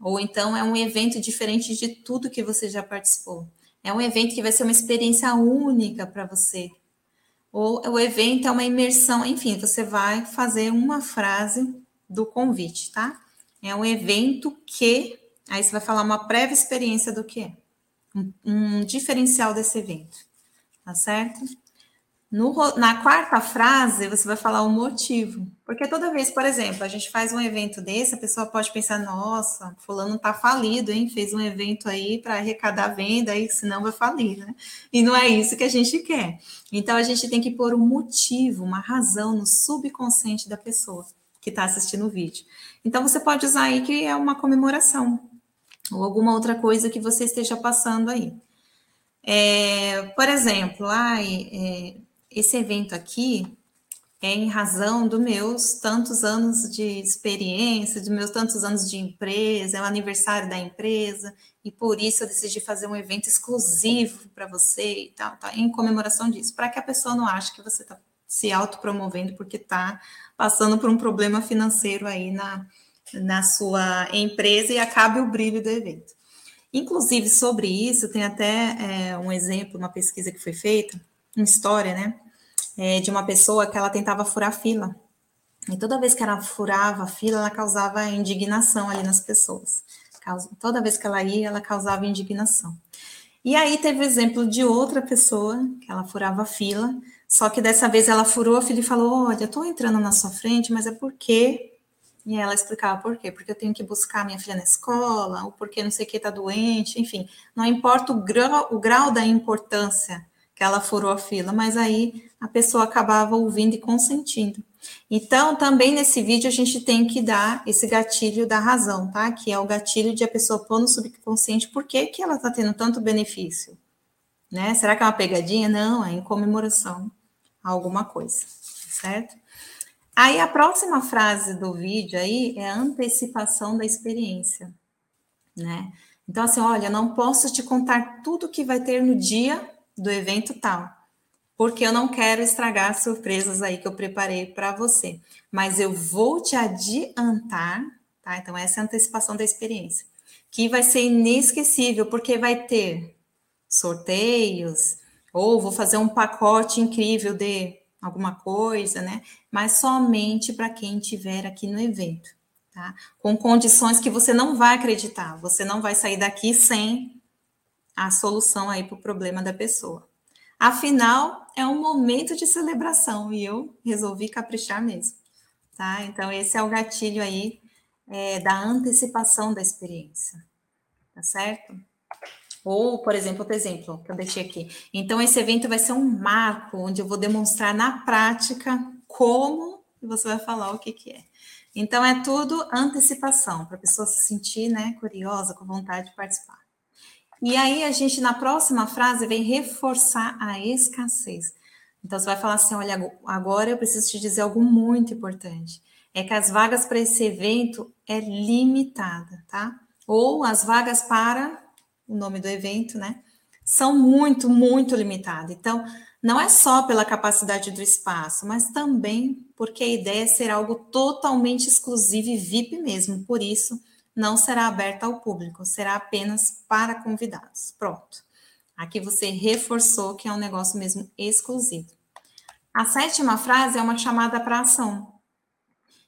Ou 0.00 0.20
então 0.20 0.56
é 0.56 0.62
um 0.62 0.76
evento 0.76 1.20
diferente 1.20 1.74
de 1.74 1.88
tudo 1.88 2.30
que 2.30 2.42
você 2.42 2.68
já 2.68 2.82
participou. 2.82 3.48
É 3.82 3.92
um 3.92 4.00
evento 4.00 4.34
que 4.34 4.42
vai 4.42 4.52
ser 4.52 4.62
uma 4.62 4.72
experiência 4.72 5.34
única 5.34 6.06
para 6.06 6.26
você. 6.26 6.70
Ou 7.52 7.82
o 7.88 7.98
evento 7.98 8.46
é 8.46 8.50
uma 8.50 8.62
imersão, 8.62 9.24
enfim, 9.24 9.58
você 9.58 9.82
vai 9.82 10.24
fazer 10.24 10.70
uma 10.70 11.00
frase 11.00 11.74
do 12.08 12.24
convite, 12.24 12.92
tá? 12.92 13.20
É 13.62 13.74
um 13.74 13.84
evento 13.84 14.56
que 14.64 15.18
Aí 15.50 15.64
você 15.64 15.72
vai 15.72 15.80
falar 15.80 16.02
uma 16.02 16.28
prévia 16.28 16.54
experiência 16.54 17.12
do 17.12 17.24
que 17.24 17.40
é. 17.40 17.52
Um, 18.14 18.32
um 18.44 18.84
diferencial 18.84 19.52
desse 19.52 19.78
evento. 19.78 20.16
Tá 20.84 20.94
certo? 20.94 21.40
No, 22.30 22.54
na 22.76 23.02
quarta 23.02 23.40
frase, 23.40 24.06
você 24.06 24.28
vai 24.28 24.36
falar 24.36 24.62
o 24.62 24.70
motivo. 24.70 25.44
Porque 25.66 25.88
toda 25.88 26.12
vez, 26.12 26.30
por 26.30 26.44
exemplo, 26.44 26.84
a 26.84 26.88
gente 26.88 27.10
faz 27.10 27.32
um 27.32 27.40
evento 27.40 27.80
desse, 27.80 28.14
a 28.14 28.18
pessoa 28.18 28.46
pode 28.46 28.72
pensar, 28.72 29.00
nossa, 29.00 29.74
fulano 29.80 30.16
tá 30.16 30.32
falido, 30.32 30.92
hein? 30.92 31.08
Fez 31.08 31.34
um 31.34 31.40
evento 31.40 31.88
aí 31.88 32.22
para 32.22 32.34
arrecadar 32.34 32.94
venda, 32.94 33.32
aí 33.32 33.50
senão 33.50 33.82
vai 33.82 33.90
falir, 33.90 34.38
né? 34.38 34.54
E 34.92 35.02
não 35.02 35.16
é 35.16 35.26
isso 35.26 35.56
que 35.56 35.64
a 35.64 35.68
gente 35.68 35.98
quer. 36.00 36.38
Então 36.70 36.96
a 36.96 37.02
gente 37.02 37.28
tem 37.28 37.40
que 37.40 37.50
pôr 37.50 37.74
um 37.74 37.84
motivo, 37.84 38.62
uma 38.62 38.78
razão 38.78 39.36
no 39.36 39.44
subconsciente 39.44 40.48
da 40.48 40.56
pessoa 40.56 41.04
que 41.40 41.50
está 41.50 41.64
assistindo 41.64 42.06
o 42.06 42.10
vídeo. 42.10 42.44
Então 42.84 43.02
você 43.02 43.18
pode 43.18 43.44
usar 43.44 43.62
aí 43.62 43.82
que 43.82 44.04
é 44.04 44.14
uma 44.14 44.36
comemoração, 44.36 45.29
ou 45.92 46.04
alguma 46.04 46.34
outra 46.34 46.54
coisa 46.54 46.90
que 46.90 47.00
você 47.00 47.24
esteja 47.24 47.56
passando 47.56 48.10
aí. 48.10 48.32
É, 49.22 50.02
por 50.16 50.28
exemplo, 50.28 50.86
ai, 50.86 51.50
é, 51.52 51.96
esse 52.30 52.56
evento 52.56 52.94
aqui 52.94 53.56
é 54.22 54.34
em 54.34 54.48
razão 54.48 55.08
dos 55.08 55.20
meus 55.20 55.74
tantos 55.74 56.24
anos 56.24 56.70
de 56.70 56.82
experiência, 56.82 58.00
dos 58.00 58.10
meus 58.10 58.30
tantos 58.30 58.64
anos 58.64 58.90
de 58.90 58.98
empresa, 58.98 59.78
é 59.78 59.80
o 59.80 59.84
aniversário 59.84 60.48
da 60.48 60.58
empresa, 60.58 61.34
e 61.64 61.70
por 61.70 62.00
isso 62.00 62.22
eu 62.22 62.28
decidi 62.28 62.60
fazer 62.60 62.86
um 62.86 62.96
evento 62.96 63.28
exclusivo 63.28 64.28
para 64.34 64.46
você 64.46 65.04
e 65.04 65.08
tal, 65.10 65.36
tá, 65.36 65.54
em 65.56 65.70
comemoração 65.70 66.30
disso, 66.30 66.54
para 66.54 66.68
que 66.68 66.78
a 66.78 66.82
pessoa 66.82 67.14
não 67.14 67.26
ache 67.26 67.52
que 67.52 67.62
você 67.62 67.82
está 67.82 67.98
se 68.26 68.52
autopromovendo 68.52 69.34
porque 69.36 69.56
está 69.56 70.00
passando 70.36 70.78
por 70.78 70.88
um 70.88 70.96
problema 70.96 71.42
financeiro 71.42 72.06
aí 72.06 72.30
na, 72.30 72.66
na 73.14 73.42
sua 73.42 74.08
empresa 74.12 74.72
e 74.72 74.78
acabe 74.78 75.20
o 75.20 75.30
brilho 75.30 75.62
do 75.62 75.68
evento. 75.68 76.12
Inclusive, 76.72 77.28
sobre 77.28 77.66
isso, 77.66 78.10
tem 78.10 78.24
até 78.24 78.76
é, 79.10 79.18
um 79.18 79.32
exemplo, 79.32 79.78
uma 79.78 79.88
pesquisa 79.88 80.30
que 80.30 80.38
foi 80.38 80.52
feita, 80.52 81.00
uma 81.36 81.44
história, 81.44 81.94
né? 81.94 82.14
É, 82.76 83.00
de 83.00 83.10
uma 83.10 83.24
pessoa 83.24 83.66
que 83.66 83.76
ela 83.76 83.90
tentava 83.90 84.24
furar 84.24 84.52
fila. 84.52 84.94
E 85.68 85.76
toda 85.76 86.00
vez 86.00 86.14
que 86.14 86.22
ela 86.22 86.40
furava 86.40 87.02
a 87.02 87.06
fila, 87.06 87.38
ela 87.38 87.50
causava 87.50 88.04
indignação 88.06 88.88
ali 88.88 89.02
nas 89.02 89.20
pessoas. 89.20 89.82
Toda 90.58 90.80
vez 90.80 90.96
que 90.96 91.06
ela 91.06 91.22
ia, 91.22 91.48
ela 91.48 91.60
causava 91.60 92.06
indignação. 92.06 92.76
E 93.44 93.56
aí 93.56 93.78
teve 93.78 94.00
o 94.00 94.02
exemplo 94.02 94.46
de 94.46 94.64
outra 94.64 95.00
pessoa, 95.02 95.58
que 95.80 95.90
ela 95.90 96.04
furava 96.04 96.42
a 96.42 96.46
fila, 96.46 96.94
só 97.26 97.48
que 97.48 97.62
dessa 97.62 97.88
vez 97.88 98.08
ela 98.08 98.24
furou 98.24 98.56
a 98.56 98.62
fila 98.62 98.80
e 98.80 98.82
falou: 98.82 99.26
Olha, 99.28 99.44
eu 99.44 99.48
tô 99.48 99.64
entrando 99.64 99.98
na 99.98 100.12
sua 100.12 100.30
frente, 100.30 100.72
mas 100.72 100.86
é 100.86 100.92
porque. 100.92 101.78
E 102.24 102.36
ela 102.36 102.54
explicava 102.54 103.00
por 103.00 103.16
quê, 103.16 103.32
porque 103.32 103.50
eu 103.50 103.54
tenho 103.54 103.74
que 103.74 103.82
buscar 103.82 104.24
minha 104.24 104.38
filha 104.38 104.56
na 104.56 104.62
escola, 104.62 105.44
ou 105.44 105.52
porque 105.52 105.82
não 105.82 105.90
sei 105.90 106.06
o 106.06 106.08
que 106.08 106.20
tá 106.20 106.30
doente, 106.30 107.00
enfim, 107.00 107.28
não 107.56 107.64
importa 107.64 108.12
o 108.12 108.22
grau, 108.22 108.68
o 108.70 108.78
grau 108.78 109.10
da 109.10 109.24
importância 109.24 110.26
que 110.54 110.62
ela 110.62 110.80
furou 110.80 111.10
a 111.10 111.16
fila, 111.16 111.52
mas 111.52 111.76
aí 111.76 112.30
a 112.38 112.46
pessoa 112.46 112.84
acabava 112.84 113.34
ouvindo 113.34 113.74
e 113.74 113.78
consentindo. 113.78 114.62
Então, 115.10 115.56
também 115.56 115.94
nesse 115.94 116.22
vídeo 116.22 116.48
a 116.48 116.50
gente 116.52 116.80
tem 116.82 117.06
que 117.06 117.22
dar 117.22 117.62
esse 117.66 117.86
gatilho 117.86 118.46
da 118.46 118.58
razão, 118.58 119.10
tá? 119.10 119.32
Que 119.32 119.50
é 119.50 119.58
o 119.58 119.64
gatilho 119.64 120.14
de 120.14 120.22
a 120.22 120.28
pessoa 120.28 120.64
pôr 120.64 120.80
no 120.80 120.86
subconsciente 120.88 121.68
por 121.68 121.84
que, 121.84 122.06
que 122.06 122.22
ela 122.22 122.36
está 122.36 122.50
tendo 122.50 122.74
tanto 122.74 123.00
benefício. 123.00 123.76
Né? 124.52 124.74
Será 124.74 124.94
que 124.96 125.02
é 125.02 125.06
uma 125.06 125.12
pegadinha? 125.12 125.68
Não, 125.68 126.04
é 126.04 126.12
em 126.12 126.22
comemoração 126.22 127.10
a 127.62 127.70
alguma 127.70 128.04
coisa, 128.04 128.44
certo? 128.46 129.39
Aí 130.14 130.40
a 130.40 130.46
próxima 130.46 131.00
frase 131.00 131.54
do 131.54 131.72
vídeo 131.72 132.18
aí 132.18 132.54
é 132.56 132.70
a 132.70 132.76
antecipação 132.76 133.76
da 133.76 133.84
experiência, 133.84 134.72
né? 135.56 135.92
Então, 136.28 136.44
assim, 136.44 136.60
olha, 136.60 136.88
não 136.88 137.14
posso 137.14 137.52
te 137.52 137.62
contar 137.62 138.22
tudo 138.22 138.48
que 138.48 138.64
vai 138.64 138.80
ter 138.80 139.02
no 139.02 139.16
dia 139.16 139.68
do 139.98 140.10
evento 140.10 140.54
tal, 140.54 140.88
porque 141.56 141.84
eu 141.84 141.92
não 141.92 142.06
quero 142.06 142.40
estragar 142.40 142.90
as 142.90 143.02
surpresas 143.02 143.62
aí 143.62 143.78
que 143.78 143.88
eu 143.88 143.92
preparei 143.92 144.46
para 144.46 144.72
você. 144.72 145.20
Mas 145.50 145.80
eu 145.80 145.92
vou 145.92 146.40
te 146.40 146.54
adiantar, 146.54 147.84
tá? 148.22 148.38
Então, 148.38 148.56
essa 148.56 148.78
é 148.78 148.82
a 148.82 148.84
antecipação 148.84 149.36
da 149.36 149.42
experiência, 149.42 150.06
que 150.50 150.68
vai 150.68 150.82
ser 150.82 151.02
inesquecível, 151.02 152.06
porque 152.06 152.38
vai 152.38 152.64
ter 152.66 153.16
sorteios, 153.68 154.98
ou 155.32 155.60
vou 155.60 155.72
fazer 155.72 155.96
um 155.96 156.08
pacote 156.08 156.80
incrível 156.80 157.34
de 157.34 157.79
alguma 158.00 158.34
coisa, 158.34 159.02
né? 159.02 159.22
Mas 159.50 159.72
somente 159.72 160.52
para 160.52 160.70
quem 160.70 160.98
estiver 160.98 161.46
aqui 161.46 161.66
no 161.66 161.80
evento, 161.80 162.30
tá? 162.72 162.94
Com 163.18 163.36
condições 163.36 164.00
que 164.00 164.10
você 164.10 164.32
não 164.32 164.56
vai 164.56 164.76
acreditar, 164.76 165.36
você 165.36 165.64
não 165.64 165.80
vai 165.80 165.94
sair 165.94 166.16
daqui 166.16 166.54
sem 166.54 167.20
a 167.94 168.10
solução 168.10 168.70
aí 168.70 168.84
para 168.84 168.94
o 168.94 169.00
problema 169.02 169.42
da 169.42 169.52
pessoa. 169.52 170.08
Afinal, 170.58 171.46
é 171.56 171.66
um 171.66 171.80
momento 171.80 172.36
de 172.36 172.46
celebração 172.46 173.32
e 173.32 173.44
eu 173.44 173.78
resolvi 173.84 174.28
caprichar 174.28 174.82
mesmo, 174.82 175.16
tá? 175.76 176.02
Então, 176.04 176.30
esse 176.30 176.56
é 176.56 176.62
o 176.62 176.68
gatilho 176.68 177.22
aí 177.22 177.60
é, 178.08 178.40
da 178.40 178.58
antecipação 178.58 179.54
da 179.54 179.62
experiência, 179.62 180.38
tá 181.14 181.22
certo? 181.22 181.74
Ou, 182.64 182.98
por 182.98 183.14
exemplo, 183.14 183.40
outro 183.40 183.54
exemplo 183.54 184.02
que 184.04 184.10
eu 184.10 184.16
deixei 184.16 184.44
aqui. 184.44 184.70
Então, 184.92 185.20
esse 185.20 185.38
evento 185.40 185.68
vai 185.68 185.78
ser 185.78 185.92
um 185.92 186.04
marco 186.04 186.76
onde 186.76 187.00
eu 187.00 187.08
vou 187.08 187.16
demonstrar 187.16 187.74
na 187.74 188.00
prática 188.04 188.78
como 189.06 189.82
você 190.02 190.28
vai 190.28 190.38
falar 190.38 190.72
o 190.72 190.78
que, 190.78 190.92
que 190.92 191.10
é. 191.10 191.24
Então, 191.74 192.04
é 192.04 192.22
tudo 192.22 192.66
antecipação, 192.72 193.64
para 193.66 193.76
a 193.76 193.80
pessoa 193.80 194.06
se 194.06 194.26
sentir 194.26 194.68
né, 194.68 194.96
curiosa, 195.00 195.54
com 195.54 195.64
vontade 195.64 196.10
de 196.10 196.16
participar. 196.16 196.58
E 197.42 197.56
aí 197.56 197.84
a 197.84 197.90
gente, 197.90 198.20
na 198.20 198.34
próxima 198.34 198.86
frase, 198.86 199.26
vem 199.26 199.42
reforçar 199.42 200.36
a 200.40 200.58
escassez. 200.58 201.54
Então, 202.04 202.18
você 202.18 202.26
vai 202.26 202.36
falar 202.36 202.54
assim: 202.54 202.74
olha, 202.74 203.12
agora 203.24 203.70
eu 203.70 203.78
preciso 203.78 204.10
te 204.10 204.20
dizer 204.20 204.42
algo 204.42 204.60
muito 204.60 205.14
importante. 205.14 205.80
É 206.12 206.24
que 206.24 206.34
as 206.34 206.50
vagas 206.50 206.84
para 206.84 206.98
esse 206.98 207.24
evento 207.24 207.92
é 208.06 208.18
limitada, 208.18 209.44
tá? 209.48 209.78
Ou 210.06 210.42
as 210.42 210.64
vagas 210.64 211.02
para 211.02 211.62
o 212.10 212.16
nome 212.16 212.40
do 212.40 212.48
evento, 212.48 212.98
né? 212.98 213.22
São 213.64 213.96
muito, 213.96 214.48
muito 214.48 214.96
limitadas. 214.96 215.56
Então, 215.56 215.84
não 216.22 216.40
é 216.40 216.48
só 216.48 216.82
pela 216.82 217.04
capacidade 217.04 217.70
do 217.70 217.80
espaço, 217.80 218.46
mas 218.46 218.70
também 218.72 219.46
porque 219.56 219.84
a 219.84 219.88
ideia 219.88 220.24
é 220.24 220.26
ser 220.26 220.50
algo 220.50 220.74
totalmente 220.74 221.68
exclusivo 221.68 222.28
e 222.28 222.36
VIP 222.36 222.78
mesmo. 222.78 223.24
Por 223.24 223.42
isso, 223.42 223.80
não 224.14 224.36
será 224.36 224.66
aberta 224.66 225.06
ao 225.06 225.20
público, 225.20 225.64
será 225.64 225.94
apenas 225.94 226.64
para 226.68 227.02
convidados. 227.02 227.74
Pronto. 227.78 228.24
Aqui 228.76 229.00
você 229.00 229.30
reforçou 229.30 230.16
que 230.16 230.28
é 230.28 230.32
um 230.32 230.38
negócio 230.38 230.78
mesmo 230.78 231.10
exclusivo. 231.16 231.90
A 232.74 232.84
sétima 232.84 233.36
frase 233.36 233.78
é 233.78 233.82
uma 233.82 233.98
chamada 233.98 234.40
para 234.40 234.60
ação. 234.60 235.12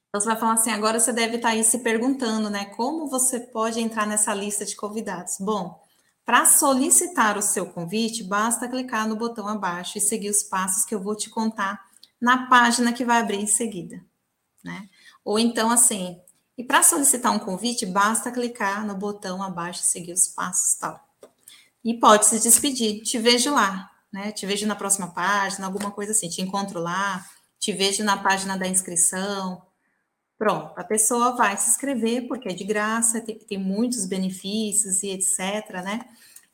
Então, 0.09 0.20
você 0.20 0.26
vai 0.26 0.36
falar 0.38 0.55
assim: 0.55 0.70
agora 0.70 1.00
você 1.00 1.12
deve 1.12 1.36
estar 1.36 1.50
aí 1.50 1.64
se 1.64 1.78
perguntando, 1.78 2.50
né? 2.50 2.66
Como 2.66 3.09
você 3.09 3.40
pode 3.40 3.80
entrar 3.80 4.07
nessa 4.07 4.34
lista 4.34 4.64
de 4.64 4.76
convidados? 4.76 5.36
Bom, 5.40 5.82
para 6.25 6.45
solicitar 6.45 7.37
o 7.37 7.43
seu 7.43 7.66
convite, 7.66 8.23
basta 8.23 8.68
clicar 8.68 9.09
no 9.09 9.16
botão 9.16 9.49
abaixo 9.49 9.99
e 9.99 10.01
seguir 10.01 10.31
os 10.31 10.43
passos 10.43 10.85
que 10.85 10.95
eu 10.95 11.01
vou 11.01 11.16
te 11.16 11.29
contar 11.29 11.81
na 12.20 12.49
página 12.49 12.93
que 12.93 13.05
vai 13.05 13.20
abrir 13.20 13.39
em 13.39 13.47
seguida, 13.47 14.05
né? 14.62 14.89
Ou 15.25 15.39
então, 15.39 15.70
assim, 15.70 16.20
e 16.57 16.62
para 16.62 16.83
solicitar 16.83 17.33
um 17.33 17.39
convite, 17.39 17.87
basta 17.87 18.31
clicar 18.31 18.87
no 18.87 18.95
botão 18.95 19.43
abaixo 19.43 19.83
e 19.83 19.87
seguir 19.87 20.12
os 20.12 20.29
passos 20.29 20.75
tal. 20.77 21.01
E 21.85 21.95
pode 21.95 22.27
se 22.27 22.39
despedir. 22.39 23.03
Te 23.03 23.18
vejo 23.18 23.53
lá, 23.53 23.91
né? 24.12 24.31
Te 24.31 24.47
vejo 24.47 24.66
na 24.66 24.77
próxima 24.77 25.12
página, 25.12 25.66
alguma 25.66 25.91
coisa 25.91 26.12
assim. 26.12 26.29
Te 26.29 26.43
encontro 26.43 26.79
lá, 26.79 27.25
te 27.59 27.73
vejo 27.73 28.05
na 28.05 28.16
página 28.16 28.57
da 28.57 28.68
inscrição. 28.68 29.62
Pronto, 30.43 30.72
a 30.74 30.82
pessoa 30.82 31.36
vai 31.36 31.57
se 31.57 31.70
inscrever 31.70 32.26
porque 32.26 32.49
é 32.49 32.53
de 32.53 32.64
graça, 32.64 33.20
tem, 33.20 33.38
tem 33.38 33.59
muitos 33.59 34.05
benefícios 34.07 35.01
e 35.05 35.11
etc, 35.11 35.70
né? 35.84 36.01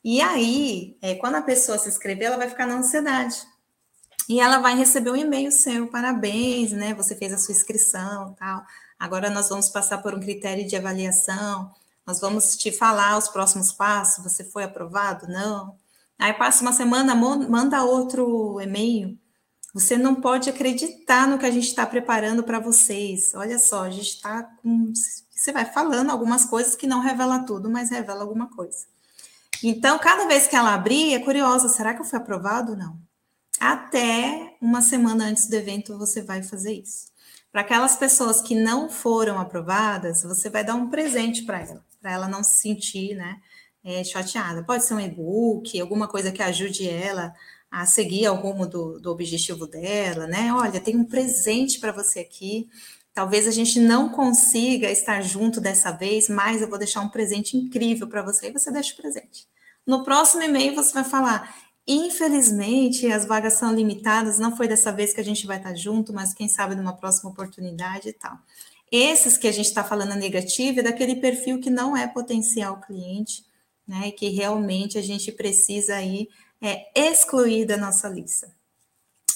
E 0.05 0.21
aí, 0.21 0.99
é, 1.01 1.15
quando 1.15 1.37
a 1.37 1.41
pessoa 1.41 1.79
se 1.79 1.89
inscrever, 1.89 2.27
ela 2.27 2.37
vai 2.37 2.51
ficar 2.51 2.67
na 2.67 2.75
ansiedade. 2.75 3.43
E 4.29 4.41
ela 4.41 4.59
vai 4.59 4.77
receber 4.77 5.11
um 5.11 5.17
e-mail 5.17 5.51
seu, 5.51 5.87
parabéns, 5.87 6.71
né? 6.71 6.93
Você 6.93 7.17
fez 7.17 7.33
a 7.33 7.39
sua 7.39 7.55
inscrição 7.55 8.35
tal. 8.39 8.63
Agora 8.99 9.31
nós 9.31 9.49
vamos 9.49 9.71
passar 9.71 10.03
por 10.03 10.15
um 10.15 10.21
critério 10.21 10.69
de 10.69 10.77
avaliação, 10.77 11.73
nós 12.07 12.21
vamos 12.21 12.59
te 12.59 12.71
falar 12.71 13.17
os 13.17 13.29
próximos 13.29 13.73
passos, 13.73 14.23
você 14.23 14.45
foi 14.45 14.65
aprovado? 14.65 15.27
Não. 15.29 15.75
Aí 16.19 16.35
passa 16.35 16.61
uma 16.61 16.75
semana, 16.75 17.15
manda 17.15 17.83
outro 17.85 18.61
e-mail. 18.61 19.19
Você 19.75 19.99
não 19.99 20.15
pode 20.15 20.49
acreditar 20.49 21.27
no 21.27 21.39
que 21.39 21.45
a 21.45 21.51
gente 21.51 21.67
está 21.69 21.87
preparando 21.87 22.43
para 22.43 22.59
vocês. 22.59 23.33
Olha 23.35 23.59
só, 23.59 23.85
a 23.85 23.91
gente 23.91 24.15
está 24.15 24.43
com. 24.43 24.93
Você 25.31 25.53
vai 25.53 25.65
falando 25.67 26.11
algumas 26.11 26.45
coisas 26.45 26.75
que 26.75 26.87
não 26.87 27.01
revela 27.01 27.45
tudo, 27.45 27.71
mas 27.71 27.91
revela 27.91 28.23
alguma 28.23 28.49
coisa. 28.49 28.87
Então, 29.63 29.99
cada 29.99 30.27
vez 30.27 30.47
que 30.47 30.57
ela 30.57 30.75
abrir, 30.75 31.15
é 31.15 31.19
curiosa: 31.19 31.69
será 31.69 31.95
que 31.95 32.01
eu 32.01 32.05
fui 32.05 32.19
aprovado 32.19 32.73
ou 32.73 32.79
não? 32.79 32.99
Até 33.61 34.57
uma 34.61 34.81
semana 34.81 35.27
antes 35.27 35.49
do 35.49 35.55
evento, 35.55 35.99
você 35.99 36.23
vai 36.23 36.43
fazer 36.43 36.73
isso. 36.73 37.09
Para 37.51 37.63
aquelas 37.63 37.97
pessoas 37.97 38.41
que 38.41 38.55
não 38.55 38.89
foram 38.89 39.39
aprovadas, 39.39 40.23
você 40.23 40.49
vai 40.49 40.65
dar 40.65 40.75
um 40.75 40.89
presente 40.89 41.43
para 41.43 41.61
ela, 41.61 41.85
para 42.01 42.13
ela 42.13 42.29
não 42.29 42.45
se 42.45 42.59
sentir 42.59 43.15
né, 43.17 43.41
é, 43.85 44.05
chateada. 44.05 44.63
Pode 44.63 44.85
ser 44.85 44.95
um 44.95 45.01
e-book, 45.01 45.81
alguma 45.81 46.07
coisa 46.07 46.31
que 46.31 46.43
ajude 46.43 46.89
ela 46.89 47.35
a 47.71 47.85
seguir 47.87 48.27
ao 48.27 48.37
rumo 48.37 48.67
do, 48.67 48.99
do 48.99 49.11
objetivo 49.11 49.67
dela, 49.67 50.27
né? 50.27 50.53
Olha, 50.53 50.81
tem 50.81 50.97
um 50.97 51.05
presente 51.05 51.79
para 51.79 51.93
você 51.93 52.21
aqui. 52.21 52.69
Talvez 53.13 53.47
a 53.47 53.51
gente 53.51 53.81
não 53.81 54.11
consiga 54.11 54.91
estar 54.91 55.21
junto 55.23 55.61
dessa 55.61 55.91
vez, 55.91 56.29
mas 56.29 56.63
eu 56.63 56.69
vou 56.69 56.79
deixar 56.79 57.01
um 57.01 57.09
presente 57.09 57.57
incrível 57.57 58.07
para 58.07 58.23
você 58.23 58.49
e 58.49 58.53
você 58.53 58.71
deixa 58.71 58.95
o 58.95 58.97
presente. 58.97 59.47
No 59.87 60.05
próximo 60.05 60.43
e-mail 60.43 60.75
você 60.75 60.93
vai 60.93 61.05
falar: 61.05 61.55
Infelizmente, 61.87 63.07
as 63.11 63.25
vagas 63.25 63.55
são 63.55 63.75
limitadas, 63.75 64.39
não 64.39 64.55
foi 64.55 64.69
dessa 64.69 64.93
vez 64.93 65.15
que 65.15 65.21
a 65.23 65.25
gente 65.25 65.47
vai 65.47 65.57
estar 65.57 65.75
junto, 65.75 66.13
mas 66.13 66.35
quem 66.35 66.47
sabe 66.47 66.75
numa 66.75 66.95
próxima 66.95 67.31
oportunidade 67.31 68.11
e 68.11 68.13
tal. 68.13 68.39
Esses 68.93 69.39
que 69.39 69.49
a 69.49 69.53
gente 69.53 69.67
está 69.67 69.83
falando 69.83 70.15
negativo 70.15 70.81
é 70.81 70.83
daquele 70.83 71.17
perfil 71.17 71.61
que 71.61 71.71
não 71.71 71.97
é 71.97 72.07
potencial 72.07 72.79
cliente, 72.81 73.43
né? 73.87 74.11
Que 74.11 74.29
realmente 74.29 74.99
a 74.99 75.03
gente 75.03 75.33
precisa 75.33 75.97
aí 75.97 76.29
é, 76.61 76.87
excluir 76.95 77.65
da 77.65 77.77
nossa 77.77 78.09
lista. 78.09 78.51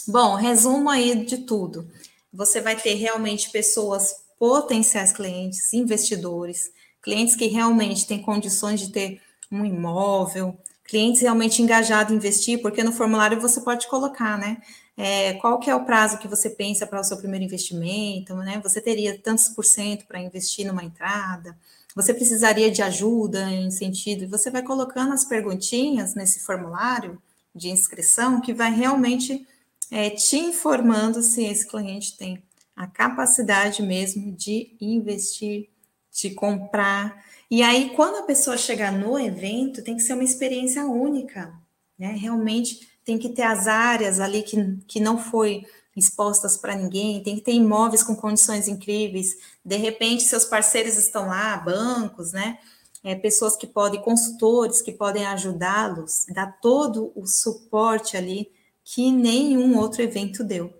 Bom, 0.06 0.34
resumo 0.34 0.90
aí 0.90 1.24
de 1.24 1.38
tudo. 1.38 1.88
Você 2.32 2.60
vai 2.60 2.76
ter 2.76 2.94
realmente 2.94 3.50
pessoas 3.50 4.14
potenciais 4.38 5.12
clientes, 5.12 5.72
investidores, 5.72 6.72
clientes 7.00 7.36
que 7.36 7.46
realmente 7.46 8.06
têm 8.06 8.20
condições 8.20 8.80
de 8.80 8.90
ter 8.90 9.20
um 9.50 9.64
imóvel, 9.64 10.58
clientes 10.84 11.22
realmente 11.22 11.62
engajados 11.62 12.12
em 12.12 12.16
investir, 12.16 12.60
porque 12.60 12.82
no 12.82 12.92
formulário 12.92 13.40
você 13.40 13.60
pode 13.60 13.86
colocar, 13.86 14.38
né? 14.38 14.60
É, 14.96 15.34
qual 15.34 15.58
que 15.58 15.70
é 15.70 15.74
o 15.74 15.84
prazo 15.84 16.18
que 16.18 16.28
você 16.28 16.50
pensa 16.50 16.86
para 16.86 17.00
o 17.00 17.04
seu 17.04 17.16
primeiro 17.16 17.44
investimento, 17.44 18.34
né? 18.36 18.60
Você 18.62 18.80
teria 18.80 19.18
tantos 19.18 19.48
por 19.48 19.64
cento 19.64 20.06
para 20.06 20.20
investir 20.20 20.66
numa 20.66 20.84
entrada, 20.84 21.56
você 21.95 22.14
precisaria 22.14 22.70
de 22.70 22.82
ajuda 22.82 23.51
em 23.51 23.70
sentido, 23.70 24.24
e 24.24 24.26
você 24.26 24.51
vai 24.51 24.62
colocando 24.62 25.12
as 25.12 25.24
perguntinhas 25.24 26.14
nesse 26.14 26.40
formulário 26.40 27.20
de 27.55 27.68
inscrição 27.68 28.40
que 28.40 28.55
vai 28.55 28.72
realmente 28.72 29.47
é, 29.90 30.11
te 30.11 30.36
informando 30.36 31.22
se 31.22 31.45
esse 31.45 31.66
cliente 31.68 32.16
tem 32.16 32.43
a 32.74 32.86
capacidade 32.86 33.82
mesmo 33.82 34.32
de 34.32 34.74
investir 34.80 35.68
de 36.12 36.30
comprar. 36.30 37.24
E 37.51 37.62
aí, 37.62 37.90
quando 37.97 38.16
a 38.16 38.22
pessoa 38.22 38.57
chegar 38.57 38.93
no 38.93 39.18
evento, 39.18 39.82
tem 39.82 39.97
que 39.97 40.03
ser 40.03 40.12
uma 40.12 40.24
experiência 40.24 40.84
única, 40.84 41.53
né? 41.99 42.12
Realmente 42.12 42.88
tem 43.05 43.18
que 43.18 43.30
ter 43.30 43.43
as 43.43 43.66
áreas 43.66 44.20
ali 44.20 44.43
que, 44.43 44.76
que 44.86 45.01
não 45.01 45.18
foi 45.18 45.64
expostas 45.97 46.57
para 46.57 46.74
ninguém, 46.74 47.22
tem 47.22 47.36
que 47.36 47.43
ter 47.43 47.53
imóveis 47.53 48.03
com 48.03 48.14
condições 48.14 48.68
incríveis. 48.68 49.36
De 49.64 49.76
repente, 49.76 50.24
seus 50.24 50.44
parceiros 50.44 50.96
estão 50.96 51.28
lá, 51.28 51.56
bancos, 51.56 52.32
né? 52.32 52.58
É, 53.04 53.14
pessoas 53.14 53.56
que 53.56 53.66
podem, 53.66 54.00
consultores 54.00 54.80
que 54.80 54.92
podem 54.92 55.26
ajudá-los, 55.26 56.26
dar 56.32 56.58
todo 56.60 57.12
o 57.16 57.26
suporte 57.26 58.16
ali 58.16 58.50
que 58.84 59.10
nenhum 59.10 59.78
outro 59.78 60.02
evento 60.02 60.44
deu. 60.44 60.72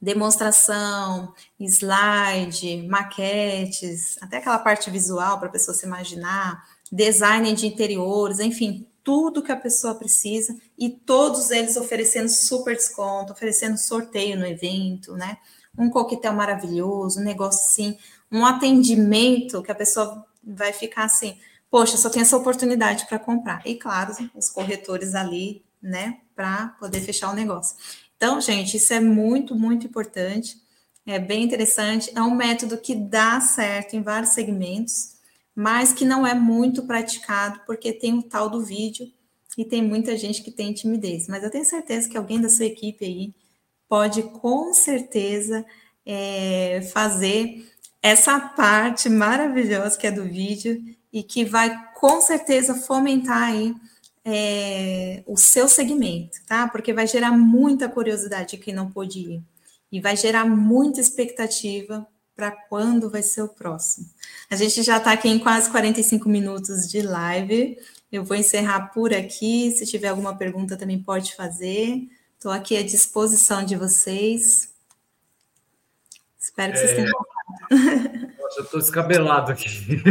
Demonstração, 0.00 1.34
slide, 1.58 2.86
maquetes, 2.86 4.16
até 4.20 4.38
aquela 4.38 4.58
parte 4.58 4.90
visual 4.90 5.38
para 5.38 5.48
a 5.48 5.52
pessoa 5.52 5.74
se 5.74 5.86
imaginar, 5.86 6.62
design 6.92 7.52
de 7.54 7.66
interiores, 7.66 8.38
enfim, 8.38 8.86
tudo 9.02 9.42
que 9.42 9.52
a 9.52 9.56
pessoa 9.56 9.94
precisa 9.94 10.54
e 10.76 10.90
todos 10.90 11.50
eles 11.50 11.76
oferecendo 11.76 12.28
super 12.28 12.74
desconto, 12.74 13.32
oferecendo 13.32 13.78
sorteio 13.78 14.38
no 14.38 14.46
evento, 14.46 15.14
né? 15.14 15.38
Um 15.78 15.90
coquetel 15.90 16.32
maravilhoso, 16.32 17.20
um 17.20 17.24
negócio 17.24 17.62
assim, 17.64 17.98
um 18.30 18.44
atendimento 18.44 19.62
que 19.62 19.70
a 19.70 19.74
pessoa 19.74 20.24
vai 20.42 20.72
ficar 20.72 21.04
assim, 21.04 21.36
poxa, 21.70 21.96
só 21.96 22.08
tem 22.08 22.22
essa 22.22 22.36
oportunidade 22.36 23.06
para 23.06 23.18
comprar. 23.18 23.62
E 23.66 23.74
claro, 23.74 24.14
os 24.34 24.48
corretores 24.48 25.14
ali, 25.14 25.64
né, 25.82 26.18
para 26.34 26.68
poder 26.80 27.00
fechar 27.00 27.30
o 27.30 27.34
negócio. 27.34 27.76
Então, 28.16 28.40
gente, 28.40 28.76
isso 28.76 28.92
é 28.94 29.00
muito, 29.00 29.54
muito 29.54 29.86
importante. 29.86 30.56
É 31.06 31.18
bem 31.18 31.44
interessante. 31.44 32.10
É 32.14 32.22
um 32.22 32.34
método 32.34 32.78
que 32.78 32.94
dá 32.94 33.40
certo 33.40 33.94
em 33.94 34.02
vários 34.02 34.30
segmentos 34.30 35.16
mas 35.56 35.90
que 35.94 36.04
não 36.04 36.26
é 36.26 36.34
muito 36.34 36.82
praticado, 36.82 37.60
porque 37.66 37.90
tem 37.90 38.12
o 38.12 38.22
tal 38.22 38.50
do 38.50 38.62
vídeo 38.62 39.10
e 39.56 39.64
tem 39.64 39.82
muita 39.82 40.14
gente 40.14 40.42
que 40.42 40.50
tem 40.50 40.74
timidez. 40.74 41.26
Mas 41.28 41.42
eu 41.42 41.50
tenho 41.50 41.64
certeza 41.64 42.06
que 42.06 42.18
alguém 42.18 42.38
da 42.38 42.50
sua 42.50 42.66
equipe 42.66 43.02
aí 43.06 43.34
pode, 43.88 44.22
com 44.22 44.72
certeza, 44.74 45.64
é, 46.04 46.80
fazer 46.92 47.66
essa 48.02 48.38
parte 48.38 49.08
maravilhosa 49.08 49.98
que 49.98 50.06
é 50.06 50.12
do 50.12 50.24
vídeo 50.24 50.82
e 51.12 51.22
que 51.22 51.44
vai, 51.44 51.76
com 51.94 52.20
certeza, 52.20 52.74
fomentar 52.74 53.42
aí 53.42 53.74
é, 54.24 55.22
o 55.26 55.36
seu 55.36 55.68
segmento, 55.68 56.38
tá? 56.46 56.68
Porque 56.68 56.92
vai 56.92 57.06
gerar 57.06 57.32
muita 57.32 57.88
curiosidade 57.88 58.50
de 58.50 58.58
quem 58.58 58.74
não 58.74 58.90
pôde 58.90 59.20
ir. 59.20 59.42
E 59.90 60.00
vai 60.00 60.16
gerar 60.16 60.44
muita 60.44 61.00
expectativa 61.00 62.06
para 62.34 62.50
quando 62.50 63.08
vai 63.08 63.22
ser 63.22 63.42
o 63.42 63.48
próximo. 63.48 64.06
A 64.50 64.56
gente 64.56 64.82
já 64.82 64.98
está 64.98 65.12
aqui 65.12 65.28
em 65.28 65.38
quase 65.38 65.70
45 65.70 66.28
minutos 66.28 66.88
de 66.88 67.00
live. 67.02 67.78
Eu 68.12 68.24
vou 68.24 68.36
encerrar 68.36 68.92
por 68.92 69.14
aqui. 69.14 69.72
Se 69.72 69.86
tiver 69.86 70.08
alguma 70.08 70.36
pergunta, 70.36 70.76
também 70.76 71.02
pode 71.02 71.34
fazer. 71.34 72.08
Estou 72.36 72.52
aqui 72.52 72.76
à 72.76 72.82
disposição 72.82 73.64
de 73.64 73.76
vocês. 73.76 74.74
Espero 76.38 76.74
que 76.74 76.78
é... 76.78 76.82
vocês 76.82 76.94
tenham 76.96 77.12
gostado. 77.12 78.36
Nossa, 78.38 78.60
eu 78.60 78.64
estou 78.64 78.80
descabelado 78.80 79.52
aqui. 79.52 79.66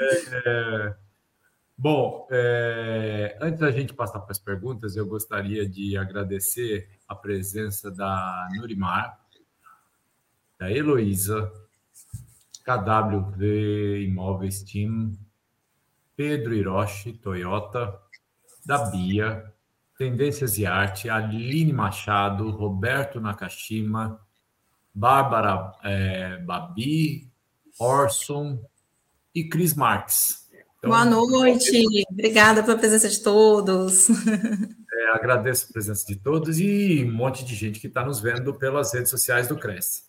é, 0.00 0.42
é... 0.44 0.94
Bom, 1.78 2.26
é, 2.32 3.38
antes 3.40 3.60
da 3.60 3.70
gente 3.70 3.94
passar 3.94 4.18
para 4.20 4.32
as 4.32 4.40
perguntas, 4.40 4.96
eu 4.96 5.06
gostaria 5.06 5.68
de 5.68 5.96
agradecer 5.96 6.88
a 7.06 7.14
presença 7.14 7.92
da 7.92 8.48
Nurimar, 8.56 9.20
da 10.58 10.70
Heloísa, 10.70 11.50
KWV 12.64 14.04
Imóveis 14.04 14.62
Team, 14.64 15.16
Pedro 16.16 16.54
Hiroshi, 16.54 17.12
Toyota, 17.14 18.01
da 18.64 18.90
Bia, 18.90 19.52
Tendências 19.96 20.58
e 20.58 20.66
Arte, 20.66 21.08
Aline 21.08 21.72
Machado, 21.72 22.50
Roberto 22.50 23.20
Nakashima, 23.20 24.20
Bárbara 24.94 25.72
é, 25.82 26.38
Babi, 26.38 27.30
Orson 27.78 28.62
e 29.34 29.44
Cris 29.44 29.74
Marques. 29.74 30.48
Então, 30.78 30.90
Boa 30.90 31.04
noite, 31.04 31.84
obrigada 32.10 32.62
pela 32.62 32.76
presença 32.76 33.08
de 33.08 33.20
todos. 33.20 34.08
É, 34.94 35.16
agradeço 35.16 35.66
a 35.68 35.72
presença 35.72 36.04
de 36.06 36.16
todos 36.16 36.60
e 36.60 37.02
um 37.02 37.12
monte 37.12 37.46
de 37.46 37.54
gente 37.54 37.80
que 37.80 37.86
está 37.86 38.04
nos 38.04 38.20
vendo 38.20 38.52
pelas 38.54 38.92
redes 38.92 39.10
sociais 39.10 39.48
do 39.48 39.56
Cresce. 39.56 40.04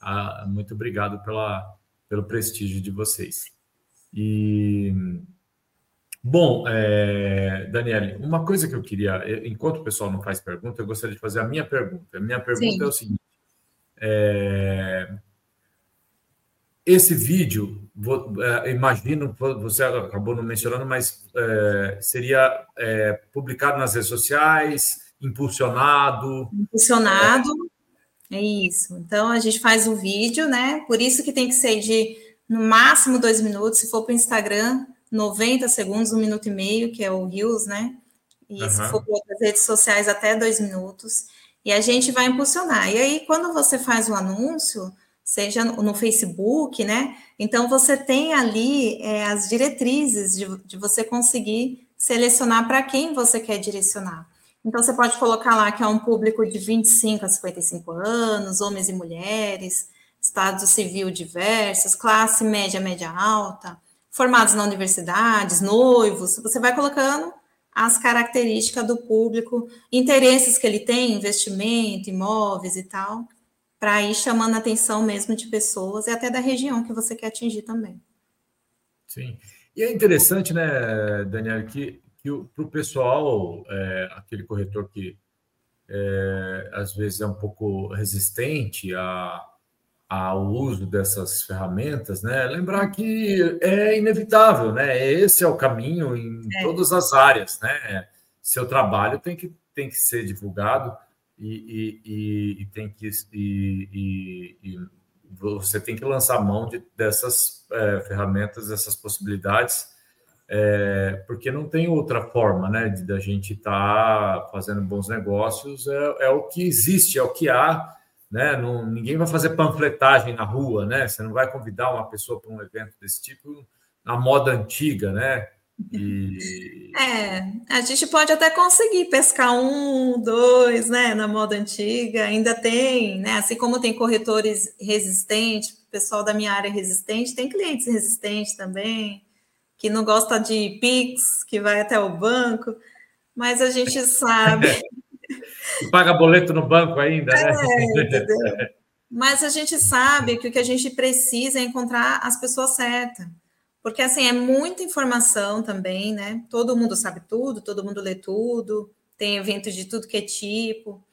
Ah, 0.00 0.44
muito 0.46 0.74
obrigado 0.74 1.24
pela, 1.24 1.74
pelo 2.06 2.22
prestígio 2.22 2.80
de 2.80 2.90
vocês. 2.90 3.46
E 4.12 4.94
bom, 6.28 6.64
é, 6.66 7.68
Daniele, 7.70 8.16
uma 8.16 8.44
coisa 8.44 8.66
que 8.66 8.74
eu 8.74 8.82
queria, 8.82 9.22
enquanto 9.46 9.78
o 9.78 9.84
pessoal 9.84 10.10
não 10.10 10.20
faz 10.20 10.40
pergunta, 10.40 10.82
eu 10.82 10.86
gostaria 10.86 11.14
de 11.14 11.20
fazer 11.20 11.38
a 11.38 11.44
minha 11.44 11.64
pergunta. 11.64 12.18
A 12.18 12.20
minha 12.20 12.40
pergunta 12.40 12.72
Sim. 12.72 12.82
é 12.82 12.84
o 12.84 12.92
seguinte: 12.92 13.20
é, 13.98 15.14
esse 16.84 17.14
vídeo, 17.14 17.88
vou, 17.94 18.42
é, 18.42 18.72
imagino, 18.72 19.36
você 19.38 19.84
acabou 19.84 20.34
não 20.34 20.42
mencionando, 20.42 20.84
mas 20.84 21.24
é, 21.36 21.98
seria 22.00 22.66
publicado 23.32 23.78
nas 23.78 23.94
redes 23.94 24.08
sociais, 24.08 25.12
impulsionado. 25.20 26.50
Impulsionado, 26.52 27.52
é 28.32 28.42
isso. 28.42 28.96
Então 28.96 29.28
a 29.30 29.38
gente 29.38 29.60
faz 29.60 29.86
o 29.86 29.94
vídeo, 29.94 30.48
né? 30.48 30.84
Por 30.88 31.00
isso 31.00 31.22
que 31.22 31.32
tem 31.32 31.46
que 31.46 31.54
ser 31.54 31.78
de 31.78 32.16
no 32.48 32.62
máximo 32.62 33.20
dois 33.20 33.40
minutos. 33.40 33.78
Se 33.78 33.88
for 33.88 34.02
para 34.02 34.12
o 34.12 34.16
Instagram, 34.16 34.86
90 35.10 35.68
segundos, 35.68 36.12
um 36.12 36.18
minuto 36.18 36.46
e 36.46 36.50
meio, 36.50 36.92
que 36.92 37.04
é 37.04 37.10
o 37.10 37.26
Reels, 37.26 37.66
né? 37.66 37.96
E 38.48 38.62
uhum. 38.62 38.70
se 38.70 38.76
for 38.88 39.02
para 39.04 39.14
outras 39.14 39.40
redes 39.40 39.62
sociais, 39.62 40.08
até 40.08 40.36
dois 40.36 40.60
minutos. 40.60 41.26
E 41.64 41.72
a 41.72 41.80
gente 41.80 42.12
vai 42.12 42.26
impulsionar. 42.26 42.92
E 42.92 42.98
aí, 42.98 43.24
quando 43.26 43.52
você 43.52 43.78
faz 43.78 44.08
o 44.08 44.14
anúncio 44.14 44.92
seja 45.26 45.64
no 45.64 45.92
Facebook, 45.92 46.84
né? 46.84 47.16
Então 47.36 47.68
você 47.68 47.96
tem 47.96 48.32
ali 48.32 49.02
é, 49.02 49.26
as 49.26 49.48
diretrizes 49.48 50.36
de, 50.36 50.46
de 50.64 50.76
você 50.76 51.02
conseguir 51.02 51.88
selecionar 51.98 52.68
para 52.68 52.80
quem 52.84 53.12
você 53.12 53.40
quer 53.40 53.58
direcionar. 53.58 54.28
Então 54.64 54.80
você 54.80 54.92
pode 54.92 55.18
colocar 55.18 55.56
lá 55.56 55.72
que 55.72 55.82
é 55.82 55.86
um 55.86 55.98
público 55.98 56.46
de 56.46 56.58
25 56.58 57.24
a 57.24 57.28
55 57.28 57.90
anos, 57.90 58.60
homens 58.60 58.88
e 58.88 58.92
mulheres, 58.92 59.88
estado 60.20 60.64
civil 60.64 61.10
diversos, 61.10 61.96
classe 61.96 62.44
média, 62.44 62.78
média 62.78 63.10
alta, 63.10 63.76
formados 64.16 64.54
na 64.54 64.64
universidade, 64.64 65.62
noivos. 65.62 66.38
Você 66.38 66.58
vai 66.58 66.74
colocando 66.74 67.34
as 67.70 67.98
características 67.98 68.86
do 68.86 68.96
público, 68.96 69.68
interesses 69.92 70.56
que 70.56 70.66
ele 70.66 70.80
tem, 70.80 71.12
investimento, 71.12 72.08
imóveis 72.08 72.76
e 72.76 72.84
tal 72.84 73.28
para 73.78 74.02
ir 74.02 74.14
chamando 74.14 74.54
a 74.54 74.56
atenção 74.56 75.02
mesmo 75.02 75.36
de 75.36 75.48
pessoas 75.48 76.06
e 76.06 76.10
até 76.10 76.30
da 76.30 76.40
região 76.40 76.82
que 76.82 76.94
você 76.94 77.14
quer 77.14 77.26
atingir 77.26 77.60
também. 77.60 78.00
Sim. 79.06 79.38
E 79.76 79.82
é 79.82 79.92
interessante, 79.92 80.54
né, 80.54 81.22
Daniel, 81.26 81.66
que, 81.66 82.00
que 82.16 82.30
para 82.54 82.64
o 82.64 82.70
pessoal, 82.70 83.62
é, 83.68 84.08
aquele 84.12 84.44
corretor 84.44 84.88
que 84.88 85.18
é, 85.90 86.70
às 86.72 86.94
vezes 86.96 87.20
é 87.20 87.26
um 87.26 87.34
pouco 87.34 87.88
resistente 87.88 88.94
a, 88.94 89.44
ao 90.08 90.46
uso 90.46 90.86
dessas 90.86 91.42
ferramentas, 91.42 92.22
né? 92.22 92.44
Lembrar 92.46 92.88
que 92.88 93.58
é 93.60 93.98
inevitável, 93.98 94.72
né? 94.72 95.04
Esse 95.04 95.42
é 95.42 95.48
o 95.48 95.56
caminho 95.56 96.16
em 96.16 96.40
é. 96.56 96.62
todas 96.62 96.92
as 96.92 97.12
áreas, 97.12 97.58
né? 97.60 98.06
Seu 98.40 98.66
trabalho 98.66 99.18
tem 99.18 99.36
que, 99.36 99.52
tem 99.74 99.88
que 99.88 99.96
ser 99.96 100.24
divulgado 100.24 100.96
e, 101.38 102.00
e, 102.04 102.62
e 102.62 102.66
tem 102.66 102.88
que 102.88 103.10
e, 103.32 104.58
e, 104.62 104.78
você 105.38 105.80
tem 105.80 105.96
que 105.96 106.04
lançar 106.04 106.42
mão 106.42 106.68
de, 106.68 106.82
dessas 106.96 107.66
é, 107.72 108.00
ferramentas, 108.00 108.68
dessas 108.68 108.94
possibilidades, 108.94 109.88
é, 110.48 111.24
porque 111.26 111.50
não 111.50 111.68
tem 111.68 111.88
outra 111.88 112.22
forma, 112.22 112.70
né, 112.70 112.88
de 112.88 113.02
da 113.02 113.18
gente 113.18 113.52
estar 113.52 114.40
tá 114.40 114.48
fazendo 114.52 114.80
bons 114.80 115.08
negócios. 115.08 115.86
É, 115.88 116.26
é, 116.26 116.28
o 116.30 116.44
que 116.44 116.62
existe, 116.62 117.18
é 117.18 117.22
o 117.22 117.32
que 117.32 117.48
há, 117.48 117.96
né? 118.30 118.56
Não, 118.56 118.84
ninguém 118.84 119.16
vai 119.16 119.26
fazer 119.26 119.50
panfletagem 119.50 120.34
na 120.34 120.44
rua, 120.44 120.84
né? 120.84 121.06
Você 121.06 121.22
não 121.22 121.32
vai 121.32 121.50
convidar 121.50 121.92
uma 121.92 122.08
pessoa 122.08 122.40
para 122.40 122.50
um 122.50 122.60
evento 122.60 122.94
desse 123.00 123.22
tipo 123.22 123.66
na 124.04 124.16
moda 124.16 124.52
antiga, 124.52 125.12
né? 125.12 125.48
E... 125.92 126.92
É, 126.98 127.42
a 127.68 127.82
gente 127.82 128.06
pode 128.06 128.32
até 128.32 128.48
conseguir 128.48 129.04
pescar 129.06 129.52
um, 129.52 130.18
dois, 130.18 130.88
né? 130.88 131.14
Na 131.14 131.28
moda 131.28 131.54
antiga, 131.54 132.24
ainda 132.24 132.54
tem, 132.54 133.20
né? 133.20 133.32
Assim 133.32 133.54
como 133.54 133.78
tem 133.78 133.92
corretores 133.92 134.74
resistentes, 134.80 135.72
o 135.72 135.90
pessoal 135.90 136.24
da 136.24 136.32
minha 136.32 136.52
área 136.52 136.68
é 136.68 136.70
resistente, 136.70 137.34
tem 137.34 137.50
clientes 137.50 137.86
resistentes 137.86 138.56
também, 138.56 139.22
que 139.76 139.90
não 139.90 140.04
gosta 140.04 140.38
de 140.38 140.78
Pix, 140.80 141.44
que 141.44 141.60
vai 141.60 141.82
até 141.82 141.98
o 141.98 142.16
banco, 142.16 142.74
mas 143.34 143.60
a 143.60 143.70
gente 143.70 144.00
sabe. 144.08 144.68
Paga 145.90 146.14
boleto 146.14 146.52
no 146.52 146.66
banco 146.66 146.98
ainda, 146.98 147.32
né? 147.32 147.52
É, 147.52 147.84
entendeu? 147.84 148.26
Mas 149.10 149.42
a 149.42 149.48
gente 149.48 149.78
sabe 149.78 150.36
que 150.36 150.48
o 150.48 150.52
que 150.52 150.58
a 150.58 150.64
gente 150.64 150.90
precisa 150.90 151.58
é 151.58 151.62
encontrar 151.62 152.20
as 152.22 152.40
pessoas 152.40 152.70
certas. 152.70 153.26
Porque, 153.82 154.02
assim, 154.02 154.26
é 154.26 154.32
muita 154.32 154.82
informação 154.82 155.62
também, 155.62 156.12
né? 156.12 156.44
Todo 156.50 156.76
mundo 156.76 156.96
sabe 156.96 157.20
tudo, 157.28 157.60
todo 157.60 157.84
mundo 157.84 158.00
lê 158.00 158.16
tudo, 158.16 158.90
tem 159.16 159.36
evento 159.36 159.70
de 159.70 159.84
tudo 159.84 160.08
que 160.08 160.16
é 160.16 160.22
tipo. 160.22 161.04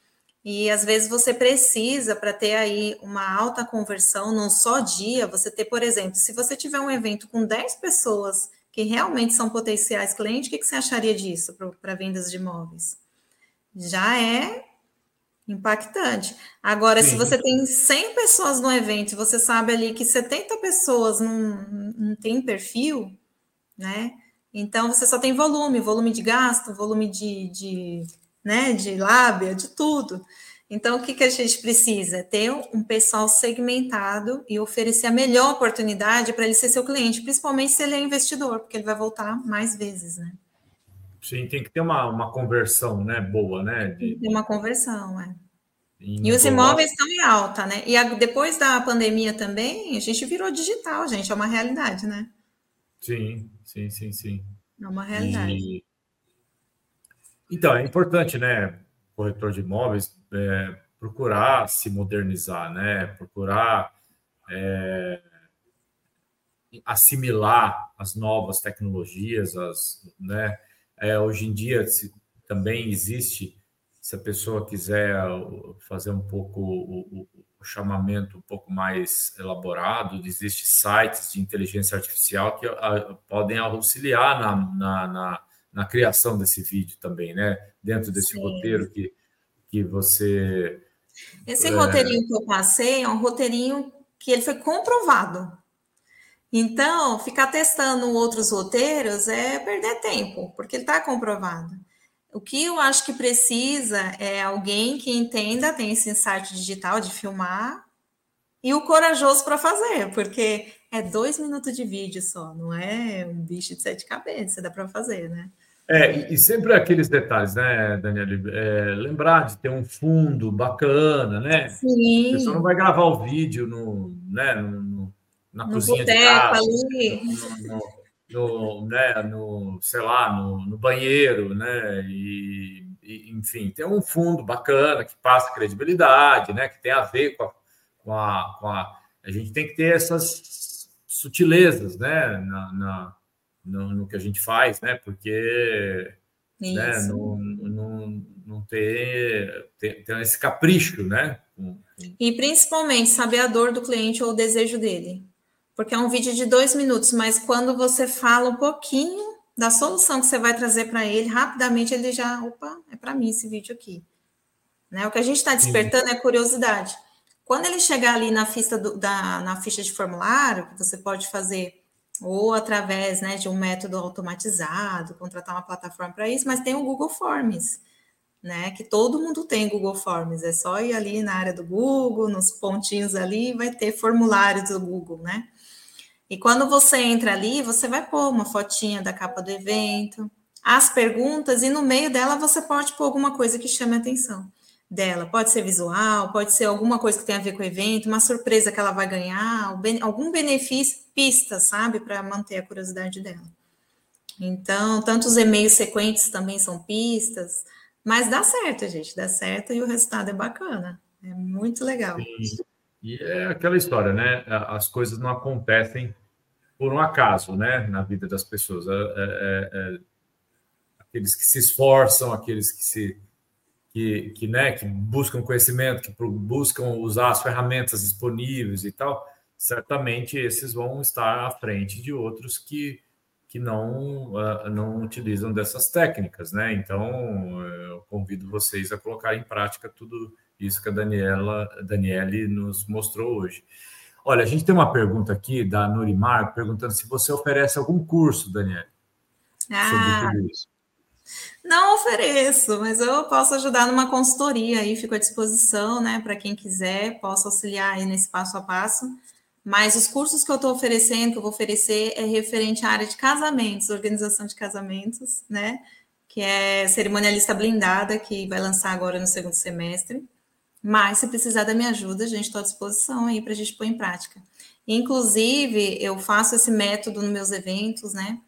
E 0.44 0.68
às 0.68 0.84
vezes 0.84 1.08
você 1.08 1.32
precisa, 1.32 2.16
para 2.16 2.32
ter 2.32 2.54
aí 2.54 2.98
uma 3.00 3.34
alta 3.34 3.64
conversão 3.64 4.34
num 4.34 4.50
só 4.50 4.80
dia, 4.80 5.26
você 5.26 5.50
ter, 5.50 5.64
por 5.66 5.82
exemplo, 5.82 6.16
se 6.16 6.32
você 6.32 6.56
tiver 6.56 6.80
um 6.80 6.90
evento 6.90 7.28
com 7.28 7.46
10 7.46 7.76
pessoas 7.76 8.50
que 8.70 8.82
realmente 8.82 9.32
são 9.32 9.48
potenciais 9.48 10.12
clientes, 10.12 10.48
o 10.48 10.50
que, 10.50 10.58
que 10.58 10.66
você 10.66 10.74
acharia 10.74 11.14
disso 11.14 11.56
para 11.80 11.94
vendas 11.94 12.30
de 12.30 12.36
imóveis? 12.36 12.98
Já 13.74 14.18
é 14.20 14.64
Impactante. 15.46 16.34
Agora, 16.62 17.02
Sim. 17.02 17.10
se 17.10 17.16
você 17.16 17.36
tem 17.36 17.66
100 17.66 18.14
pessoas 18.14 18.60
no 18.60 18.72
evento 18.72 19.12
e 19.12 19.16
você 19.16 19.38
sabe 19.38 19.74
ali 19.74 19.92
que 19.92 20.04
70 20.04 20.56
pessoas 20.56 21.20
não, 21.20 21.92
não 21.98 22.16
tem 22.16 22.40
perfil, 22.40 23.12
né? 23.76 24.12
Então, 24.52 24.92
você 24.92 25.06
só 25.06 25.18
tem 25.18 25.34
volume, 25.34 25.80
volume 25.80 26.12
de 26.12 26.22
gasto, 26.22 26.74
volume 26.74 27.10
de, 27.10 27.50
de, 27.50 28.02
né, 28.42 28.72
de 28.72 28.96
lábia, 28.96 29.54
de 29.54 29.68
tudo. 29.68 30.24
Então, 30.70 30.96
o 30.96 31.02
que, 31.02 31.12
que 31.12 31.24
a 31.24 31.28
gente 31.28 31.58
precisa? 31.58 32.22
Ter 32.22 32.50
um 32.50 32.82
pessoal 32.82 33.28
segmentado 33.28 34.44
e 34.48 34.58
oferecer 34.58 35.08
a 35.08 35.10
melhor 35.10 35.52
oportunidade 35.52 36.32
para 36.32 36.46
ele 36.46 36.54
ser 36.54 36.70
seu 36.70 36.84
cliente, 36.84 37.20
principalmente 37.20 37.72
se 37.72 37.82
ele 37.82 37.94
é 37.94 38.00
investidor, 38.00 38.60
porque 38.60 38.78
ele 38.78 38.84
vai 38.84 38.96
voltar 38.96 39.36
mais 39.44 39.76
vezes, 39.76 40.16
né? 40.16 40.32
Sim, 41.24 41.48
tem 41.48 41.64
que 41.64 41.70
ter 41.70 41.80
uma, 41.80 42.06
uma 42.06 42.30
conversão, 42.30 43.02
né, 43.02 43.18
boa, 43.18 43.62
né? 43.62 43.86
De, 43.88 43.98
tem 43.98 44.14
que 44.14 44.20
ter 44.20 44.28
uma 44.28 44.44
conversão, 44.44 45.18
é. 45.18 45.34
E 45.98 46.30
os 46.30 46.44
imóveis 46.44 46.90
estão 46.90 47.08
em 47.08 47.20
alta, 47.22 47.64
né? 47.64 47.82
E 47.86 47.96
a, 47.96 48.04
depois 48.12 48.58
da 48.58 48.78
pandemia 48.82 49.32
também, 49.32 49.96
a 49.96 50.00
gente 50.00 50.22
virou 50.26 50.50
digital, 50.50 51.08
gente, 51.08 51.32
é 51.32 51.34
uma 51.34 51.46
realidade, 51.46 52.06
né? 52.06 52.28
Sim, 53.00 53.50
sim, 53.64 53.88
sim, 53.88 54.12
sim. 54.12 54.44
É 54.78 54.86
uma 54.86 55.02
realidade. 55.02 55.54
E... 55.54 55.84
Então, 57.50 57.74
é 57.74 57.82
importante, 57.82 58.36
né, 58.36 58.78
corretor 59.16 59.50
de 59.50 59.60
imóveis, 59.60 60.14
é, 60.30 60.78
procurar 61.00 61.70
se 61.70 61.88
modernizar, 61.88 62.70
né? 62.70 63.06
Procurar 63.06 63.94
é, 64.50 65.22
assimilar 66.84 67.94
as 67.98 68.14
novas 68.14 68.60
tecnologias, 68.60 69.56
as, 69.56 70.02
né? 70.20 70.58
É, 70.98 71.18
hoje 71.18 71.46
em 71.46 71.52
dia 71.52 71.86
se, 71.86 72.12
também 72.46 72.90
existe, 72.90 73.58
se 74.00 74.14
a 74.14 74.18
pessoa 74.18 74.66
quiser 74.66 75.16
fazer 75.88 76.10
um 76.10 76.20
pouco 76.20 76.60
o, 76.60 77.28
o 77.64 77.64
chamamento 77.64 78.36
um 78.38 78.42
pouco 78.42 78.70
mais 78.70 79.34
elaborado, 79.38 80.20
existem 80.24 80.66
sites 80.66 81.32
de 81.32 81.40
inteligência 81.40 81.96
artificial 81.96 82.58
que 82.58 82.66
a, 82.66 82.72
ah, 82.72 83.14
podem 83.26 83.58
auxiliar 83.58 84.38
na, 84.38 84.56
na, 84.56 85.08
na, 85.08 85.42
na, 85.72 85.84
criação 85.86 86.36
desse 86.36 86.62
vídeo 86.62 86.98
também, 87.00 87.34
né? 87.34 87.56
Dentro 87.82 88.12
desse 88.12 88.34
Sim. 88.34 88.42
roteiro 88.42 88.90
que, 88.90 89.12
que 89.68 89.82
você. 89.82 90.80
Esse 91.46 91.68
é... 91.68 91.70
roteirinho 91.70 92.26
que 92.26 92.34
eu 92.34 92.44
passei 92.44 93.02
é 93.02 93.08
um 93.08 93.18
roteirinho 93.18 93.90
que 94.18 94.30
ele 94.30 94.42
foi 94.42 94.56
comprovado. 94.56 95.50
Então, 96.56 97.18
ficar 97.18 97.48
testando 97.48 98.12
outros 98.12 98.52
roteiros 98.52 99.26
é 99.26 99.58
perder 99.58 100.00
tempo, 100.00 100.52
porque 100.54 100.76
ele 100.76 100.84
está 100.84 101.00
comprovado. 101.00 101.74
O 102.32 102.40
que 102.40 102.62
eu 102.62 102.78
acho 102.78 103.04
que 103.04 103.12
precisa 103.12 103.98
é 104.20 104.40
alguém 104.40 104.96
que 104.96 105.10
entenda, 105.10 105.72
tem 105.72 105.90
esse 105.90 106.08
insight 106.08 106.54
digital 106.54 107.00
de 107.00 107.10
filmar 107.10 107.84
e 108.62 108.72
o 108.72 108.82
corajoso 108.82 109.44
para 109.44 109.58
fazer, 109.58 110.12
porque 110.14 110.68
é 110.92 111.02
dois 111.02 111.40
minutos 111.40 111.74
de 111.74 111.84
vídeo 111.84 112.22
só, 112.22 112.54
não 112.54 112.72
é 112.72 113.26
um 113.28 113.44
bicho 113.44 113.74
de 113.74 113.82
sete 113.82 114.06
cabeças, 114.06 114.62
dá 114.62 114.70
para 114.70 114.86
fazer, 114.86 115.28
né? 115.28 115.50
É, 115.90 116.32
e 116.32 116.38
sempre 116.38 116.72
aqueles 116.72 117.08
detalhes, 117.08 117.56
né, 117.56 117.98
Daniela? 117.98 118.30
É, 118.52 118.94
lembrar 118.94 119.46
de 119.46 119.58
ter 119.58 119.68
um 119.68 119.84
fundo 119.84 120.52
bacana, 120.52 121.40
né? 121.40 121.68
Sim. 121.68 122.30
A 122.30 122.32
pessoa 122.34 122.54
não 122.54 122.62
vai 122.62 122.76
gravar 122.76 123.04
o 123.04 123.24
vídeo 123.24 123.66
no, 123.66 124.16
né, 124.30 124.54
no, 124.54 124.93
na 125.54 125.66
no 125.66 125.72
cozinha 125.74 126.04
de 126.04 126.12
casa, 126.12 126.60
ali. 126.60 127.22
No, 127.62 127.80
no, 128.30 128.88
né, 128.88 129.22
no, 129.22 129.78
sei 129.80 130.00
lá, 130.00 130.32
no, 130.32 130.66
no 130.66 130.76
banheiro, 130.76 131.54
né? 131.54 132.04
E, 132.08 132.84
e, 133.00 133.30
enfim, 133.30 133.70
tem 133.70 133.86
um 133.86 134.02
fundo 134.02 134.42
bacana 134.42 135.04
que 135.04 135.14
passa 135.22 135.54
credibilidade, 135.54 136.52
né? 136.52 136.68
Que 136.68 136.82
tem 136.82 136.90
a 136.90 137.02
ver 137.02 137.36
com 137.36 137.44
a, 137.44 137.54
com 137.98 138.12
a, 138.12 138.56
com 138.58 138.68
a, 138.68 139.00
a 139.22 139.30
gente 139.30 139.52
tem 139.52 139.68
que 139.68 139.74
ter 139.74 139.94
essas 139.94 140.88
sutilezas, 141.06 141.96
né? 141.96 142.38
Na, 142.38 142.72
na 142.72 143.16
no, 143.64 143.94
no, 143.94 144.08
que 144.08 144.16
a 144.16 144.20
gente 144.20 144.40
faz, 144.40 144.80
né? 144.80 144.96
Porque 144.96 146.12
né, 146.60 147.06
não, 147.08 147.38
não, 147.38 148.26
não 148.44 148.60
ter, 148.62 149.70
ter, 149.78 150.04
ter 150.04 150.20
esse 150.20 150.38
capricho, 150.38 151.04
né? 151.04 151.40
E 152.18 152.32
principalmente 152.32 153.10
saber 153.10 153.40
a 153.40 153.46
dor 153.46 153.72
do 153.72 153.80
cliente 153.80 154.22
ou 154.22 154.30
o 154.30 154.36
desejo 154.36 154.78
dele 154.78 155.24
porque 155.74 155.94
é 155.94 155.98
um 155.98 156.08
vídeo 156.08 156.34
de 156.34 156.46
dois 156.46 156.74
minutos, 156.74 157.12
mas 157.12 157.38
quando 157.38 157.76
você 157.76 158.06
fala 158.06 158.50
um 158.50 158.56
pouquinho 158.56 159.34
da 159.56 159.70
solução 159.70 160.20
que 160.20 160.26
você 160.26 160.38
vai 160.38 160.56
trazer 160.56 160.86
para 160.86 161.04
ele, 161.04 161.28
rapidamente 161.28 161.94
ele 161.94 162.12
já, 162.12 162.42
opa, 162.42 162.78
é 162.90 162.96
para 162.96 163.14
mim 163.14 163.30
esse 163.30 163.48
vídeo 163.48 163.74
aqui. 163.74 164.04
Né? 164.90 165.06
O 165.06 165.10
que 165.10 165.18
a 165.18 165.22
gente 165.22 165.36
está 165.36 165.54
despertando 165.54 166.08
é 166.08 166.14
curiosidade. 166.16 166.96
Quando 167.44 167.66
ele 167.66 167.78
chegar 167.78 168.14
ali 168.14 168.30
na 168.30 168.46
ficha, 168.46 168.78
do, 168.78 168.96
da, 168.96 169.40
na 169.40 169.60
ficha 169.60 169.82
de 169.82 169.92
formulário, 169.92 170.68
que 170.70 170.78
você 170.78 170.96
pode 170.96 171.30
fazer 171.30 171.84
ou 172.20 172.54
através 172.54 173.20
né, 173.20 173.36
de 173.36 173.48
um 173.48 173.54
método 173.54 173.98
automatizado, 173.98 175.14
contratar 175.14 175.54
uma 175.54 175.62
plataforma 175.62 176.14
para 176.14 176.28
isso, 176.28 176.46
mas 176.46 176.60
tem 176.60 176.74
o 176.74 176.84
Google 176.84 177.08
Forms, 177.08 177.80
né? 178.42 178.70
Que 178.70 178.84
todo 178.84 179.20
mundo 179.20 179.44
tem 179.44 179.68
Google 179.68 179.94
Forms, 179.94 180.42
é 180.44 180.52
só 180.52 180.80
ir 180.80 180.94
ali 180.94 181.22
na 181.22 181.34
área 181.34 181.52
do 181.52 181.64
Google, 181.64 182.28
nos 182.28 182.52
pontinhos 182.52 183.14
ali, 183.14 183.52
vai 183.52 183.72
ter 183.72 183.90
formulários 183.92 184.68
do 184.68 184.80
Google, 184.80 185.18
né? 185.18 185.48
E 186.28 186.38
quando 186.38 186.68
você 186.68 186.96
entra 186.96 187.32
ali, 187.32 187.62
você 187.62 187.86
vai 187.86 188.04
pôr 188.08 188.30
uma 188.30 188.44
fotinha 188.44 189.02
da 189.02 189.12
capa 189.12 189.42
do 189.42 189.50
evento, 189.50 190.30
as 190.62 190.88
perguntas, 190.88 191.62
e 191.62 191.68
no 191.68 191.82
meio 191.82 192.10
dela 192.10 192.36
você 192.36 192.62
pode 192.62 192.94
pôr 192.94 193.04
alguma 193.04 193.36
coisa 193.36 193.58
que 193.58 193.68
chame 193.68 193.94
a 193.94 193.98
atenção 193.98 194.50
dela. 194.90 195.26
Pode 195.26 195.50
ser 195.50 195.62
visual, 195.62 196.32
pode 196.32 196.52
ser 196.52 196.64
alguma 196.64 196.98
coisa 196.98 197.18
que 197.18 197.24
tem 197.26 197.36
a 197.36 197.40
ver 197.40 197.52
com 197.52 197.62
o 197.62 197.66
evento, 197.66 198.06
uma 198.06 198.20
surpresa 198.20 198.72
que 198.72 198.80
ela 198.80 198.92
vai 198.92 199.08
ganhar, 199.08 199.78
algum 200.00 200.30
benefício, 200.30 201.04
pista, 201.14 201.60
sabe, 201.60 202.00
para 202.00 202.22
manter 202.22 202.58
a 202.58 202.66
curiosidade 202.66 203.20
dela. 203.20 203.44
Então, 204.40 205.02
tanto 205.02 205.28
os 205.28 205.36
e-mails 205.36 205.74
sequentes 205.74 206.30
também 206.30 206.58
são 206.58 206.82
pistas, 206.82 207.64
mas 208.02 208.30
dá 208.30 208.42
certo, 208.42 208.88
gente, 208.88 209.14
dá 209.14 209.28
certo 209.28 209.72
e 209.72 209.82
o 209.82 209.86
resultado 209.86 210.30
é 210.30 210.32
bacana. 210.32 211.00
É 211.22 211.32
muito 211.34 211.84
legal. 211.84 212.16
Sim. 212.18 212.64
E 213.04 213.22
é 213.22 213.44
aquela 213.44 213.76
história, 213.76 214.14
né? 214.14 214.44
As 214.46 214.88
coisas 214.88 215.18
não 215.18 215.28
acontecem 215.28 216.14
por 216.78 216.90
um 216.90 216.98
acaso, 216.98 217.54
né, 217.54 217.86
na 217.86 218.00
vida 218.02 218.26
das 218.26 218.42
pessoas. 218.42 218.86
É, 218.88 218.92
é, 218.92 218.96
é, 218.96 219.70
é, 219.72 219.98
aqueles 220.98 221.36
que 221.36 221.44
se 221.44 221.58
esforçam, 221.58 222.32
aqueles 222.32 222.72
que 222.72 222.82
se 222.82 223.20
que, 223.90 224.30
que, 224.30 224.48
né, 224.48 224.72
que 224.72 224.84
buscam 224.86 225.40
conhecimento, 225.42 226.02
que 226.02 226.12
buscam 226.18 226.94
usar 226.94 227.28
as 227.28 227.42
ferramentas 227.42 228.00
disponíveis 228.00 228.84
e 228.84 228.90
tal, 228.90 229.24
certamente 229.56 230.36
esses 230.36 230.72
vão 230.72 231.00
estar 231.00 231.46
à 231.46 231.50
frente 231.52 232.02
de 232.02 232.12
outros 232.12 232.58
que, 232.58 233.00
que 233.46 233.60
não, 233.60 234.32
uh, 234.32 234.68
não 234.68 235.04
utilizam 235.04 235.52
dessas 235.52 235.88
técnicas, 235.90 236.50
né? 236.50 236.72
Então, 236.72 237.60
eu 237.64 238.00
convido 238.10 238.50
vocês 238.50 238.90
a 238.90 238.98
colocar 238.98 239.36
em 239.36 239.44
prática 239.44 239.88
tudo 239.88 240.34
isso 240.58 240.82
que 240.82 240.88
a 240.88 240.92
Daniela, 240.92 241.68
Daniele 241.82 242.48
nos 242.48 242.86
mostrou 242.86 243.40
hoje. 243.40 243.64
Olha, 244.24 244.42
a 244.42 244.46
gente 244.46 244.64
tem 244.64 244.74
uma 244.74 244.92
pergunta 244.92 245.32
aqui 245.32 245.62
da 245.62 245.86
Nurimar 245.86 246.54
perguntando 246.54 246.92
se 246.92 247.06
você 247.06 247.30
oferece 247.30 247.78
algum 247.78 248.04
curso, 248.04 248.52
Daniela, 248.52 248.86
ah, 249.70 249.90
sobre 249.90 250.38
tudo 250.38 250.50
isso. 250.50 250.68
Não 251.64 251.96
ofereço, 251.96 252.80
mas 252.80 253.00
eu 253.00 253.24
posso 253.24 253.54
ajudar 253.54 253.86
numa 253.86 254.10
consultoria 254.10 254.80
aí, 254.80 254.96
fico 254.96 255.14
à 255.14 255.18
disposição, 255.18 256.00
né, 256.00 256.20
para 256.20 256.36
quem 256.36 256.54
quiser, 256.54 257.20
posso 257.20 257.48
auxiliar 257.48 257.94
aí 257.94 258.04
nesse 258.04 258.28
passo 258.28 258.56
a 258.56 258.62
passo. 258.62 259.06
Mas 259.64 259.94
os 259.96 260.06
cursos 260.06 260.44
que 260.44 260.50
eu 260.50 260.56
estou 260.56 260.72
oferecendo, 260.72 261.32
que 261.32 261.38
eu 261.38 261.42
vou 261.42 261.50
oferecer, 261.50 262.12
é 262.16 262.24
referente 262.24 262.84
à 262.84 262.90
área 262.90 263.06
de 263.06 263.16
casamentos, 263.16 263.88
organização 263.88 264.46
de 264.46 264.54
casamentos, 264.54 265.42
né? 265.48 265.78
Que 266.28 266.42
é 266.42 266.86
cerimonialista 266.86 267.54
blindada, 267.54 268.18
que 268.18 268.46
vai 268.46 268.60
lançar 268.60 268.92
agora 268.92 269.18
no 269.18 269.26
segundo 269.26 269.54
semestre. 269.54 270.22
Mas 270.86 271.16
se 271.16 271.28
precisar 271.28 271.64
da 271.64 271.72
minha 271.72 271.88
ajuda, 271.88 272.24
a 272.24 272.26
gente 272.26 272.44
está 272.44 272.58
à 272.58 272.62
disposição 272.62 273.24
aí 273.24 273.40
para 273.40 273.52
a 273.52 273.56
gente 273.56 273.72
pôr 273.72 273.84
em 273.84 273.96
prática. 273.96 274.38
Inclusive, 274.86 275.96
eu 275.98 276.18
faço 276.18 276.54
esse 276.54 276.70
método 276.70 277.22
nos 277.22 277.30
meus 277.30 277.50
eventos, 277.50 278.12
né? 278.12 278.38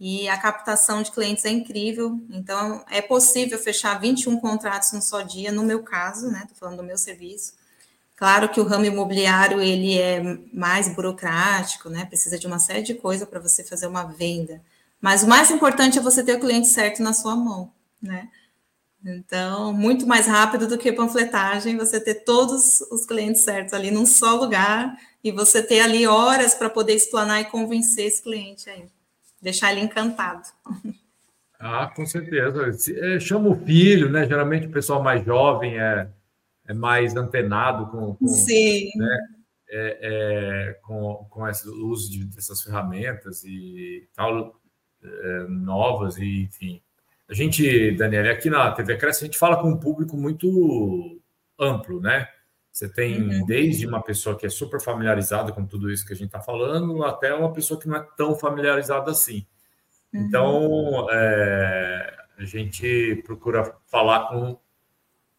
E 0.00 0.28
a 0.28 0.36
captação 0.36 1.02
de 1.02 1.12
clientes 1.12 1.44
é 1.44 1.50
incrível. 1.50 2.20
Então, 2.30 2.84
é 2.90 3.00
possível 3.00 3.56
fechar 3.60 4.00
21 4.00 4.40
contratos 4.40 4.90
no 4.90 5.00
só 5.00 5.22
dia, 5.22 5.52
no 5.52 5.62
meu 5.62 5.84
caso, 5.84 6.32
né? 6.32 6.40
Estou 6.42 6.56
falando 6.56 6.78
do 6.78 6.82
meu 6.82 6.98
serviço. 6.98 7.52
Claro 8.16 8.48
que 8.48 8.60
o 8.60 8.64
ramo 8.64 8.86
imobiliário 8.86 9.60
ele 9.60 9.96
é 9.96 10.20
mais 10.52 10.92
burocrático, 10.92 11.88
né? 11.88 12.04
Precisa 12.06 12.36
de 12.36 12.48
uma 12.48 12.58
série 12.58 12.82
de 12.82 12.94
coisas 12.94 13.28
para 13.28 13.38
você 13.38 13.62
fazer 13.62 13.86
uma 13.86 14.02
venda. 14.02 14.60
Mas 15.00 15.22
o 15.22 15.28
mais 15.28 15.48
importante 15.52 15.96
é 15.96 16.02
você 16.02 16.24
ter 16.24 16.34
o 16.34 16.40
cliente 16.40 16.66
certo 16.66 17.00
na 17.04 17.12
sua 17.12 17.36
mão, 17.36 17.70
né? 18.02 18.28
Então, 19.04 19.70
muito 19.72 20.06
mais 20.06 20.26
rápido 20.26 20.66
do 20.66 20.78
que 20.78 20.90
panfletagem, 20.90 21.76
você 21.76 22.00
ter 22.00 22.24
todos 22.24 22.80
os 22.90 23.04
clientes 23.04 23.42
certos 23.42 23.74
ali 23.74 23.90
num 23.90 24.06
só 24.06 24.34
lugar 24.34 24.96
e 25.22 25.30
você 25.30 25.62
ter 25.62 25.80
ali 25.80 26.06
horas 26.06 26.54
para 26.54 26.70
poder 26.70 26.94
explanar 26.94 27.42
e 27.42 27.44
convencer 27.44 28.06
esse 28.06 28.22
cliente 28.22 28.70
aí, 28.70 28.86
deixar 29.42 29.72
ele 29.72 29.82
encantado. 29.82 30.48
Ah, 31.58 31.90
com 31.94 32.04
certeza. 32.04 32.70
É, 32.96 33.20
chama 33.20 33.48
o 33.48 33.64
filho, 33.64 34.10
né? 34.10 34.26
Geralmente 34.26 34.66
o 34.66 34.70
pessoal 34.72 35.02
mais 35.02 35.24
jovem 35.24 35.78
é, 35.78 36.08
é 36.66 36.74
mais 36.74 37.16
antenado 37.16 37.90
com, 37.90 38.14
com 38.14 38.26
Sim. 38.26 38.90
Né? 38.96 39.18
É, 39.70 39.98
é, 40.00 40.72
com, 40.82 41.26
com 41.30 41.48
esse, 41.48 41.68
uso 41.68 42.10
de, 42.10 42.24
dessas 42.24 42.62
ferramentas 42.62 43.44
e 43.44 44.06
tal, 44.14 44.60
é, 45.02 45.46
novas, 45.48 46.16
e 46.16 46.42
enfim. 46.42 46.82
A 47.28 47.32
gente, 47.32 47.92
Daniela, 47.92 48.30
aqui 48.30 48.50
na 48.50 48.70
TV 48.72 48.96
Cresce, 48.96 49.24
a 49.24 49.26
gente 49.26 49.38
fala 49.38 49.60
com 49.60 49.68
um 49.70 49.78
público 49.78 50.16
muito 50.16 51.20
amplo, 51.58 52.00
né? 52.00 52.28
Você 52.70 52.88
tem 52.88 53.22
uhum. 53.22 53.46
desde 53.46 53.86
uma 53.86 54.02
pessoa 54.02 54.36
que 54.36 54.44
é 54.44 54.50
super 54.50 54.80
familiarizada 54.80 55.52
com 55.52 55.64
tudo 55.64 55.90
isso 55.90 56.04
que 56.04 56.12
a 56.12 56.16
gente 56.16 56.26
está 56.26 56.40
falando, 56.40 57.02
até 57.04 57.32
uma 57.32 57.52
pessoa 57.52 57.80
que 57.80 57.88
não 57.88 57.96
é 57.96 58.06
tão 58.16 58.34
familiarizada 58.34 59.10
assim. 59.10 59.46
Uhum. 60.12 60.20
Então, 60.20 61.06
é, 61.10 62.14
a 62.36 62.44
gente 62.44 63.22
procura 63.24 63.74
falar 63.86 64.28
com 64.28 64.58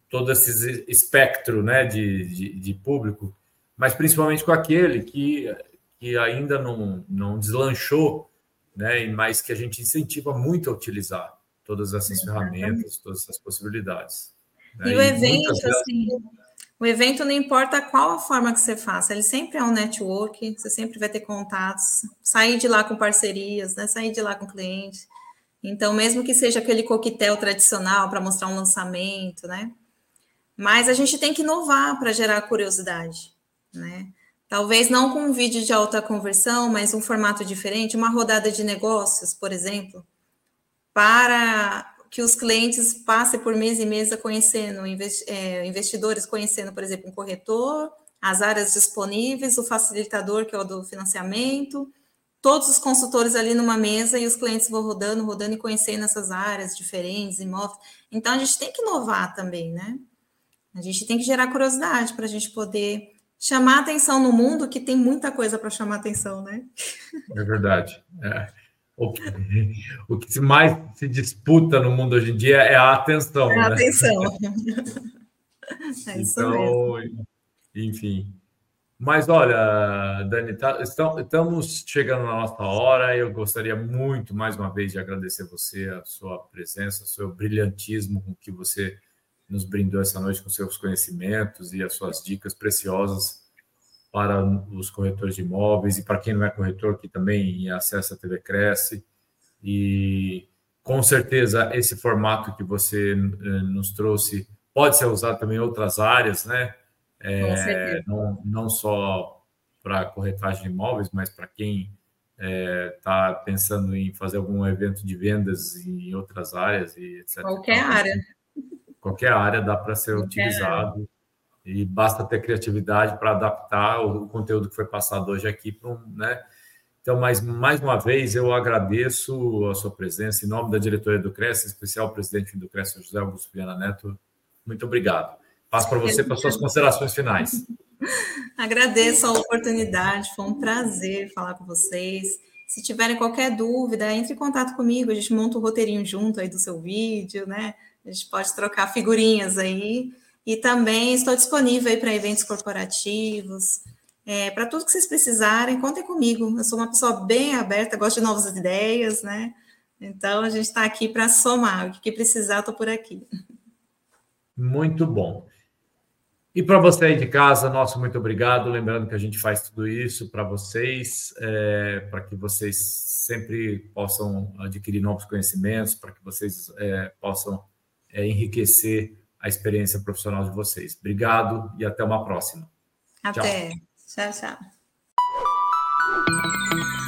todo 0.10 0.32
esse 0.32 0.86
espectro 0.88 1.62
né, 1.62 1.86
de, 1.86 2.26
de, 2.26 2.60
de, 2.60 2.74
público, 2.74 3.36
mas 3.76 3.94
principalmente 3.94 4.44
com 4.44 4.52
aquele 4.52 5.04
que, 5.04 5.54
que 6.00 6.18
ainda 6.18 6.58
não, 6.58 7.04
não 7.08 7.38
deslanchou, 7.38 8.32
né, 8.76 9.06
mas 9.08 9.42
que 9.42 9.52
a 9.52 9.56
gente 9.56 9.82
incentiva 9.82 10.36
muito 10.36 10.70
a 10.70 10.74
utilizar 10.74 11.36
todas 11.66 11.94
essas 11.94 12.22
ferramentas, 12.22 12.98
todas 12.98 13.24
essas 13.24 13.38
possibilidades. 13.38 14.34
Né? 14.78 14.92
E 14.92 14.96
o 14.96 15.02
evento, 15.02 15.50
assim, 15.50 16.08
o 16.80 16.86
evento 16.86 17.24
não 17.24 17.32
importa 17.32 17.82
qual 17.82 18.12
a 18.12 18.20
forma 18.20 18.54
que 18.54 18.60
você 18.60 18.76
faça, 18.76 19.14
ele 19.14 19.24
sempre 19.24 19.58
é 19.58 19.64
um 19.64 19.72
network, 19.72 20.56
você 20.58 20.70
sempre 20.70 21.00
vai 21.00 21.10
ter 21.10 21.22
contatos, 21.22 22.02
sair 22.22 22.58
de 22.58 22.68
lá 22.68 22.84
com 22.84 22.96
parcerias, 22.96 23.76
né? 23.76 23.88
Sair 23.88 24.12
de 24.12 24.22
lá 24.22 24.36
com 24.36 24.46
clientes. 24.46 25.08
Então, 25.64 25.94
mesmo 25.94 26.24
que 26.24 26.34
seja 26.34 26.60
aquele 26.60 26.84
coquetel 26.84 27.38
tradicional 27.38 28.10
para 28.10 28.22
mostrar 28.22 28.48
um 28.50 28.56
lançamento, 28.56 29.48
né? 29.48 29.72
Mas 30.56 30.88
a 30.88 30.94
gente 30.94 31.18
tem 31.18 31.34
que 31.34 31.42
inovar 31.42 31.98
para 31.98 32.14
gerar 32.14 32.42
curiosidade, 32.44 33.34
né? 33.74 34.08
Talvez 34.48 34.90
não 34.90 35.12
com 35.12 35.22
um 35.22 35.34
vídeo 35.34 35.64
de 35.64 35.74
alta 35.74 36.02
conversão, 36.02 36.70
mas 36.70 36.94
um 36.94 37.02
formato 37.02 37.44
diferente, 37.44 37.98
uma 37.98 38.10
rodada 38.10 38.52
de 38.52 38.64
negócios, 38.64 39.34
por 39.34 39.52
exemplo, 39.52 40.06
para 40.96 41.94
que 42.10 42.22
os 42.22 42.36
clientes 42.36 42.94
passem 42.94 43.38
por 43.38 43.54
mês 43.54 43.82
e 43.82 43.86
mês 43.86 44.16
conhecendo 44.16 44.80
é, 45.28 45.68
investidores, 45.68 46.26
conhecendo, 46.26 46.72
por 46.72 46.82
exemplo, 46.82 47.10
um 47.10 47.14
corretor, 47.14 47.92
as 48.22 48.42
áreas 48.42 48.74
disponíveis, 48.74 49.58
o 49.58 49.66
facilitador, 49.66 50.46
que 50.46 50.56
é 50.56 50.58
o 50.58 50.64
do 50.64 50.86
financiamento, 50.86 51.92
todos 52.42 52.70
os 52.70 52.80
consultores 52.80 53.36
ali 53.36 53.54
numa 53.54 53.78
mesa 53.78 54.18
e 54.18 54.26
os 54.26 54.38
clientes 54.38 54.70
vão 54.70 54.84
rodando, 54.84 55.26
rodando 55.26 55.56
e 55.56 55.58
conhecendo 55.58 56.06
essas 56.06 56.32
áreas 56.32 56.78
diferentes, 56.78 57.42
imóveis. 57.42 57.78
Então, 58.10 58.34
a 58.34 58.38
gente 58.38 58.58
tem 58.58 58.72
que 58.72 58.82
inovar 58.82 59.36
também, 59.36 59.74
né? 59.74 60.00
A 60.74 60.82
gente 60.82 61.06
tem 61.06 61.18
que 61.18 61.26
gerar 61.26 61.52
curiosidade 61.52 62.14
para 62.14 62.24
a 62.24 62.30
gente 62.30 62.52
poder 62.52 63.12
chamar 63.38 63.80
atenção 63.80 64.24
no 64.24 64.32
mundo, 64.32 64.70
que 64.70 64.80
tem 64.80 64.96
muita 64.96 65.30
coisa 65.30 65.60
para 65.60 65.70
chamar 65.70 65.98
atenção, 65.98 66.42
né? 66.42 66.64
É 67.36 67.44
verdade. 67.44 68.02
É 68.24 68.65
o 68.98 69.12
que, 69.12 69.22
o 70.08 70.18
que 70.18 70.40
mais 70.40 70.78
se 70.98 71.08
disputa 71.08 71.80
no 71.80 71.92
mundo 71.92 72.16
hoje 72.16 72.32
em 72.32 72.38
dia 72.38 72.58
é 72.58 72.76
a 72.76 72.94
atenção. 72.94 73.52
É 73.52 73.60
a 73.60 73.70
né? 73.70 73.76
atenção. 73.76 74.24
é 76.08 76.22
isso 76.22 76.40
então, 76.40 76.94
mesmo. 76.94 77.28
enfim. 77.76 78.34
Mas 78.98 79.28
olha, 79.28 80.24
Dani, 80.30 80.54
tá, 80.54 80.82
estamos 80.82 81.84
chegando 81.86 82.24
na 82.24 82.36
nossa 82.36 82.64
hora. 82.64 83.18
Eu 83.18 83.32
gostaria 83.34 83.76
muito, 83.76 84.34
mais 84.34 84.56
uma 84.56 84.74
vez, 84.74 84.94
de 84.94 85.00
agradecer 85.00 85.44
você, 85.50 85.90
a 85.90 86.04
sua 86.06 86.40
presença, 86.48 87.04
o 87.04 87.08
seu 87.08 87.34
brilhantismo 87.34 88.22
com 88.22 88.34
que 88.36 88.50
você 88.50 88.98
nos 89.50 89.66
brindou 89.66 90.02
essa 90.02 90.20
noite 90.20 90.42
com 90.42 90.50
seus 90.50 90.78
conhecimentos 90.78 91.74
e 91.74 91.84
as 91.84 91.94
suas 91.94 92.24
dicas 92.24 92.54
preciosas 92.54 93.45
para 94.16 94.42
os 94.72 94.90
corretores 94.90 95.36
de 95.36 95.42
imóveis 95.42 95.98
e 95.98 96.06
para 96.06 96.18
quem 96.18 96.34
não 96.34 96.46
é 96.46 96.50
corretor, 96.50 96.98
que 96.98 97.10
também 97.10 97.70
acessa 97.70 98.14
a 98.14 98.18
TV 98.18 98.40
Cresce. 98.40 99.06
E 99.62 100.48
com 100.82 101.04
certeza 101.04 101.76
esse 101.76 101.98
formato 101.98 102.56
que 102.56 102.64
você 102.64 103.12
eh, 103.12 103.16
nos 103.16 103.92
trouxe 103.92 104.48
pode 104.74 104.98
ser 104.98 105.08
usado 105.08 105.38
também 105.38 105.58
em 105.58 105.60
outras 105.60 106.00
áreas, 106.00 106.46
né? 106.46 106.74
É, 107.20 108.02
não, 108.08 108.42
não 108.46 108.70
só 108.70 109.44
para 109.84 110.06
corretagem 110.06 110.64
de 110.64 110.70
imóveis, 110.70 111.10
mas 111.12 111.30
para 111.30 111.48
quem 111.48 111.92
está 112.38 112.48
é, 112.48 112.90
tá 113.04 113.34
pensando 113.34 113.94
em 113.98 114.14
fazer 114.14 114.38
algum 114.38 114.66
evento 114.66 115.06
de 115.06 115.14
vendas 115.18 115.76
em 115.86 116.16
outras 116.16 116.54
áreas 116.54 116.96
e 116.96 117.18
etc. 117.18 117.42
Qualquer 117.42 117.80
então, 117.80 117.92
área. 117.92 118.16
Qualquer 119.02 119.34
área 119.34 119.62
dá 119.62 119.76
para 119.76 119.94
ser 119.94 120.16
qualquer 120.16 120.48
utilizado. 120.48 120.94
Área 120.94 121.15
e 121.66 121.84
basta 121.84 122.24
ter 122.24 122.42
criatividade 122.42 123.18
para 123.18 123.32
adaptar 123.32 124.00
o, 124.02 124.28
conteúdo 124.28 124.70
que 124.70 124.76
foi 124.76 124.86
passado 124.86 125.32
hoje 125.32 125.48
aqui 125.48 125.72
para 125.72 125.90
um, 125.90 126.00
né? 126.16 126.42
Então, 127.02 127.20
mais, 127.20 127.42
mais 127.42 127.80
uma 127.82 127.98
vez, 127.98 128.36
eu 128.36 128.54
agradeço 128.54 129.66
a 129.68 129.76
sua 129.76 129.92
presença 129.92 130.46
em 130.46 130.50
nome 130.50 130.72
da 130.72 130.78
diretoria 130.78 131.20
do 131.20 131.32
Cresce, 131.32 131.66
em 131.66 131.70
especial 131.70 132.08
o 132.08 132.12
presidente 132.12 132.58
do 132.58 132.68
Cresce, 132.68 133.02
José 133.02 133.20
Augusto 133.20 133.52
Viana 133.54 133.78
Neto. 133.78 134.18
Muito 134.66 134.86
obrigado. 134.86 135.38
Passo 135.70 135.90
para 135.90 136.00
você 136.00 136.24
para 136.24 136.36
suas 136.36 136.58
considerações 136.58 137.14
finais. 137.14 137.66
Agradeço 138.58 139.26
a 139.28 139.34
oportunidade, 139.34 140.34
foi 140.36 140.46
um 140.46 140.60
prazer 140.60 141.32
falar 141.34 141.54
com 141.56 141.66
vocês. 141.66 142.40
Se 142.68 142.82
tiverem 142.82 143.16
qualquer 143.16 143.56
dúvida, 143.56 144.12
entre 144.12 144.34
em 144.34 144.38
contato 144.38 144.76
comigo, 144.76 145.12
a 145.12 145.16
gente 145.16 145.34
monta 145.34 145.58
o 145.58 145.62
um 145.62 145.64
roteirinho 145.64 146.06
junto 146.06 146.40
aí 146.40 146.50
do 146.50 146.58
seu 146.58 146.82
vídeo, 146.82 147.48
né? 147.48 147.76
A 148.06 148.12
gente 148.12 148.28
pode 148.30 148.56
trocar 148.56 148.92
figurinhas 148.92 149.58
aí. 149.58 150.12
E 150.46 150.58
também 150.58 151.14
estou 151.14 151.36
disponível 151.36 151.92
aí 151.92 151.98
para 151.98 152.14
eventos 152.14 152.44
corporativos, 152.44 153.82
é, 154.26 154.52
para 154.52 154.66
tudo 154.66 154.86
que 154.86 154.92
vocês 154.92 155.08
precisarem, 155.08 155.80
contem 155.80 156.04
comigo. 156.04 156.54
Eu 156.58 156.64
sou 156.64 156.80
uma 156.80 156.90
pessoa 156.90 157.26
bem 157.26 157.56
aberta, 157.56 157.98
gosto 157.98 158.20
de 158.20 158.26
novas 158.26 158.46
ideias, 158.46 159.24
né? 159.24 159.54
Então 160.00 160.44
a 160.44 160.50
gente 160.50 160.66
está 160.66 160.84
aqui 160.84 161.08
para 161.08 161.30
somar. 161.30 161.88
O 161.88 162.02
que 162.02 162.12
precisar, 162.12 162.60
estou 162.60 162.74
por 162.74 162.90
aqui. 162.90 163.28
Muito 164.56 165.06
bom. 165.06 165.48
E 166.54 166.64
para 166.64 166.80
você 166.80 167.06
aí 167.06 167.18
de 167.18 167.28
casa, 167.28 167.70
nosso 167.70 168.00
muito 168.00 168.18
obrigado. 168.18 168.70
Lembrando 168.70 169.08
que 169.08 169.16
a 169.16 169.18
gente 169.18 169.38
faz 169.38 169.70
tudo 169.70 169.88
isso 169.88 170.30
para 170.30 170.42
vocês, 170.44 171.34
é, 171.38 172.00
para 172.10 172.22
que 172.22 172.36
vocês 172.36 172.78
sempre 172.78 173.80
possam 173.94 174.54
adquirir 174.60 175.02
novos 175.02 175.26
conhecimentos, 175.26 175.96
para 175.96 176.14
que 176.14 176.24
vocês 176.24 176.72
é, 176.78 177.12
possam 177.20 177.62
é, 178.10 178.26
enriquecer 178.26 179.18
a 179.46 179.48
experiência 179.48 180.00
profissional 180.00 180.44
de 180.44 180.50
vocês. 180.50 180.98
Obrigado 181.00 181.72
e 181.78 181.86
até 181.86 182.04
uma 182.04 182.26
próxima. 182.26 182.68
Até. 183.24 183.70
tchau. 183.70 184.32
tchau. 184.32 184.58
tchau. 186.90 187.05